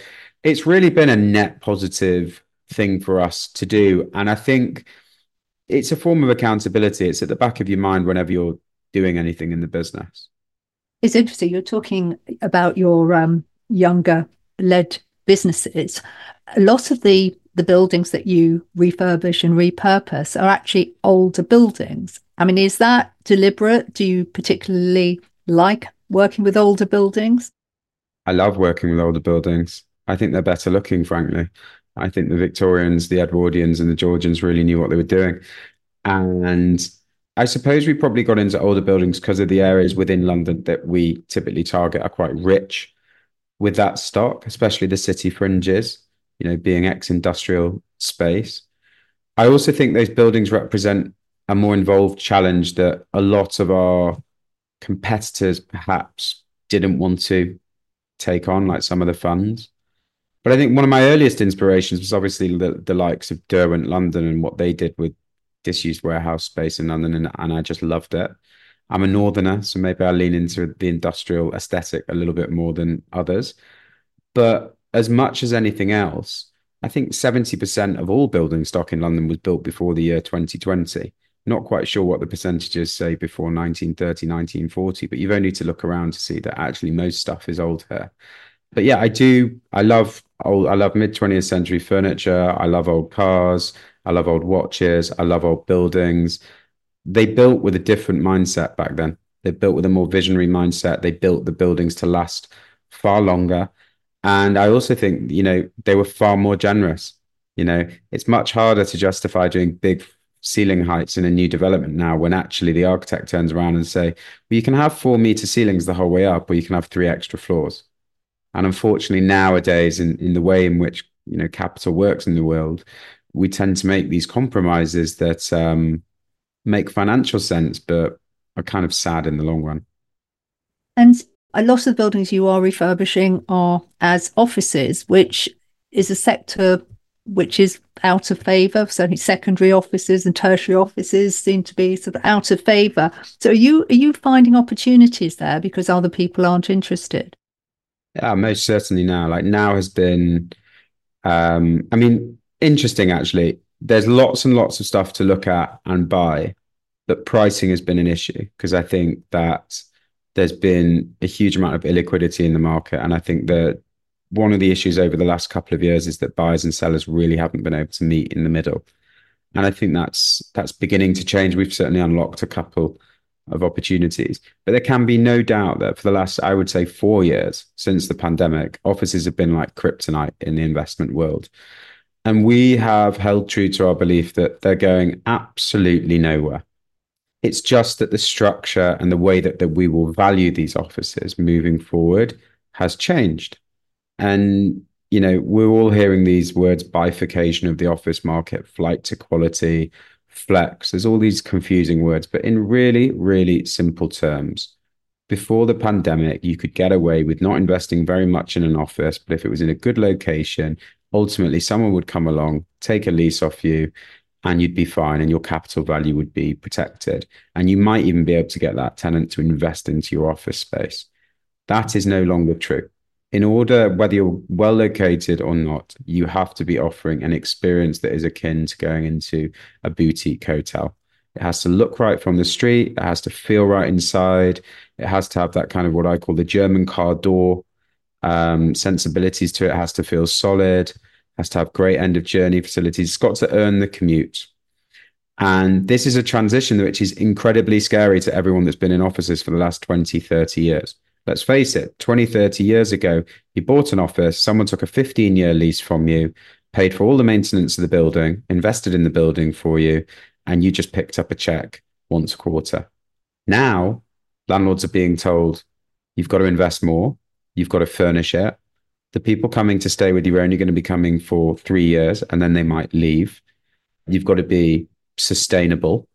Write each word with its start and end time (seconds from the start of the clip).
it's 0.43 0.67
really 0.67 0.91
been 0.91 1.09
a 1.09 1.15
net 1.15 1.61
positive 1.61 2.43
thing 2.71 2.99
for 2.99 3.21
us 3.21 3.47
to 3.53 3.65
do. 3.65 4.11
And 4.13 4.29
I 4.29 4.35
think 4.35 4.87
it's 5.69 5.93
a 5.93 5.97
form 5.97 6.25
of 6.25 6.31
accountability. 6.31 7.09
It's 7.09 7.23
at 7.23 7.29
the 7.29 7.37
back 7.37 7.61
of 7.61 7.69
your 7.69 7.79
mind 7.79 8.07
whenever 8.07 8.33
you're 8.33 8.59
doing 8.93 9.19
anything 9.19 9.53
in 9.53 9.61
the 9.61 9.69
business. 9.69 10.29
It's 11.01 11.15
interesting. 11.15 11.51
You're 11.51 11.63
talking 11.63 12.19
about 12.41 12.77
your 12.77 13.15
um, 13.15 13.45
younger 13.69 14.29
led 14.59 14.99
businesses. 15.27 16.03
A 16.57 16.61
lot 16.61 16.91
of 16.91 17.03
the 17.03 17.39
the 17.55 17.63
buildings 17.63 18.11
that 18.11 18.27
you 18.27 18.67
refurbish 18.77 19.45
and 19.45 19.55
repurpose 19.55 20.41
are 20.41 20.49
actually 20.49 20.95
older 21.05 21.45
buildings. 21.45 22.19
I 22.37 22.47
mean, 22.47 22.59
is 22.59 22.79
that 22.79 23.13
deliberate? 23.23 23.95
Do 23.95 24.05
you 24.05 24.25
particularly 24.25 25.21
like 25.47 25.87
working 26.09 26.45
with 26.45 26.57
older 26.57 26.87
buildings? 26.87 27.53
I 28.27 28.33
love 28.33 28.57
working 28.57 28.91
with 28.91 29.01
older 29.01 29.21
buildings. 29.21 29.85
I 30.07 30.17
think 30.17 30.33
they're 30.33 30.43
better 30.43 30.71
looking, 30.71 31.05
frankly. 31.05 31.49
I 31.97 32.09
think 32.09 32.29
the 32.29 32.37
Victorians, 32.37 33.09
the 33.09 33.19
Edwardians, 33.19 33.81
and 33.81 33.89
the 33.89 33.95
Georgians 33.95 34.43
really 34.43 34.65
knew 34.65 34.81
what 34.81 34.91
they 34.91 34.97
were 34.97 35.03
doing. 35.03 35.41
And 36.05 36.89
I 37.37 37.45
suppose 37.45 37.87
we 37.87 37.95
probably 37.95 38.23
got 38.23 38.39
into 38.39 38.61
older 38.61 38.81
buildings 38.81 39.21
because 39.21 39.41
of 39.41 39.49
the 39.49 39.61
areas 39.61 39.95
within 39.95 40.27
London 40.27 40.65
that 40.65 40.87
we 40.87 41.23
typically 41.29 41.65
target 41.65 42.03
are 42.03 42.09
quite 42.09 42.35
rich 42.35 42.95
with 43.59 43.77
that 43.77 43.99
stock, 43.99 44.47
especially 44.47 44.87
the 44.87 44.97
city 44.97 45.31
fringes, 45.31 45.99
you 46.39 46.49
know, 46.49 46.57
being 46.57 46.87
ex 46.87 47.11
industrial 47.11 47.83
space. 47.99 48.63
I 49.37 49.47
also 49.47 49.73
think 49.73 49.95
those 49.95 50.11
buildings 50.11 50.51
represent 50.51 51.15
a 51.49 51.55
more 51.55 51.75
involved 51.75 52.19
challenge 52.19 52.75
that 52.75 53.05
a 53.13 53.21
lot 53.21 53.61
of 53.61 53.71
our 53.71 54.17
competitors 54.83 55.61
perhaps 55.61 56.43
didn't 56.69 56.99
want 56.99 57.23
to 57.23 57.59
take 58.19 58.49
on, 58.49 58.67
like 58.67 58.83
some 58.83 59.01
of 59.01 59.07
the 59.07 59.15
funds. 59.15 59.71
But 60.43 60.53
I 60.53 60.57
think 60.57 60.75
one 60.75 60.85
of 60.85 60.91
my 60.91 61.03
earliest 61.03 61.41
inspirations 61.41 62.01
was 62.01 62.13
obviously 62.13 62.57
the, 62.59 62.73
the 62.85 62.95
likes 62.95 63.31
of 63.31 63.47
Derwent 63.47 63.87
London 63.87 64.27
and 64.27 64.43
what 64.43 64.59
they 64.59 64.73
did 64.73 64.95
with 64.99 65.15
disused 65.63 66.03
warehouse 66.03 66.45
space 66.45 66.81
in 66.81 66.89
London, 66.89 67.15
and, 67.15 67.31
and 67.39 67.53
I 67.53 67.63
just 67.63 67.81
loved 67.81 68.13
it. 68.15 68.31
I'm 68.91 69.05
a 69.05 69.07
northerner, 69.07 69.63
so 69.63 69.79
maybe 69.79 70.05
I 70.05 70.11
lean 70.11 70.35
into 70.35 70.75
the 70.79 70.89
industrial 70.89 71.55
aesthetic 71.55 72.05
a 72.09 72.15
little 72.15 72.35
bit 72.35 72.51
more 72.51 72.73
than 72.73 73.05
others. 73.13 73.55
But 74.35 74.77
as 74.93 75.09
much 75.09 75.45
as 75.45 75.53
anything 75.53 75.93
else, 75.93 76.51
I 76.83 76.89
think 76.89 77.13
70% 77.13 78.01
of 78.01 78.11
all 78.11 78.27
building 78.27 78.65
stock 78.65 78.93
in 78.93 79.01
London 79.01 79.29
was 79.29 79.39
built 79.39 79.63
before 79.63 79.95
the 79.95 80.03
year 80.03 80.21
2020. 80.21 81.15
Not 81.45 81.65
quite 81.65 81.89
sure 81.89 82.05
what 82.05 82.21
the 82.21 82.27
percentages 82.27 82.93
say 82.95 83.17
before 83.17 83.47
1930, 83.47 84.27
1940, 84.27 85.07
but 85.09 85.19
you've 85.19 85.33
only 85.33 85.51
to 85.53 85.65
look 85.65 85.85
around 85.85 86.13
to 86.13 86.21
see 86.21 86.39
that 86.41 86.59
actually 86.59 86.93
most 86.93 87.21
stuff 87.21 87.49
is 87.49 87.59
old 87.59 87.85
here. 87.89 88.13
But 88.73 88.85
yeah, 88.85 88.99
I 88.99 89.09
do. 89.09 89.61
I 89.73 89.83
love 89.83 90.23
old. 90.45 90.67
I 90.69 90.75
love 90.75 90.95
mid 90.95 91.15
20th 91.15 91.45
century 91.45 91.79
furniture. 91.79 92.55
I 92.57 92.67
love 92.67 92.89
old 92.89 93.11
cars. 93.11 93.73
I 94.05 94.13
love 94.13 94.29
old 94.29 94.45
watches. 94.45 95.13
I 95.19 95.23
love 95.23 95.45
old 95.45 95.67
buildings. 95.67 96.41
They 97.05 97.27
built 97.27 97.61
with 97.63 97.75
a 97.75 97.79
different 97.81 98.23
mindset 98.23 98.77
back 98.77 98.97
then. 98.97 99.19
They 99.43 99.51
built 99.51 99.75
with 99.75 99.85
a 99.85 99.89
more 99.89 100.07
visionary 100.07 100.47
mindset. 100.47 101.03
They 101.03 101.11
built 101.11 101.45
the 101.45 101.53
buildings 101.53 101.97
to 101.97 102.07
last 102.07 102.53
far 102.91 103.21
longer. 103.21 103.71
And 104.25 104.57
I 104.57 104.69
also 104.69 104.95
think, 104.95 105.31
you 105.31 105.43
know, 105.43 105.69
they 105.85 105.97
were 105.97 106.05
far 106.05 106.37
more 106.37 106.57
generous. 106.57 107.15
You 107.57 107.65
know, 107.65 107.89
it's 108.13 108.29
much 108.29 108.53
harder 108.53 108.85
to 108.85 108.97
justify 108.97 109.49
doing 109.49 109.75
big 109.75 110.05
ceiling 110.43 110.85
heights 110.85 111.17
in 111.17 111.25
a 111.25 111.31
new 111.31 111.49
development 111.49 111.95
now 111.95 112.17
when 112.17 112.33
actually 112.33 112.73
the 112.73 112.85
architect 112.85 113.29
turns 113.29 113.53
around 113.53 113.77
and 113.77 113.87
say, 113.87 114.07
well, 114.07 114.15
you 114.51 114.63
can 114.63 114.75
have 114.75 114.99
four 114.99 115.17
meter 115.17 115.47
ceilings 115.47 115.87
the 115.87 115.95
whole 115.95 116.11
way 116.11 116.27
up, 116.27 116.51
or 116.51 116.55
you 116.55 116.63
can 116.63 116.75
have 116.75 116.87
three 116.87 117.09
extra 117.09 117.39
floors. 117.39 117.85
And 118.53 118.67
unfortunately, 118.67 119.27
nowadays, 119.27 120.01
in, 120.01 120.19
in 120.19 120.35
the 120.35 120.43
way 120.43 120.67
in 120.67 120.79
which 120.79 121.05
you 121.25 121.39
know 121.39 121.49
capital 121.49 121.95
works 121.95 122.27
in 122.27 122.35
the 122.35 122.45
world, 122.45 122.85
we 123.33 123.49
tend 123.49 123.77
to 123.79 123.87
make 123.87 124.09
these 124.09 124.27
compromises 124.27 125.17
that 125.17 125.51
um, 125.53 126.03
make 126.65 126.91
financial 126.91 127.41
sense, 127.41 127.79
but 127.79 128.19
are 128.57 128.63
kind 128.63 128.85
of 128.85 128.93
sad 128.93 129.27
in 129.27 129.39
the 129.39 129.45
long 129.45 129.63
run. 129.63 129.87
And 130.97 131.15
a 131.55 131.63
lot 131.63 131.79
of 131.79 131.85
the 131.85 131.95
buildings 131.95 132.33
you 132.33 132.47
are 132.47 132.61
refurbishing 132.61 133.45
are 133.49 133.83
as 134.01 134.33
offices, 134.37 135.09
which 135.09 135.49
is 135.93 136.11
a 136.11 136.15
sector 136.15 136.83
which 137.25 137.61
is 137.61 137.81
out 138.03 138.31
of 138.31 138.39
favour. 138.41 138.87
Certainly, 138.87 139.17
secondary 139.19 139.73
offices 139.73 140.27
and 140.27 140.35
tertiary 140.35 140.77
offices 140.77 141.39
seem 141.39 141.63
to 141.65 141.75
be 141.75 141.97
sort 141.97 142.17
of 142.17 142.25
out 142.25 142.51
of 142.51 142.61
favour. 142.61 143.11
So, 143.41 143.51
are 143.51 143.55
you 143.55 143.87
are 143.91 143.95
you 143.95 144.13
finding 144.13 144.57
opportunities 144.57 145.37
there 145.37 145.61
because 145.61 145.89
other 145.89 146.09
people 146.09 146.47
aren't 146.47 146.71
interested? 146.71 147.37
Yeah, 148.15 148.35
most 148.35 148.67
certainly 148.67 149.05
now. 149.05 149.29
Like 149.29 149.45
now 149.45 149.75
has 149.75 149.89
been, 149.89 150.53
um, 151.25 151.89
I 151.93 151.97
mean, 151.97 152.39
interesting 152.61 153.11
actually. 153.11 153.61
There's 153.81 154.07
lots 154.07 154.45
and 154.45 154.55
lots 154.55 154.79
of 154.79 154.87
stuff 154.87 155.13
to 155.15 155.25
look 155.25 155.47
at 155.47 155.81
and 155.87 156.09
buy, 156.09 156.55
but 157.09 157.27
pricing 157.27 157.71
has 157.71 157.81
been 157.81 157.99
an 157.99 158.07
issue 158.07 158.47
because 158.57 158.75
I 158.75 158.83
think 158.83 159.21
that 159.33 159.81
there's 160.35 160.53
been 160.53 161.17
a 161.21 161.27
huge 161.27 161.57
amount 161.57 161.75
of 161.75 161.83
illiquidity 161.83 162.45
in 162.45 162.53
the 162.53 162.59
market, 162.59 163.01
and 163.03 163.13
I 163.13 163.19
think 163.19 163.49
that 163.49 163.83
one 164.33 164.53
of 164.53 164.61
the 164.61 164.71
issues 164.71 164.99
over 164.99 165.17
the 165.17 165.25
last 165.25 165.51
couple 165.51 165.75
of 165.75 165.83
years 165.83 166.07
is 166.07 166.19
that 166.19 166.37
buyers 166.37 166.65
and 166.65 166.75
sellers 166.75 167.07
really 167.07 167.37
haven't 167.37 167.63
been 167.63 167.75
able 167.75 167.93
to 167.93 168.05
meet 168.05 168.33
in 168.33 168.45
the 168.45 168.51
middle. 168.51 168.85
And 169.55 169.67
I 169.67 169.71
think 169.71 169.93
that's 169.93 170.43
that's 170.55 170.73
beginning 170.73 171.15
to 171.15 171.25
change. 171.25 171.55
We've 171.55 171.73
certainly 171.73 172.01
unlocked 172.01 172.43
a 172.43 172.47
couple 172.47 172.99
of 173.51 173.63
opportunities. 173.63 174.41
But 174.65 174.73
there 174.73 174.81
can 174.81 175.05
be 175.05 175.19
no 175.19 175.43
doubt 175.43 175.81
that 175.81 175.99
for 175.99 176.05
the 176.05 176.13
last, 176.13 176.41
I 176.43 176.55
would 176.55 176.71
say, 176.71 176.85
four 176.85 177.25
years 177.25 177.67
since 177.77 178.09
the 178.09 178.15
pandemic, 178.15 178.79
offices 178.85 179.25
have 179.25 179.37
been 179.37 179.55
like 179.55 179.75
kryptonite 179.75 180.35
in 180.41 180.55
the 180.55 180.63
investment 180.63 181.13
world. 181.13 181.49
And 182.25 182.45
we 182.45 182.77
have 182.77 183.17
held 183.17 183.49
true 183.49 183.69
to 183.71 183.89
our 183.89 183.95
belief 183.95 184.35
that 184.35 184.61
they're 184.61 184.77
going 184.77 185.21
absolutely 185.27 186.19
nowhere. 186.19 186.63
It's 187.43 187.61
just 187.61 187.99
that 187.99 188.13
the 188.13 188.19
structure 188.19 188.97
and 189.01 189.11
the 189.11 189.17
way 189.17 189.41
that, 189.41 189.59
that 189.59 189.71
we 189.71 189.89
will 189.89 190.13
value 190.13 190.53
these 190.53 190.77
offices 190.77 191.39
moving 191.39 191.81
forward 191.81 192.41
has 192.75 192.95
changed. 192.95 193.59
And, 194.23 194.87
you 195.11 195.19
know, 195.19 195.41
we're 195.41 195.67
all 195.67 195.91
hearing 195.91 196.23
these 196.23 196.55
words 196.55 196.85
bifurcation 196.85 197.67
of 197.67 197.79
the 197.79 197.89
office 197.89 198.25
market, 198.25 198.69
flight 198.69 199.03
to 199.05 199.17
quality, 199.17 199.91
flex. 200.29 200.93
There's 200.93 201.05
all 201.05 201.19
these 201.19 201.43
confusing 201.43 202.03
words, 202.03 202.29
but 202.29 202.45
in 202.45 202.69
really, 202.69 203.11
really 203.11 203.65
simple 203.65 204.09
terms, 204.09 204.77
before 205.29 205.67
the 205.67 205.75
pandemic, 205.75 206.45
you 206.45 206.57
could 206.57 206.73
get 206.73 206.93
away 206.93 207.25
with 207.25 207.43
not 207.43 207.57
investing 207.57 208.07
very 208.07 208.25
much 208.25 208.57
in 208.57 208.63
an 208.63 208.77
office, 208.77 209.19
but 209.19 209.35
if 209.35 209.45
it 209.45 209.49
was 209.49 209.61
in 209.61 209.71
a 209.71 209.75
good 209.75 209.99
location, 209.99 210.79
ultimately 211.13 211.59
someone 211.59 211.93
would 211.93 212.07
come 212.07 212.29
along, 212.29 212.65
take 212.79 213.09
a 213.09 213.11
lease 213.11 213.43
off 213.43 213.65
you, 213.65 213.91
and 214.45 214.63
you'd 214.63 214.77
be 214.77 214.85
fine 214.85 215.21
and 215.21 215.31
your 215.31 215.41
capital 215.41 215.83
value 215.83 216.15
would 216.15 216.33
be 216.33 216.55
protected. 216.55 217.27
And 217.57 217.69
you 217.69 217.77
might 217.77 218.05
even 218.05 218.25
be 218.25 218.35
able 218.35 218.51
to 218.51 218.59
get 218.61 218.77
that 218.77 218.99
tenant 218.99 219.33
to 219.33 219.41
invest 219.41 219.89
into 219.89 220.15
your 220.15 220.31
office 220.31 220.59
space. 220.59 221.07
That 221.67 221.97
is 221.97 222.07
no 222.07 222.23
longer 222.23 222.55
true 222.55 222.89
in 223.33 223.43
order, 223.43 223.89
whether 223.89 224.15
you're 224.15 224.41
well 224.49 224.75
located 224.75 225.41
or 225.41 225.55
not, 225.55 225.95
you 226.05 226.27
have 226.27 226.53
to 226.55 226.65
be 226.65 226.79
offering 226.79 227.23
an 227.23 227.33
experience 227.33 228.01
that 228.01 228.13
is 228.13 228.25
akin 228.25 228.67
to 228.67 228.77
going 228.77 229.05
into 229.07 229.51
a 229.85 229.91
boutique 229.91 230.45
hotel. 230.45 230.97
It 231.35 231.41
has 231.41 231.63
to 231.63 231.71
look 231.71 231.99
right 231.99 232.21
from 232.21 232.37
the 232.37 232.45
street. 232.45 232.93
It 232.99 233.03
has 233.03 233.23
to 233.23 233.31
feel 233.31 233.65
right 233.65 233.89
inside. 233.89 234.61
It 234.99 235.07
has 235.07 235.29
to 235.31 235.41
have 235.41 235.53
that 235.53 235.71
kind 235.71 235.87
of 235.87 235.95
what 235.95 236.07
I 236.07 236.19
call 236.19 236.35
the 236.35 236.45
German 236.45 236.85
car 236.85 237.15
door 237.15 237.65
um, 238.23 238.75
sensibilities 238.75 239.51
to 239.53 239.65
it. 239.65 239.71
it. 239.71 239.77
Has 239.77 239.95
to 239.95 240.05
feel 240.05 240.27
solid. 240.27 240.91
It 240.91 240.97
has 241.39 241.49
to 241.51 241.59
have 241.59 241.73
great 241.73 241.99
end 241.99 242.19
of 242.19 242.25
journey 242.25 242.61
facilities. 242.61 243.09
It's 243.09 243.17
got 243.17 243.37
to 243.37 243.51
earn 243.55 243.79
the 243.79 243.89
commute. 243.89 244.47
And 245.39 245.89
this 245.89 246.07
is 246.07 246.17
a 246.17 246.23
transition 246.23 246.83
which 246.83 247.01
is 247.01 247.13
incredibly 247.13 247.81
scary 247.81 248.21
to 248.21 248.35
everyone 248.35 248.65
that's 248.65 248.77
been 248.77 248.93
in 248.93 249.01
offices 249.01 249.43
for 249.43 249.53
the 249.53 249.57
last 249.57 249.81
20, 249.83 250.21
30 250.21 250.61
years 250.61 250.97
let's 251.27 251.43
face 251.43 251.77
it 251.77 251.99
20 251.99 252.27
30 252.27 252.65
years 252.65 252.93
ago 252.93 253.23
you 253.55 253.63
bought 253.63 253.93
an 253.93 253.99
office 253.99 254.43
someone 254.43 254.67
took 254.67 254.83
a 254.83 254.87
15 254.87 255.37
year 255.37 255.55
lease 255.55 255.81
from 255.81 256.09
you 256.09 256.33
paid 256.73 256.95
for 256.95 257.05
all 257.05 257.17
the 257.17 257.25
maintenance 257.25 257.77
of 257.79 257.83
the 257.83 257.89
building 257.89 258.43
invested 258.49 258.95
in 258.95 259.05
the 259.05 259.11
building 259.11 259.53
for 259.53 259.79
you 259.79 260.05
and 260.47 260.65
you 260.65 260.71
just 260.71 260.93
picked 260.93 261.19
up 261.19 261.31
a 261.31 261.35
check 261.35 261.83
once 262.11 262.35
a 262.35 262.37
quarter. 262.37 262.91
Now 263.47 264.03
landlords 264.49 264.85
are 264.85 264.89
being 264.89 265.17
told 265.17 265.65
you've 266.17 266.29
got 266.29 266.39
to 266.39 266.45
invest 266.45 266.83
more 266.83 267.17
you've 267.55 267.69
got 267.69 267.81
to 267.81 267.87
furnish 267.87 268.35
it. 268.35 268.57
The 269.13 269.21
people 269.21 269.51
coming 269.51 269.79
to 269.81 269.91
stay 269.91 270.13
with 270.13 270.27
you 270.27 270.37
are 270.37 270.41
only 270.41 270.57
going 270.57 270.69
to 270.69 270.73
be 270.73 270.83
coming 270.83 271.21
for 271.21 271.57
three 271.57 271.85
years 271.85 272.23
and 272.23 272.41
then 272.41 272.55
they 272.55 272.63
might 272.63 272.95
leave. 272.95 273.43
You've 274.07 274.25
got 274.25 274.35
to 274.35 274.43
be 274.43 274.89
sustainable 275.19 276.09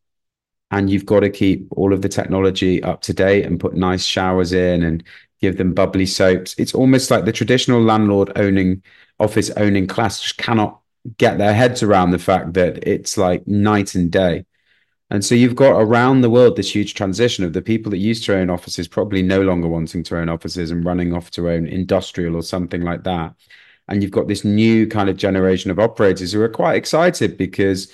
and 0.72 0.90
you've 0.90 1.06
got 1.06 1.22
to 1.22 1.30
keep 1.30 1.68
all 1.72 1.94
of 1.94 2.02
the 2.02 2.10
technology 2.10 2.84
up 2.84 3.02
to 3.02 3.14
date 3.14 3.46
and 3.46 3.60
put 3.60 3.74
nice 3.74 4.04
showers 4.04 4.54
in 4.54 4.84
and 4.84 5.04
give 5.40 5.58
them 5.58 5.74
bubbly 5.74 6.06
soaps. 6.06 6.56
It's 6.58 6.74
almost 6.74 7.12
like 7.12 7.26
the 7.26 7.32
traditional 7.32 7.82
landlord 7.82 8.32
owning 8.36 8.84
office 9.20 9.50
owning 9.52 9.88
class 9.88 10.22
just 10.22 10.38
cannot 10.38 10.80
get 11.18 11.38
their 11.38 11.54
heads 11.54 11.84
around 11.84 12.12
the 12.12 12.20
fact 12.20 12.54
that 12.54 12.86
it's 12.88 13.18
like 13.18 13.48
night 13.48 13.96
and 13.96 14.12
day. 14.12 14.46
And 15.10 15.24
so 15.24 15.36
you've 15.36 15.56
got 15.56 15.82
around 15.82 16.20
the 16.20 16.30
world 16.30 16.58
this 16.58 16.76
huge 16.76 16.94
transition 16.94 17.46
of 17.46 17.54
the 17.54 17.62
people 17.62 17.90
that 17.92 17.98
used 17.98 18.26
to 18.26 18.36
own 18.36 18.50
offices 18.50 18.90
probably 18.90 19.22
no 19.22 19.42
longer 19.42 19.68
wanting 19.68 20.04
to 20.04 20.18
own 20.18 20.28
offices 20.28 20.70
and 20.70 20.84
running 20.84 21.14
off 21.14 21.32
to 21.32 21.50
own 21.50 21.66
industrial 21.66 22.36
or 22.36 22.44
something 22.44 22.82
like 22.82 23.04
that. 23.06 23.34
And 23.88 24.04
you've 24.04 24.12
got 24.12 24.28
this 24.28 24.44
new 24.44 24.86
kind 24.86 25.10
of 25.10 25.16
generation 25.16 25.72
of 25.72 25.80
operators 25.80 26.34
who 26.34 26.42
are 26.42 26.50
quite 26.50 26.76
excited 26.76 27.38
because 27.38 27.94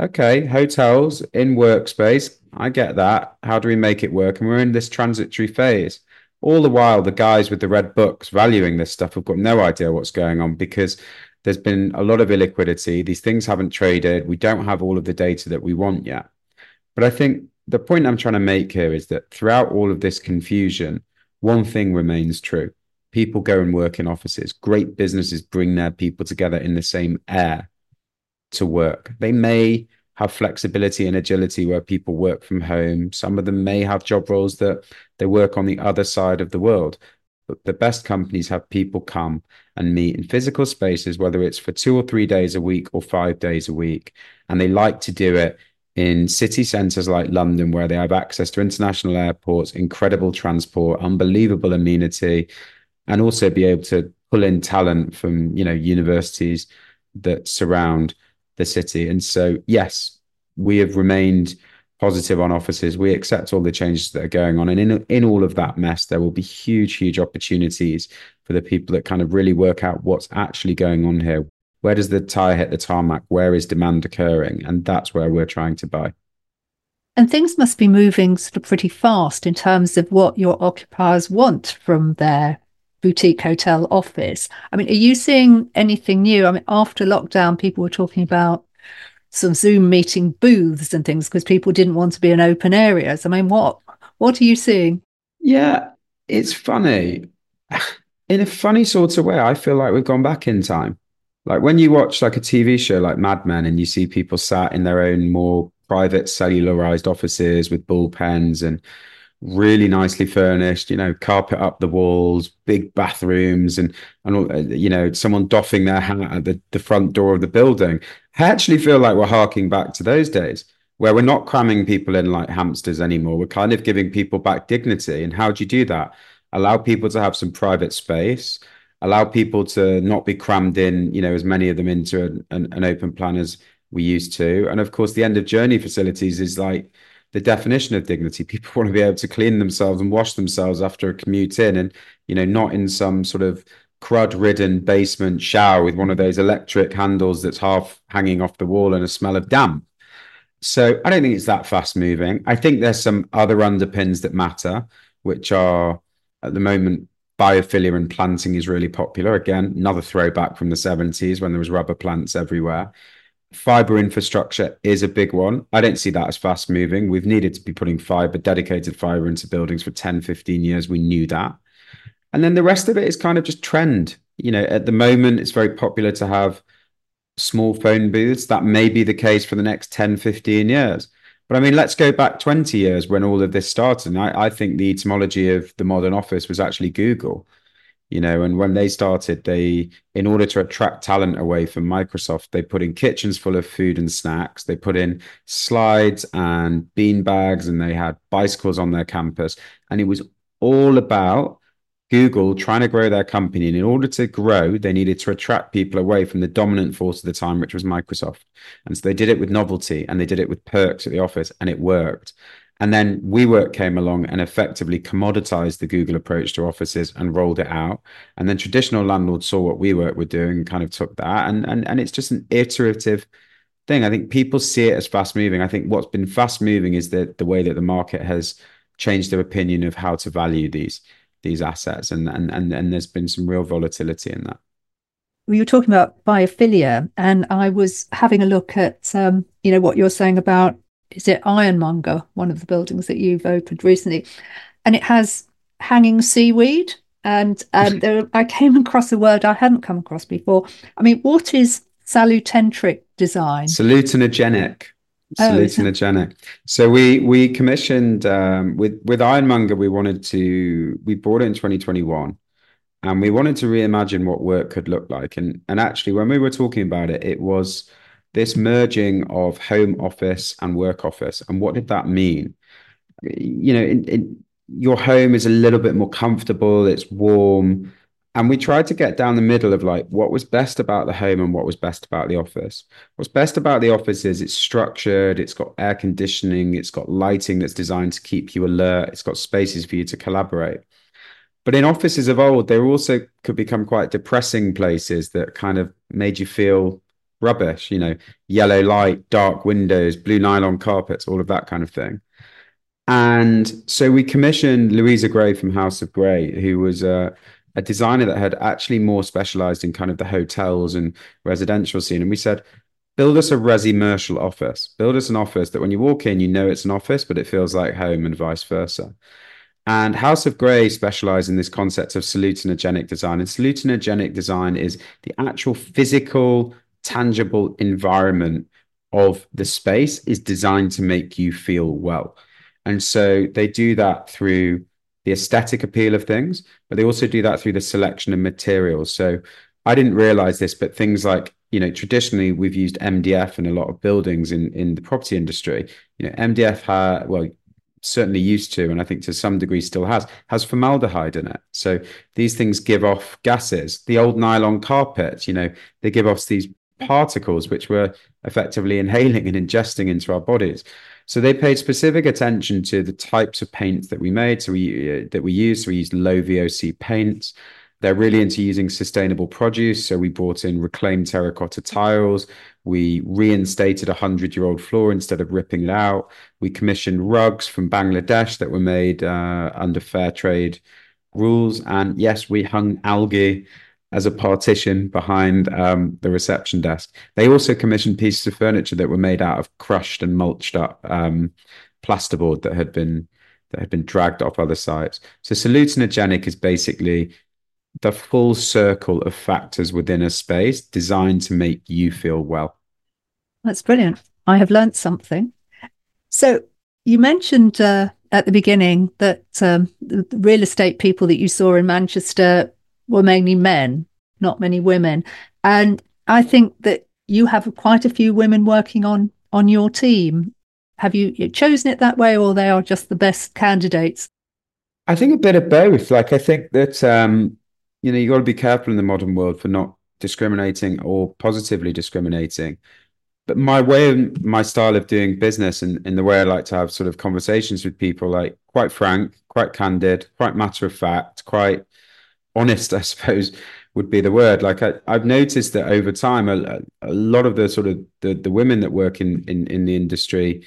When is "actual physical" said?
325.40-326.74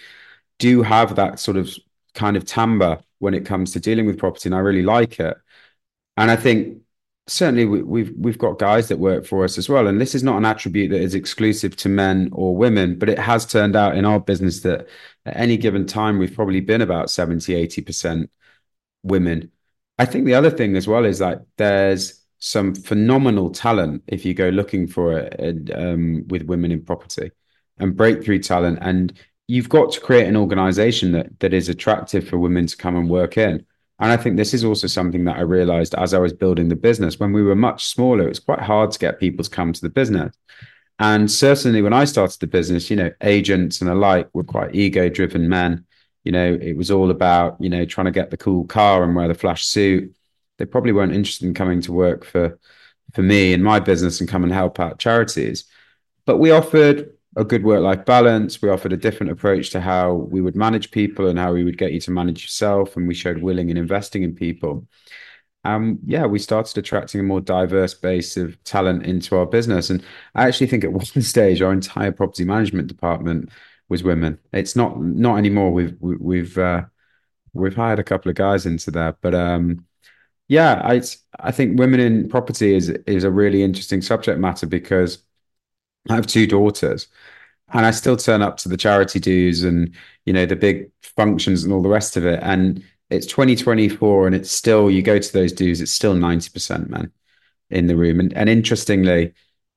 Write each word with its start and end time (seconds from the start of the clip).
do 0.60 0.84
have 0.84 1.16
that 1.16 1.40
sort 1.40 1.58
of 1.58 1.74
kind 2.14 2.38
of 2.38 2.46
timbre 2.46 3.00
when 3.20 3.34
it 3.34 3.46
comes 3.46 3.74
to 3.74 3.80
dealing 3.80 4.06
with 4.06 4.20
property, 4.20 4.48
and 4.50 4.56
I 4.56 4.60
really 4.60 4.84
like 4.84 5.20
it. 5.20 5.38
And 6.18 6.32
I 6.32 6.36
think 6.36 6.82
certainly 7.28 7.66
we, 7.66 7.82
we've 7.82 8.14
we've 8.18 8.38
got 8.38 8.60
guys 8.60 8.88
that 8.90 9.00
work 9.00 9.26
for 9.26 9.44
us 9.44 9.58
as 9.58 9.70
well, 9.70 9.88
and 9.88 10.00
this 10.00 10.16
is 10.16 10.24
not 10.24 10.38
an 10.38 10.46
attribute 10.46 10.92
that 10.92 11.02
is 11.02 11.16
exclusive 11.16 11.76
to 11.78 11.90
men 11.90 12.30
or 12.32 12.56
women, 12.56 12.98
but 13.00 13.10
it 13.10 13.20
has 13.20 13.46
turned 13.46 13.76
out 13.76 13.98
in 13.98 14.06
our 14.06 14.20
business 14.20 14.62
that 14.62 14.88
at 15.26 15.36
any 15.36 15.58
given 15.58 15.86
time 15.88 16.20
we've 16.20 16.36
probably 16.36 16.62
been 16.62 16.82
about 16.82 17.10
70 17.10 17.54
80 17.54 17.82
percent 17.82 18.32
women 19.04 19.52
I 19.98 20.06
think 20.06 20.26
the 20.26 20.34
other 20.34 20.50
thing 20.50 20.76
as 20.76 20.88
well 20.88 21.06
is 21.06 21.20
that 21.20 21.46
there's 21.58 22.22
some 22.40 22.76
phenomenal 22.76 23.50
talent 23.50 24.04
if 24.08 24.26
you 24.26 24.34
go 24.34 24.50
looking 24.50 24.88
for 24.88 25.18
it 25.18 25.72
um, 25.74 26.28
with 26.28 26.44
women 26.44 26.72
in 26.72 26.84
property 26.84 27.32
and 27.78 27.96
breakthrough 27.96 28.40
talent. 28.40 28.80
And 28.82 29.14
you've 29.48 29.70
got 29.70 29.92
to 29.94 30.02
create 30.02 30.28
an 30.28 30.36
organization 30.36 31.12
that 31.14 31.40
that 31.40 31.54
is 31.54 31.70
attractive 31.70 32.28
for 32.28 32.38
women 32.38 32.68
to 32.68 32.78
come 32.78 32.96
and 32.96 33.10
work 33.10 33.38
in. 33.38 33.66
And 34.00 34.12
I 34.12 34.18
think 34.18 34.36
this 34.36 34.54
is 34.54 34.66
also 34.66 34.88
something 34.88 35.24
that 35.26 35.38
I 35.38 35.42
realized 35.42 35.96
as 35.96 36.14
I 36.14 36.20
was 36.20 36.34
building 36.34 36.68
the 36.68 36.76
business. 36.76 37.20
When 37.20 37.32
we 37.32 37.42
were 37.42 37.56
much 37.56 37.86
smaller, 37.86 38.26
it 38.26 38.30
was 38.30 38.40
quite 38.40 38.60
hard 38.60 38.92
to 38.92 39.00
get 39.00 39.22
people 39.22 39.44
to 39.44 39.50
come 39.50 39.72
to 39.72 39.82
the 39.82 39.90
business. 39.90 40.36
And 41.00 41.32
certainly 41.32 41.82
when 41.82 41.94
I 41.94 42.04
started 42.06 42.40
the 42.40 42.48
business, 42.48 42.90
you 42.90 42.98
know, 42.98 43.12
agents 43.22 43.82
and 43.82 43.90
alike 43.90 44.30
were 44.34 44.44
quite 44.44 44.76
ego 44.76 45.08
driven 45.08 45.48
men 45.48 45.86
you 46.26 46.32
know, 46.32 46.58
it 46.60 46.76
was 46.76 46.92
all 46.92 47.12
about, 47.12 47.56
you 47.62 47.70
know, 47.70 47.86
trying 47.86 48.06
to 48.06 48.12
get 48.12 48.32
the 48.32 48.38
cool 48.38 48.66
car 48.66 49.04
and 49.04 49.16
wear 49.16 49.28
the 49.30 49.34
flash 49.36 49.66
suit. 49.66 50.14
They 50.58 50.66
probably 50.66 50.92
weren't 50.92 51.14
interested 51.14 51.48
in 51.48 51.54
coming 51.54 51.82
to 51.82 51.94
work 51.94 52.26
for 52.26 52.60
for 53.14 53.22
me 53.22 53.54
and 53.54 53.64
my 53.64 53.80
business 53.80 54.20
and 54.20 54.28
come 54.28 54.44
and 54.44 54.52
help 54.52 54.80
out 54.80 55.00
charities. 55.00 55.66
But 56.26 56.38
we 56.38 56.52
offered 56.52 57.14
a 57.38 57.46
good 57.46 57.64
work-life 57.64 58.06
balance. 58.06 58.62
We 58.62 58.70
offered 58.70 58.94
a 58.94 58.98
different 58.98 59.32
approach 59.32 59.70
to 59.72 59.82
how 59.82 60.14
we 60.14 60.42
would 60.42 60.56
manage 60.56 60.92
people 60.92 61.28
and 61.28 61.38
how 61.38 61.54
we 61.54 61.64
would 61.64 61.78
get 61.78 61.94
you 61.94 62.02
to 62.02 62.12
manage 62.12 62.42
yourself. 62.42 62.98
And 62.98 63.08
we 63.08 63.14
showed 63.14 63.42
willing 63.42 63.70
and 63.70 63.78
investing 63.78 64.24
in 64.24 64.34
people. 64.34 64.88
Um, 65.64 66.00
yeah, 66.06 66.26
we 66.26 66.40
started 66.40 66.78
attracting 66.78 67.20
a 67.20 67.24
more 67.24 67.42
diverse 67.42 67.94
base 67.94 68.38
of 68.38 68.62
talent 68.64 69.06
into 69.06 69.36
our 69.36 69.46
business. 69.46 69.90
And 69.90 70.04
I 70.34 70.48
actually 70.48 70.68
think 70.68 70.84
at 70.84 70.94
one 70.94 71.06
stage, 71.22 71.62
our 71.62 71.74
entire 71.74 72.12
property 72.12 72.46
management 72.46 72.88
department 72.88 73.50
was 73.90 74.04
women. 74.04 74.40
It's 74.54 74.76
not 74.76 75.00
not 75.00 75.38
anymore. 75.38 75.72
We've 75.72 75.96
we've 76.00 76.58
uh, 76.58 76.86
we've 77.54 77.76
hired 77.76 78.00
a 78.00 78.04
couple 78.04 78.30
of 78.30 78.36
guys 78.36 78.66
into 78.66 78.92
that, 78.92 79.18
but 79.22 79.36
um, 79.36 79.86
yeah, 80.48 80.82
I 80.84 81.02
I 81.40 81.52
think 81.52 81.80
women 81.80 82.00
in 82.00 82.30
property 82.30 82.76
is 82.76 82.90
is 82.90 83.24
a 83.24 83.32
really 83.32 83.64
interesting 83.64 84.02
subject 84.02 84.40
matter 84.40 84.68
because 84.68 85.20
I 86.10 86.16
have 86.16 86.28
two 86.28 86.48
daughters, 86.48 87.08
and 87.74 87.86
I 87.86 87.92
still 87.92 88.18
turn 88.18 88.42
up 88.42 88.58
to 88.58 88.70
the 88.70 88.78
charity 88.78 89.20
dues 89.20 89.64
and 89.64 89.96
you 90.26 90.34
know 90.34 90.46
the 90.46 90.56
big 90.56 90.92
functions 91.02 91.64
and 91.64 91.74
all 91.74 91.82
the 91.82 91.90
rest 91.90 92.18
of 92.18 92.26
it, 92.26 92.40
and 92.44 92.84
it's 93.10 93.28
2024 93.28 94.28
and 94.28 94.36
it's 94.36 94.52
still 94.52 94.90
you 94.92 95.02
go 95.02 95.20
to 95.20 95.34
those 95.34 95.54
dues, 95.54 95.82
it's 95.82 95.92
still 95.92 96.16
90% 96.16 96.90
men 96.90 97.12
in 97.70 97.88
the 97.88 97.96
room, 97.98 98.20
and 98.20 98.34
and 98.34 98.50
interestingly, 98.50 99.34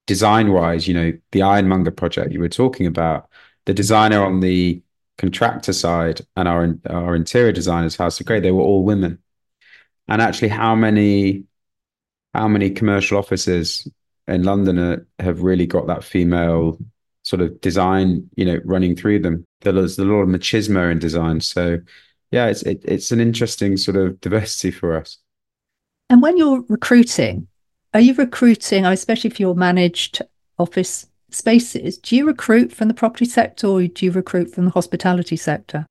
design 0.06 0.52
wise, 0.52 0.88
you 0.88 0.94
know 0.94 1.12
the 1.32 1.42
Ironmonger 1.42 1.90
project 1.92 2.32
you 2.32 2.40
were 2.40 2.48
talking 2.48 2.86
about 2.86 3.27
the 3.68 3.74
designer 3.74 4.24
on 4.24 4.40
the 4.40 4.82
contractor 5.18 5.74
side 5.74 6.22
and 6.36 6.48
our 6.48 6.74
our 6.88 7.14
interior 7.14 7.52
designers 7.52 7.96
House 7.96 8.18
of 8.18 8.24
Grey, 8.24 8.40
they 8.40 8.50
were 8.50 8.62
all 8.62 8.82
women. 8.82 9.18
And 10.08 10.22
actually, 10.22 10.48
how 10.48 10.74
many 10.74 11.44
how 12.32 12.48
many 12.48 12.70
commercial 12.70 13.18
offices 13.18 13.86
in 14.26 14.42
London 14.42 15.06
have 15.18 15.42
really 15.42 15.66
got 15.66 15.86
that 15.86 16.02
female 16.02 16.78
sort 17.24 17.42
of 17.42 17.60
design, 17.60 18.30
you 18.36 18.46
know, 18.46 18.58
running 18.64 18.96
through 18.96 19.18
them? 19.18 19.44
There's 19.60 19.98
a 19.98 20.04
lot 20.04 20.22
of 20.22 20.28
machismo 20.30 20.90
in 20.90 20.98
design. 20.98 21.42
So, 21.42 21.78
yeah, 22.30 22.46
it's 22.46 22.62
it, 22.62 22.80
it's 22.86 23.12
an 23.12 23.20
interesting 23.20 23.76
sort 23.76 23.98
of 23.98 24.18
diversity 24.22 24.70
for 24.70 24.96
us. 24.96 25.18
And 26.08 26.22
when 26.22 26.38
you're 26.38 26.64
recruiting, 26.70 27.48
are 27.92 28.00
you 28.00 28.14
recruiting, 28.14 28.86
especially 28.86 29.28
if 29.28 29.38
you're 29.38 29.54
managed 29.54 30.22
office 30.58 31.06
spaces, 31.30 31.98
do 31.98 32.16
you 32.16 32.26
recruit 32.26 32.72
from 32.72 32.88
the 32.88 32.94
property 32.94 33.24
sector 33.24 33.66
or 33.66 33.86
do 33.86 34.06
you 34.06 34.12
recruit 34.12 34.54
from 34.54 34.64
the 34.66 34.70
hospitality 34.70 35.36
sector? 35.36 35.86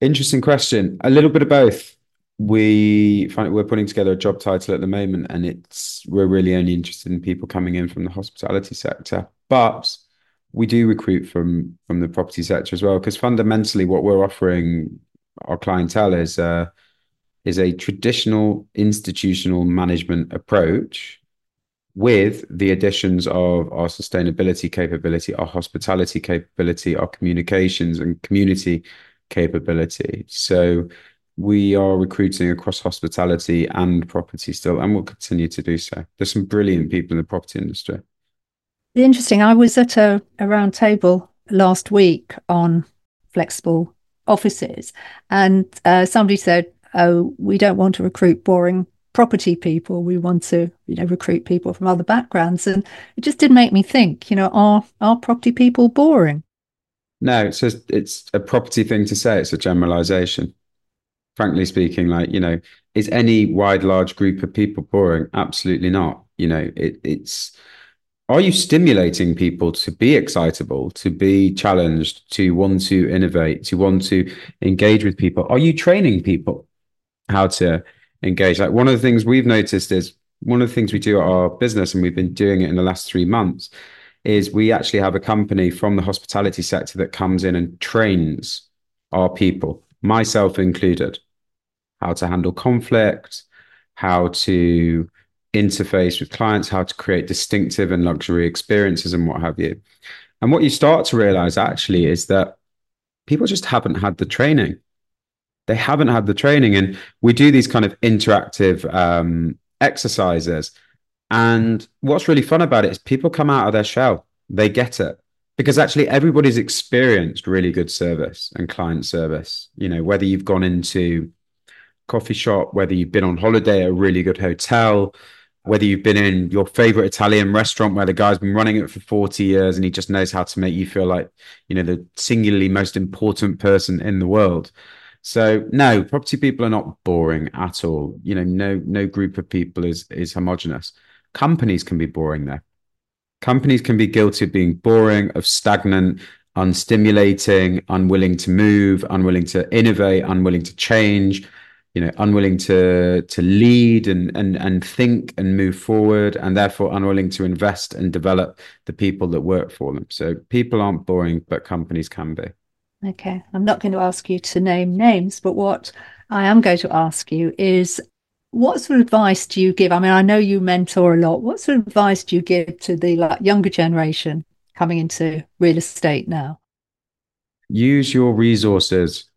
Interesting 0.00 0.40
question. 0.40 0.98
A 1.02 1.10
little 1.10 1.30
bit 1.30 1.42
of 1.42 1.48
both. 1.48 1.96
We 2.38 3.28
find 3.30 3.52
we're 3.52 3.64
putting 3.64 3.86
together 3.86 4.12
a 4.12 4.16
job 4.16 4.38
title 4.38 4.72
at 4.72 4.80
the 4.80 4.86
moment, 4.86 5.26
and 5.28 5.44
it's 5.44 6.04
we're 6.06 6.26
really 6.26 6.54
only 6.54 6.72
interested 6.72 7.10
in 7.10 7.20
people 7.20 7.48
coming 7.48 7.74
in 7.74 7.88
from 7.88 8.04
the 8.04 8.10
hospitality 8.10 8.76
sector, 8.76 9.26
but 9.48 9.96
we 10.52 10.64
do 10.64 10.86
recruit 10.86 11.24
from 11.26 11.76
from 11.88 11.98
the 11.98 12.08
property 12.08 12.44
sector 12.44 12.74
as 12.74 12.82
well 12.82 12.98
because 13.00 13.16
fundamentally 13.16 13.84
what 13.84 14.04
we're 14.04 14.24
offering 14.24 15.00
our 15.42 15.58
clientele 15.58 16.14
is 16.14 16.38
is 17.44 17.58
a 17.58 17.72
traditional 17.72 18.68
institutional 18.74 19.64
management 19.64 20.32
approach 20.32 21.20
with 21.98 22.44
the 22.48 22.70
additions 22.70 23.26
of 23.26 23.72
our 23.72 23.88
sustainability 23.88 24.70
capability, 24.70 25.34
our 25.34 25.46
hospitality 25.46 26.20
capability, 26.20 26.94
our 26.94 27.08
communications 27.08 27.98
and 27.98 28.22
community 28.22 28.84
capability. 29.30 30.24
So 30.28 30.88
we 31.36 31.74
are 31.74 31.96
recruiting 31.96 32.52
across 32.52 32.78
hospitality 32.78 33.66
and 33.66 34.08
property 34.08 34.52
still, 34.52 34.78
and 34.78 34.94
we'll 34.94 35.02
continue 35.02 35.48
to 35.48 35.60
do 35.60 35.76
so. 35.76 36.04
There's 36.16 36.30
some 36.30 36.44
brilliant 36.44 36.88
people 36.92 37.14
in 37.14 37.18
the 37.18 37.24
property 37.24 37.58
industry. 37.58 37.98
Interesting. 38.94 39.42
I 39.42 39.54
was 39.54 39.76
at 39.76 39.96
a, 39.96 40.22
a 40.38 40.46
round 40.46 40.74
table 40.74 41.28
last 41.50 41.90
week 41.90 42.32
on 42.48 42.84
flexible 43.32 43.92
offices, 44.28 44.92
and 45.30 45.66
uh, 45.84 46.06
somebody 46.06 46.36
said, 46.36 46.66
"Oh, 46.94 47.34
we 47.38 47.58
don't 47.58 47.76
want 47.76 47.96
to 47.96 48.04
recruit 48.04 48.44
boring 48.44 48.86
property 49.18 49.56
people. 49.56 50.04
We 50.04 50.16
want 50.16 50.44
to, 50.44 50.70
you 50.86 50.94
know, 50.94 51.02
recruit 51.02 51.44
people 51.44 51.74
from 51.74 51.88
other 51.88 52.04
backgrounds. 52.04 52.68
And 52.68 52.86
it 53.16 53.22
just 53.22 53.38
did 53.38 53.50
make 53.50 53.72
me 53.72 53.82
think, 53.82 54.30
you 54.30 54.36
know, 54.36 54.46
are 54.52 54.84
are 55.00 55.16
property 55.16 55.50
people 55.50 55.88
boring? 55.88 56.44
No, 57.20 57.46
it's 57.46 57.58
just, 57.58 57.90
it's 57.90 58.26
a 58.32 58.38
property 58.38 58.84
thing 58.84 59.06
to 59.06 59.16
say. 59.16 59.40
It's 59.40 59.52
a 59.52 59.58
generalization. 59.58 60.54
Frankly 61.34 61.64
speaking, 61.64 62.06
like, 62.06 62.30
you 62.30 62.38
know, 62.38 62.60
is 62.94 63.08
any 63.08 63.52
wide, 63.52 63.82
large 63.82 64.14
group 64.14 64.40
of 64.44 64.54
people 64.54 64.84
boring? 64.84 65.26
Absolutely 65.34 65.90
not. 65.90 66.22
You 66.36 66.46
know, 66.46 66.70
it, 66.76 67.00
it's 67.02 67.56
are 68.28 68.40
you 68.40 68.52
stimulating 68.52 69.34
people 69.34 69.72
to 69.72 69.90
be 69.90 70.14
excitable, 70.14 70.92
to 70.92 71.10
be 71.10 71.52
challenged, 71.54 72.32
to 72.34 72.54
want 72.54 72.86
to 72.86 73.10
innovate, 73.10 73.64
to 73.64 73.76
want 73.76 74.04
to 74.10 74.32
engage 74.62 75.02
with 75.02 75.16
people? 75.16 75.44
Are 75.50 75.58
you 75.58 75.72
training 75.72 76.22
people 76.22 76.68
how 77.28 77.48
to 77.48 77.82
engage. 78.22 78.58
Like 78.58 78.70
one 78.70 78.88
of 78.88 78.94
the 78.94 79.00
things 79.00 79.24
we've 79.24 79.46
noticed 79.46 79.92
is 79.92 80.14
one 80.40 80.62
of 80.62 80.68
the 80.68 80.74
things 80.74 80.92
we 80.92 80.98
do 80.98 81.20
at 81.20 81.26
our 81.26 81.50
business, 81.50 81.94
and 81.94 82.02
we've 82.02 82.14
been 82.14 82.34
doing 82.34 82.60
it 82.60 82.70
in 82.70 82.76
the 82.76 82.82
last 82.82 83.10
three 83.10 83.24
months, 83.24 83.70
is 84.24 84.52
we 84.52 84.72
actually 84.72 85.00
have 85.00 85.14
a 85.14 85.20
company 85.20 85.70
from 85.70 85.96
the 85.96 86.02
hospitality 86.02 86.62
sector 86.62 86.98
that 86.98 87.12
comes 87.12 87.44
in 87.44 87.56
and 87.56 87.80
trains 87.80 88.68
our 89.12 89.28
people, 89.28 89.82
myself 90.02 90.58
included, 90.58 91.18
how 92.00 92.12
to 92.12 92.26
handle 92.26 92.52
conflict, 92.52 93.44
how 93.94 94.28
to 94.28 95.08
interface 95.54 96.20
with 96.20 96.30
clients, 96.30 96.68
how 96.68 96.84
to 96.84 96.94
create 96.94 97.26
distinctive 97.26 97.90
and 97.90 98.04
luxury 98.04 98.46
experiences, 98.46 99.14
and 99.14 99.26
what 99.26 99.40
have 99.40 99.58
you. 99.58 99.80
And 100.40 100.52
what 100.52 100.62
you 100.62 100.70
start 100.70 101.06
to 101.06 101.16
realize 101.16 101.56
actually 101.56 102.06
is 102.06 102.26
that 102.26 102.58
people 103.26 103.46
just 103.46 103.64
haven't 103.64 103.96
had 103.96 104.18
the 104.18 104.26
training 104.26 104.78
they 105.68 105.76
haven't 105.76 106.08
had 106.08 106.26
the 106.26 106.34
training. 106.34 106.74
And 106.74 106.98
we 107.20 107.32
do 107.32 107.52
these 107.52 107.68
kind 107.68 107.84
of 107.84 107.98
interactive 108.00 108.92
um, 108.92 109.58
exercises. 109.80 110.72
And 111.30 111.86
what's 112.00 112.26
really 112.26 112.42
fun 112.42 112.62
about 112.62 112.84
it 112.84 112.90
is 112.90 112.98
people 112.98 113.30
come 113.30 113.50
out 113.50 113.68
of 113.68 113.72
their 113.72 113.84
shell, 113.84 114.26
they 114.50 114.68
get 114.68 114.98
it. 114.98 115.20
because 115.58 115.76
actually 115.78 116.08
everybody's 116.08 116.56
experienced 116.56 117.46
really 117.46 117.72
good 117.72 117.90
service 117.90 118.52
and 118.56 118.68
client 118.68 119.04
service. 119.04 119.68
You 119.76 119.88
know, 119.88 120.02
whether 120.02 120.24
you've 120.24 120.44
gone 120.44 120.62
into 120.62 121.30
coffee 122.06 122.34
shop, 122.34 122.72
whether 122.74 122.94
you've 122.94 123.12
been 123.12 123.24
on 123.24 123.36
holiday 123.36 123.82
at 123.82 123.90
a 123.90 123.92
really 123.92 124.22
good 124.22 124.38
hotel, 124.38 125.14
whether 125.64 125.84
you've 125.84 126.02
been 126.02 126.16
in 126.16 126.50
your 126.50 126.66
favorite 126.66 127.06
Italian 127.06 127.52
restaurant 127.52 127.94
where 127.94 128.06
the 128.06 128.12
guy's 128.14 128.38
been 128.38 128.54
running 128.54 128.76
it 128.76 128.90
for 128.90 129.00
40 129.00 129.44
years 129.44 129.76
and 129.76 129.84
he 129.84 129.90
just 129.90 130.08
knows 130.08 130.32
how 130.32 130.44
to 130.44 130.60
make 130.60 130.74
you 130.74 130.86
feel 130.86 131.06
like, 131.06 131.28
you 131.68 131.74
know, 131.74 131.82
the 131.82 132.06
singularly 132.16 132.70
most 132.70 132.96
important 132.96 133.58
person 133.58 134.00
in 134.00 134.18
the 134.18 134.26
world. 134.26 134.72
So 135.22 135.66
no, 135.72 136.04
property 136.04 136.36
people 136.36 136.64
are 136.66 136.70
not 136.70 136.96
boring 137.04 137.50
at 137.54 137.84
all. 137.84 138.18
You 138.22 138.34
know, 138.34 138.44
no 138.44 138.80
no 138.84 139.06
group 139.06 139.38
of 139.38 139.48
people 139.48 139.84
is 139.84 140.06
is 140.10 140.32
homogenous. 140.32 140.92
Companies 141.34 141.84
can 141.84 141.98
be 141.98 142.06
boring 142.06 142.46
though. 142.46 142.60
Companies 143.40 143.80
can 143.82 143.96
be 143.96 144.06
guilty 144.06 144.44
of 144.46 144.52
being 144.52 144.74
boring, 144.74 145.30
of 145.32 145.46
stagnant, 145.46 146.20
unstimulating, 146.56 147.84
unwilling 147.88 148.36
to 148.36 148.50
move, 148.50 149.04
unwilling 149.10 149.44
to 149.46 149.72
innovate, 149.74 150.24
unwilling 150.24 150.62
to 150.62 150.74
change, 150.76 151.46
you 151.94 152.00
know, 152.00 152.10
unwilling 152.18 152.58
to 152.58 153.22
to 153.22 153.42
lead 153.42 154.08
and 154.08 154.36
and 154.36 154.56
and 154.56 154.84
think 154.84 155.34
and 155.38 155.56
move 155.56 155.76
forward, 155.78 156.36
and 156.36 156.56
therefore 156.56 156.92
unwilling 156.94 157.30
to 157.30 157.44
invest 157.44 157.94
and 157.94 158.12
develop 158.12 158.58
the 158.86 158.92
people 158.92 159.28
that 159.28 159.40
work 159.40 159.70
for 159.70 159.92
them. 159.94 160.06
So 160.10 160.34
people 160.48 160.80
aren't 160.80 161.06
boring, 161.06 161.44
but 161.48 161.64
companies 161.64 162.08
can 162.08 162.34
be. 162.34 162.48
Okay. 163.06 163.42
I'm 163.54 163.64
not 163.64 163.80
going 163.80 163.92
to 163.92 163.98
ask 163.98 164.28
you 164.28 164.38
to 164.40 164.60
name 164.60 164.96
names, 164.96 165.40
but 165.40 165.52
what 165.52 165.92
I 166.30 166.46
am 166.46 166.60
going 166.60 166.78
to 166.78 166.94
ask 166.94 167.30
you 167.30 167.54
is 167.56 168.00
what 168.50 168.80
sort 168.80 168.98
of 169.00 169.06
advice 169.06 169.46
do 169.46 169.60
you 169.60 169.72
give? 169.72 169.92
I 169.92 169.98
mean, 169.98 170.10
I 170.10 170.22
know 170.22 170.38
you 170.38 170.60
mentor 170.60 171.14
a 171.14 171.16
lot. 171.16 171.42
What 171.42 171.60
sort 171.60 171.78
of 171.78 171.86
advice 171.86 172.24
do 172.24 172.36
you 172.36 172.42
give 172.42 172.80
to 172.80 172.96
the 172.96 173.16
like, 173.16 173.40
younger 173.40 173.70
generation 173.70 174.44
coming 174.74 174.98
into 174.98 175.44
real 175.58 175.76
estate 175.76 176.28
now? 176.28 176.60
Use 177.68 178.12
your 178.12 178.34
resources. 178.34 179.30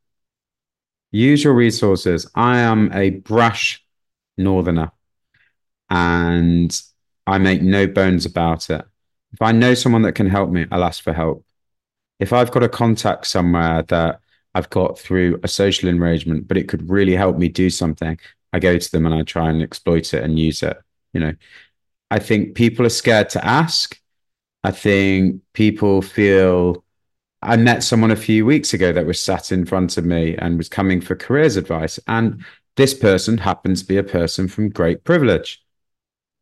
Use 1.12 1.43
your 1.43 1.53
resources. 1.53 2.30
I 2.34 2.59
am 2.59 2.91
a 2.93 3.12
brash 3.12 3.84
northerner 4.38 4.91
and 5.89 6.82
I 7.28 7.38
make 7.38 7.62
no 7.62 7.86
bones 7.86 8.26
about 8.26 8.70
it. 8.70 8.84
If 9.34 9.41
I 9.41 9.51
know 9.51 9.76
someone 9.76 10.01
that 10.03 10.14
can 10.14 10.30
help 10.30 10.49
me, 10.49 10.66
I'll 10.72 10.84
ask 10.84 11.03
for 11.03 11.14
help 11.14 11.45
if 12.22 12.32
I've 12.32 12.52
got 12.52 12.64
a 12.64 12.70
contact 12.70 13.26
somewhere 13.26 13.82
that 13.90 14.22
I've 14.54 14.70
got 14.70 14.98
through 15.00 15.40
a 15.44 15.48
social 15.48 15.90
arrangement, 15.90 16.48
but 16.48 16.56
it 16.56 16.70
could 16.70 16.88
really 16.90 17.16
help 17.16 17.38
me 17.38 17.50
do 17.50 17.70
something, 17.70 18.18
I 18.54 18.60
go 18.60 18.78
to 18.78 18.92
them 18.92 19.08
and 19.08 19.16
I 19.16 19.24
try 19.24 19.50
and 19.50 19.62
exploit 19.62 20.14
it 20.14 20.24
and 20.24 20.38
use 20.38 20.62
it. 20.62 20.78
You 21.14 21.22
know, 21.22 21.34
I 22.12 22.20
think 22.20 22.56
people 22.56 22.86
are 22.86 22.90
scared 22.90 23.30
to 23.32 23.46
ask. 23.46 24.00
I 24.64 24.72
think 24.72 25.42
people 25.54 26.02
feel. 26.04 26.86
I 27.42 27.58
met 27.58 27.82
someone 27.82 28.12
a 28.12 28.16
few 28.16 28.46
weeks 28.46 28.76
ago 28.76 28.94
that 28.94 29.08
was 29.08 29.20
sat 29.20 29.52
in 29.52 29.66
front 29.66 29.98
of 29.98 30.06
me 30.06 30.36
and 30.38 30.60
was 30.60 30.70
coming 30.70 31.02
for 31.02 31.16
careers 31.16 31.58
advice. 31.58 32.00
And 32.08 32.46
this 32.76 32.94
person 32.94 33.40
happens 33.40 33.82
to 33.82 33.88
be 33.88 33.98
a 33.98 34.04
person 34.04 34.48
from 34.48 34.70
great 34.70 35.04
privilege. 35.04 35.64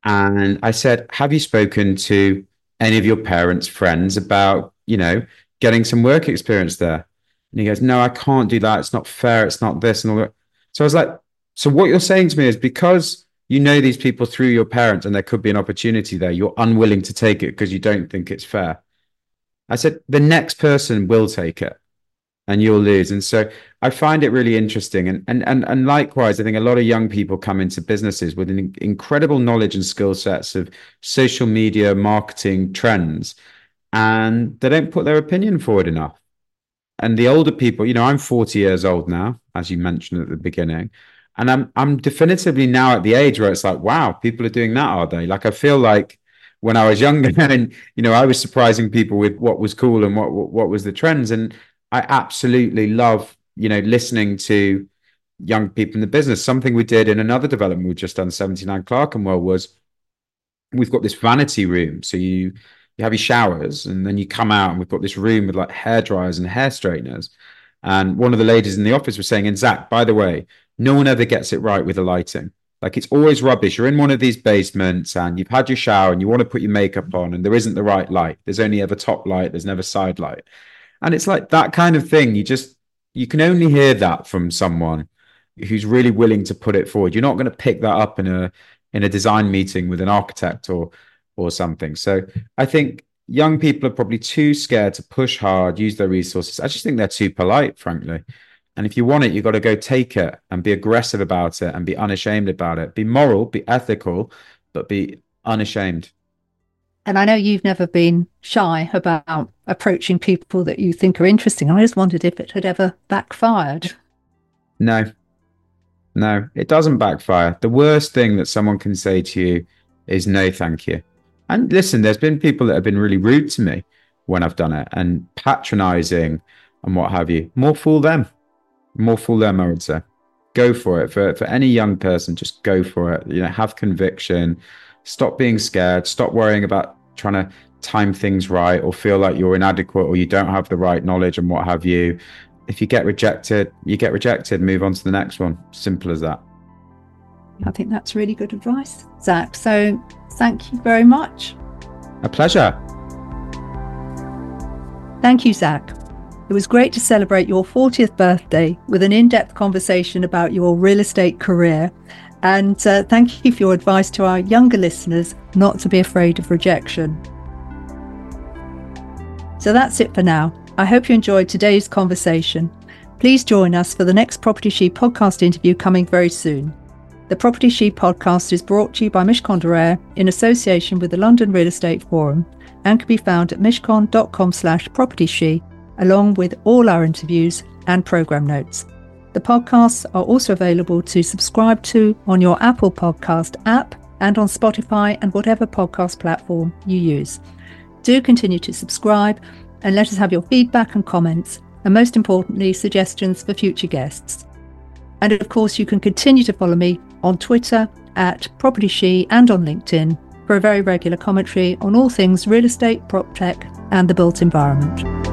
And 0.03 0.59
I 0.61 0.71
said, 0.71 1.05
Have 1.11 1.31
you 1.31 1.39
spoken 1.39 1.95
to 1.95 2.45
any 2.81 2.97
of 2.97 3.05
your 3.05 3.17
parents' 3.17 3.67
friends 3.67 4.17
about, 4.17 4.73
you 4.85 4.97
know, 4.97 5.25
getting 5.59 5.83
some 5.83 6.03
work 6.03 6.27
experience 6.27 6.77
there. 6.77 7.07
And 7.51 7.59
he 7.59 7.65
goes, 7.65 7.81
No, 7.81 7.99
I 7.99 8.09
can't 8.09 8.49
do 8.49 8.59
that. 8.59 8.79
It's 8.79 8.93
not 8.93 9.07
fair. 9.07 9.45
It's 9.45 9.61
not 9.61 9.81
this 9.81 10.03
and 10.03 10.11
all 10.11 10.19
that. 10.19 10.33
So 10.73 10.83
I 10.83 10.85
was 10.85 10.93
like, 10.93 11.09
So 11.55 11.69
what 11.69 11.85
you're 11.85 11.99
saying 11.99 12.29
to 12.29 12.37
me 12.37 12.47
is 12.47 12.57
because 12.57 13.25
you 13.47 13.59
know 13.59 13.81
these 13.81 13.97
people 13.97 14.25
through 14.25 14.47
your 14.47 14.65
parents 14.65 15.05
and 15.05 15.15
there 15.15 15.23
could 15.23 15.41
be 15.41 15.49
an 15.49 15.57
opportunity 15.57 16.17
there, 16.17 16.31
you're 16.31 16.53
unwilling 16.57 17.01
to 17.03 17.13
take 17.13 17.41
it 17.41 17.51
because 17.51 17.73
you 17.73 17.79
don't 17.79 18.09
think 18.09 18.29
it's 18.29 18.45
fair. 18.45 18.81
I 19.69 19.75
said, 19.75 19.99
The 20.09 20.19
next 20.19 20.55
person 20.55 21.07
will 21.07 21.27
take 21.27 21.61
it 21.61 21.77
and 22.49 22.63
you'll 22.63 22.79
lose. 22.79 23.11
And 23.11 23.23
so 23.23 23.49
I 23.83 23.91
find 23.91 24.23
it 24.23 24.31
really 24.31 24.57
interesting. 24.57 25.07
And 25.07 25.23
and 25.27 25.47
and 25.47 25.63
and 25.67 25.85
likewise, 25.85 26.39
I 26.39 26.43
think 26.43 26.57
a 26.57 26.61
lot 26.61 26.77
of 26.77 26.83
young 26.83 27.07
people 27.07 27.37
come 27.37 27.61
into 27.61 27.81
businesses 27.81 28.35
with 28.35 28.49
an 28.49 28.75
incredible 28.81 29.39
knowledge 29.39 29.75
and 29.75 29.85
skill 29.85 30.15
sets 30.15 30.55
of 30.55 30.69
social 31.01 31.45
media 31.47 31.93
marketing 31.93 32.73
trends 32.73 33.35
and 33.93 34.59
they 34.59 34.69
don't 34.69 34.91
put 34.91 35.05
their 35.05 35.17
opinion 35.17 35.59
forward 35.59 35.87
enough. 35.87 36.19
And 36.99 37.17
the 37.17 37.27
older 37.27 37.51
people, 37.51 37.85
you 37.85 37.93
know, 37.93 38.03
I'm 38.03 38.17
40 38.17 38.59
years 38.59 38.85
old 38.85 39.09
now, 39.09 39.39
as 39.55 39.71
you 39.71 39.77
mentioned 39.77 40.21
at 40.21 40.29
the 40.29 40.37
beginning. 40.37 40.91
And 41.37 41.49
I'm 41.49 41.71
I'm 41.75 41.97
definitively 41.97 42.67
now 42.67 42.97
at 42.97 43.03
the 43.03 43.13
age 43.13 43.39
where 43.39 43.51
it's 43.51 43.63
like, 43.63 43.79
wow, 43.79 44.11
people 44.11 44.45
are 44.45 44.49
doing 44.49 44.73
that, 44.73 44.89
are 44.89 45.07
they? 45.07 45.25
Like 45.25 45.45
I 45.45 45.51
feel 45.51 45.77
like 45.77 46.19
when 46.59 46.75
I 46.75 46.89
was 46.89 46.99
younger 46.99 47.31
and 47.41 47.73
you 47.95 48.03
know, 48.03 48.11
I 48.11 48.25
was 48.25 48.39
surprising 48.41 48.89
people 48.89 49.17
with 49.17 49.37
what 49.37 49.59
was 49.59 49.73
cool 49.73 50.03
and 50.03 50.15
what 50.15 50.31
what, 50.31 50.51
what 50.51 50.69
was 50.69 50.83
the 50.83 50.91
trends. 50.91 51.31
And 51.31 51.55
I 51.91 52.01
absolutely 52.09 52.87
love, 52.87 53.37
you 53.55 53.69
know, 53.69 53.79
listening 53.79 54.37
to 54.37 54.87
young 55.39 55.69
people 55.69 55.95
in 55.95 56.01
the 56.01 56.07
business. 56.07 56.43
Something 56.43 56.73
we 56.73 56.83
did 56.83 57.07
in 57.07 57.19
another 57.19 57.47
development 57.47 57.87
we've 57.87 57.95
just 57.97 58.17
done, 58.17 58.31
79 58.31 58.83
Clerkenwell, 58.83 59.39
was 59.39 59.69
we've 60.73 60.91
got 60.91 61.03
this 61.03 61.13
vanity 61.15 61.65
room. 61.65 62.03
So 62.03 62.17
you 62.17 62.53
you 62.99 63.03
have 63.03 63.13
your 63.13 63.17
showers 63.17 63.85
and 63.85 64.05
then 64.05 64.17
you 64.17 64.27
come 64.27 64.51
out 64.51 64.71
and 64.71 64.77
we've 64.79 64.89
got 64.89 65.01
this 65.01 65.15
room 65.15 65.47
with 65.47 65.55
like 65.55 65.71
hair 65.71 66.01
dryers 66.01 66.37
and 66.37 66.45
hair 66.45 66.69
straighteners. 66.69 67.29
And 67.81 68.17
one 68.17 68.33
of 68.33 68.39
the 68.39 68.45
ladies 68.45 68.77
in 68.77 68.83
the 68.83 68.91
office 68.91 69.17
was 69.17 69.25
saying, 69.25 69.47
and 69.47 69.57
Zac, 69.57 69.89
by 69.89 70.03
the 70.03 70.13
way, 70.13 70.47
no 70.77 70.93
one 70.93 71.07
ever 71.07 71.23
gets 71.23 71.53
it 71.53 71.61
right 71.61 71.85
with 71.85 71.95
the 71.95 72.03
lighting. 72.03 72.51
Like 72.81 72.97
it's 72.97 73.07
always 73.07 73.41
rubbish. 73.41 73.77
You're 73.77 73.87
in 73.87 73.97
one 73.97 74.11
of 74.11 74.19
these 74.19 74.35
basements 74.35 75.15
and 75.15 75.39
you've 75.39 75.47
had 75.47 75.69
your 75.69 75.77
shower 75.77 76.11
and 76.11 76.19
you 76.19 76.27
want 76.27 76.39
to 76.41 76.45
put 76.45 76.61
your 76.61 76.71
makeup 76.71 77.13
on 77.15 77.33
and 77.33 77.43
there 77.43 77.53
isn't 77.53 77.73
the 77.73 77.83
right 77.83 78.09
light. 78.11 78.37
There's 78.43 78.59
only 78.59 78.81
ever 78.81 78.95
top 78.95 79.25
light, 79.25 79.53
there's 79.53 79.65
never 79.65 79.81
side 79.81 80.19
light. 80.19 80.43
And 81.01 81.13
it's 81.13 81.27
like 81.27 81.49
that 81.49 81.71
kind 81.71 81.95
of 81.95 82.09
thing. 82.09 82.35
You 82.35 82.43
just, 82.43 82.75
you 83.13 83.27
can 83.27 83.39
only 83.39 83.69
hear 83.69 83.93
that 83.93 84.27
from 84.27 84.51
someone 84.51 85.07
who's 85.57 85.85
really 85.85 86.11
willing 86.11 86.43
to 86.45 86.55
put 86.55 86.75
it 86.75 86.89
forward. 86.89 87.15
You're 87.15 87.21
not 87.21 87.35
going 87.35 87.45
to 87.49 87.51
pick 87.51 87.79
that 87.79 87.95
up 87.95 88.19
in 88.19 88.27
a, 88.27 88.51
in 88.91 89.03
a 89.03 89.09
design 89.09 89.49
meeting 89.49 89.87
with 89.87 90.01
an 90.01 90.09
architect 90.09 90.69
or 90.69 90.91
or 91.43 91.51
something. 91.51 91.95
So 91.95 92.21
I 92.57 92.65
think 92.65 93.05
young 93.27 93.59
people 93.59 93.87
are 93.87 93.93
probably 93.93 94.19
too 94.19 94.53
scared 94.53 94.93
to 94.95 95.03
push 95.03 95.37
hard, 95.37 95.79
use 95.79 95.97
their 95.97 96.07
resources. 96.07 96.59
I 96.59 96.67
just 96.67 96.83
think 96.83 96.97
they're 96.97 97.07
too 97.07 97.29
polite, 97.29 97.77
frankly. 97.77 98.23
And 98.75 98.85
if 98.85 98.95
you 98.95 99.05
want 99.05 99.25
it, 99.25 99.31
you've 99.31 99.43
got 99.43 99.51
to 99.51 99.59
go 99.59 99.75
take 99.75 100.15
it 100.15 100.39
and 100.51 100.63
be 100.63 100.71
aggressive 100.71 101.21
about 101.21 101.61
it 101.61 101.75
and 101.75 101.85
be 101.85 101.97
unashamed 101.97 102.49
about 102.49 102.79
it. 102.79 102.95
Be 102.95 103.03
moral, 103.03 103.45
be 103.45 103.67
ethical, 103.67 104.31
but 104.73 104.87
be 104.87 105.21
unashamed. 105.45 106.11
And 107.05 107.17
I 107.17 107.25
know 107.25 107.35
you've 107.35 107.63
never 107.63 107.87
been 107.87 108.27
shy 108.41 108.89
about 108.93 109.51
approaching 109.67 110.19
people 110.19 110.63
that 110.65 110.79
you 110.79 110.93
think 110.93 111.19
are 111.19 111.25
interesting. 111.25 111.69
I 111.71 111.81
just 111.81 111.95
wondered 111.95 112.23
if 112.23 112.39
it 112.39 112.51
had 112.51 112.65
ever 112.65 112.95
backfired. 113.07 113.93
No, 114.79 115.11
no, 116.15 116.47
it 116.55 116.67
doesn't 116.67 116.97
backfire. 116.97 117.57
The 117.61 117.69
worst 117.69 118.13
thing 118.13 118.37
that 118.37 118.47
someone 118.47 118.79
can 118.79 118.95
say 118.95 119.21
to 119.21 119.41
you 119.41 119.65
is 120.07 120.27
no, 120.27 120.51
thank 120.51 120.87
you. 120.87 121.01
And 121.49 121.71
listen, 121.71 122.01
there's 122.01 122.17
been 122.17 122.39
people 122.39 122.67
that 122.67 122.75
have 122.75 122.83
been 122.83 122.97
really 122.97 123.17
rude 123.17 123.49
to 123.51 123.61
me 123.61 123.83
when 124.27 124.43
I've 124.43 124.55
done 124.55 124.73
it 124.73 124.87
and 124.91 125.27
patronizing 125.35 126.41
and 126.83 126.95
what 126.95 127.11
have 127.11 127.29
you. 127.29 127.51
More 127.55 127.75
fool 127.75 127.99
them. 127.99 128.27
More 128.95 129.17
fool 129.17 129.39
them, 129.39 129.59
I 129.59 129.67
would 129.67 129.81
say. 129.81 130.01
Go 130.53 130.73
for 130.73 131.01
it. 131.01 131.11
For 131.11 131.35
for 131.35 131.45
any 131.45 131.67
young 131.67 131.97
person, 131.97 132.35
just 132.35 132.63
go 132.63 132.83
for 132.83 133.13
it. 133.13 133.27
You 133.27 133.41
know, 133.41 133.47
have 133.47 133.75
conviction. 133.75 134.57
Stop 135.03 135.37
being 135.37 135.57
scared. 135.57 136.05
Stop 136.05 136.33
worrying 136.33 136.63
about 136.63 136.95
trying 137.15 137.33
to 137.33 137.49
time 137.81 138.13
things 138.13 138.49
right 138.49 138.81
or 138.83 138.93
feel 138.93 139.17
like 139.17 139.37
you're 139.37 139.55
inadequate 139.55 140.05
or 140.05 140.15
you 140.15 140.25
don't 140.25 140.49
have 140.49 140.69
the 140.69 140.77
right 140.77 141.03
knowledge 141.03 141.37
and 141.37 141.49
what 141.49 141.65
have 141.65 141.85
you. 141.85 142.17
If 142.67 142.81
you 142.81 142.87
get 142.87 143.05
rejected, 143.05 143.71
you 143.85 143.97
get 143.97 144.11
rejected. 144.11 144.61
Move 144.61 144.83
on 144.83 144.93
to 144.93 145.03
the 145.03 145.11
next 145.11 145.39
one. 145.39 145.57
Simple 145.71 146.11
as 146.11 146.19
that. 146.21 146.39
I 147.65 147.71
think 147.71 147.89
that's 147.89 148.15
really 148.15 148.35
good 148.35 148.53
advice, 148.53 149.05
Zac. 149.21 149.55
So 149.55 149.99
Thank 150.39 150.71
you 150.71 150.79
very 150.81 151.03
much. 151.03 151.53
A 152.23 152.29
pleasure. 152.29 152.71
Thank 155.21 155.43
you, 155.43 155.53
Zac. 155.53 155.91
It 156.49 156.53
was 156.53 156.65
great 156.65 156.93
to 156.93 157.01
celebrate 157.01 157.49
your 157.49 157.65
40th 157.65 158.15
birthday 158.15 158.79
with 158.87 159.03
an 159.03 159.11
in 159.11 159.27
depth 159.27 159.53
conversation 159.53 160.23
about 160.23 160.53
your 160.53 160.77
real 160.77 161.01
estate 161.01 161.41
career. 161.41 161.91
And 162.41 162.75
uh, 162.87 163.03
thank 163.03 163.43
you 163.43 163.51
for 163.51 163.59
your 163.59 163.73
advice 163.73 164.09
to 164.11 164.23
our 164.23 164.39
younger 164.39 164.77
listeners 164.77 165.35
not 165.55 165.77
to 165.79 165.89
be 165.89 165.99
afraid 165.99 166.39
of 166.39 166.49
rejection. 166.49 167.21
So 169.59 169.73
that's 169.73 169.99
it 169.99 170.15
for 170.15 170.23
now. 170.23 170.53
I 170.77 170.85
hope 170.85 171.09
you 171.09 171.15
enjoyed 171.15 171.49
today's 171.49 171.89
conversation. 171.89 172.71
Please 173.19 173.43
join 173.43 173.75
us 173.75 173.93
for 173.93 174.05
the 174.05 174.13
next 174.13 174.41
Property 174.41 174.69
She 174.69 174.89
podcast 174.89 175.41
interview 175.41 175.75
coming 175.75 176.05
very 176.05 176.29
soon. 176.29 176.73
The 177.29 177.35
Property 177.35 177.69
She 177.69 177.91
podcast 177.91 178.51
is 178.51 178.63
brought 178.63 178.95
to 178.95 179.03
you 179.03 179.11
by 179.11 179.23
Mishcon 179.23 179.59
de 179.59 179.67
Reya 179.67 179.99
in 180.15 180.29
association 180.29 180.97
with 180.97 181.11
the 181.11 181.17
London 181.17 181.51
Real 181.51 181.67
Estate 181.67 182.01
Forum 182.01 182.43
and 182.85 182.99
can 182.99 183.07
be 183.07 183.17
found 183.17 183.53
at 183.53 183.59
mishcon.com 183.59 184.51
slash 184.51 184.91
property 184.93 185.27
she, 185.27 185.61
along 185.99 186.33
with 186.33 186.59
all 186.63 186.89
our 186.89 187.03
interviews 187.03 187.61
and 187.85 188.03
programme 188.03 188.47
notes. 188.47 188.87
The 189.33 189.39
podcasts 189.39 190.07
are 190.15 190.23
also 190.23 190.53
available 190.53 191.03
to 191.03 191.21
subscribe 191.21 191.83
to 191.83 192.17
on 192.25 192.41
your 192.41 192.57
Apple 192.63 192.91
Podcast 192.91 193.57
app 193.67 193.93
and 194.21 194.39
on 194.39 194.47
Spotify 194.47 195.15
and 195.21 195.31
whatever 195.31 195.67
podcast 195.67 196.17
platform 196.19 196.73
you 196.87 196.97
use. 196.97 197.39
Do 198.01 198.23
continue 198.23 198.57
to 198.57 198.73
subscribe 198.73 199.39
and 199.83 199.93
let 199.93 200.07
us 200.07 200.17
have 200.17 200.31
your 200.31 200.41
feedback 200.41 200.95
and 200.95 201.05
comments, 201.05 201.61
and 201.85 201.93
most 201.93 202.15
importantly, 202.15 202.73
suggestions 202.73 203.43
for 203.43 203.53
future 203.53 203.85
guests. 203.85 204.47
And 205.21 205.31
of 205.31 205.47
course, 205.49 205.77
you 205.77 205.85
can 205.85 205.99
continue 205.99 206.43
to 206.45 206.53
follow 206.53 206.75
me 206.75 206.99
on 207.23 207.37
Twitter 207.37 207.87
at 208.15 208.47
Property 208.57 208.87
She 208.87 209.27
and 209.29 209.49
on 209.51 209.65
LinkedIn 209.65 210.17
for 210.47 210.55
a 210.55 210.59
very 210.59 210.81
regular 210.81 211.17
commentary 211.17 211.77
on 211.81 211.95
all 211.95 212.09
things 212.09 212.47
real 212.47 212.65
estate, 212.65 213.07
prop 213.07 213.35
tech, 213.35 213.69
and 213.91 214.09
the 214.09 214.13
built 214.13 214.41
environment. 214.41 215.28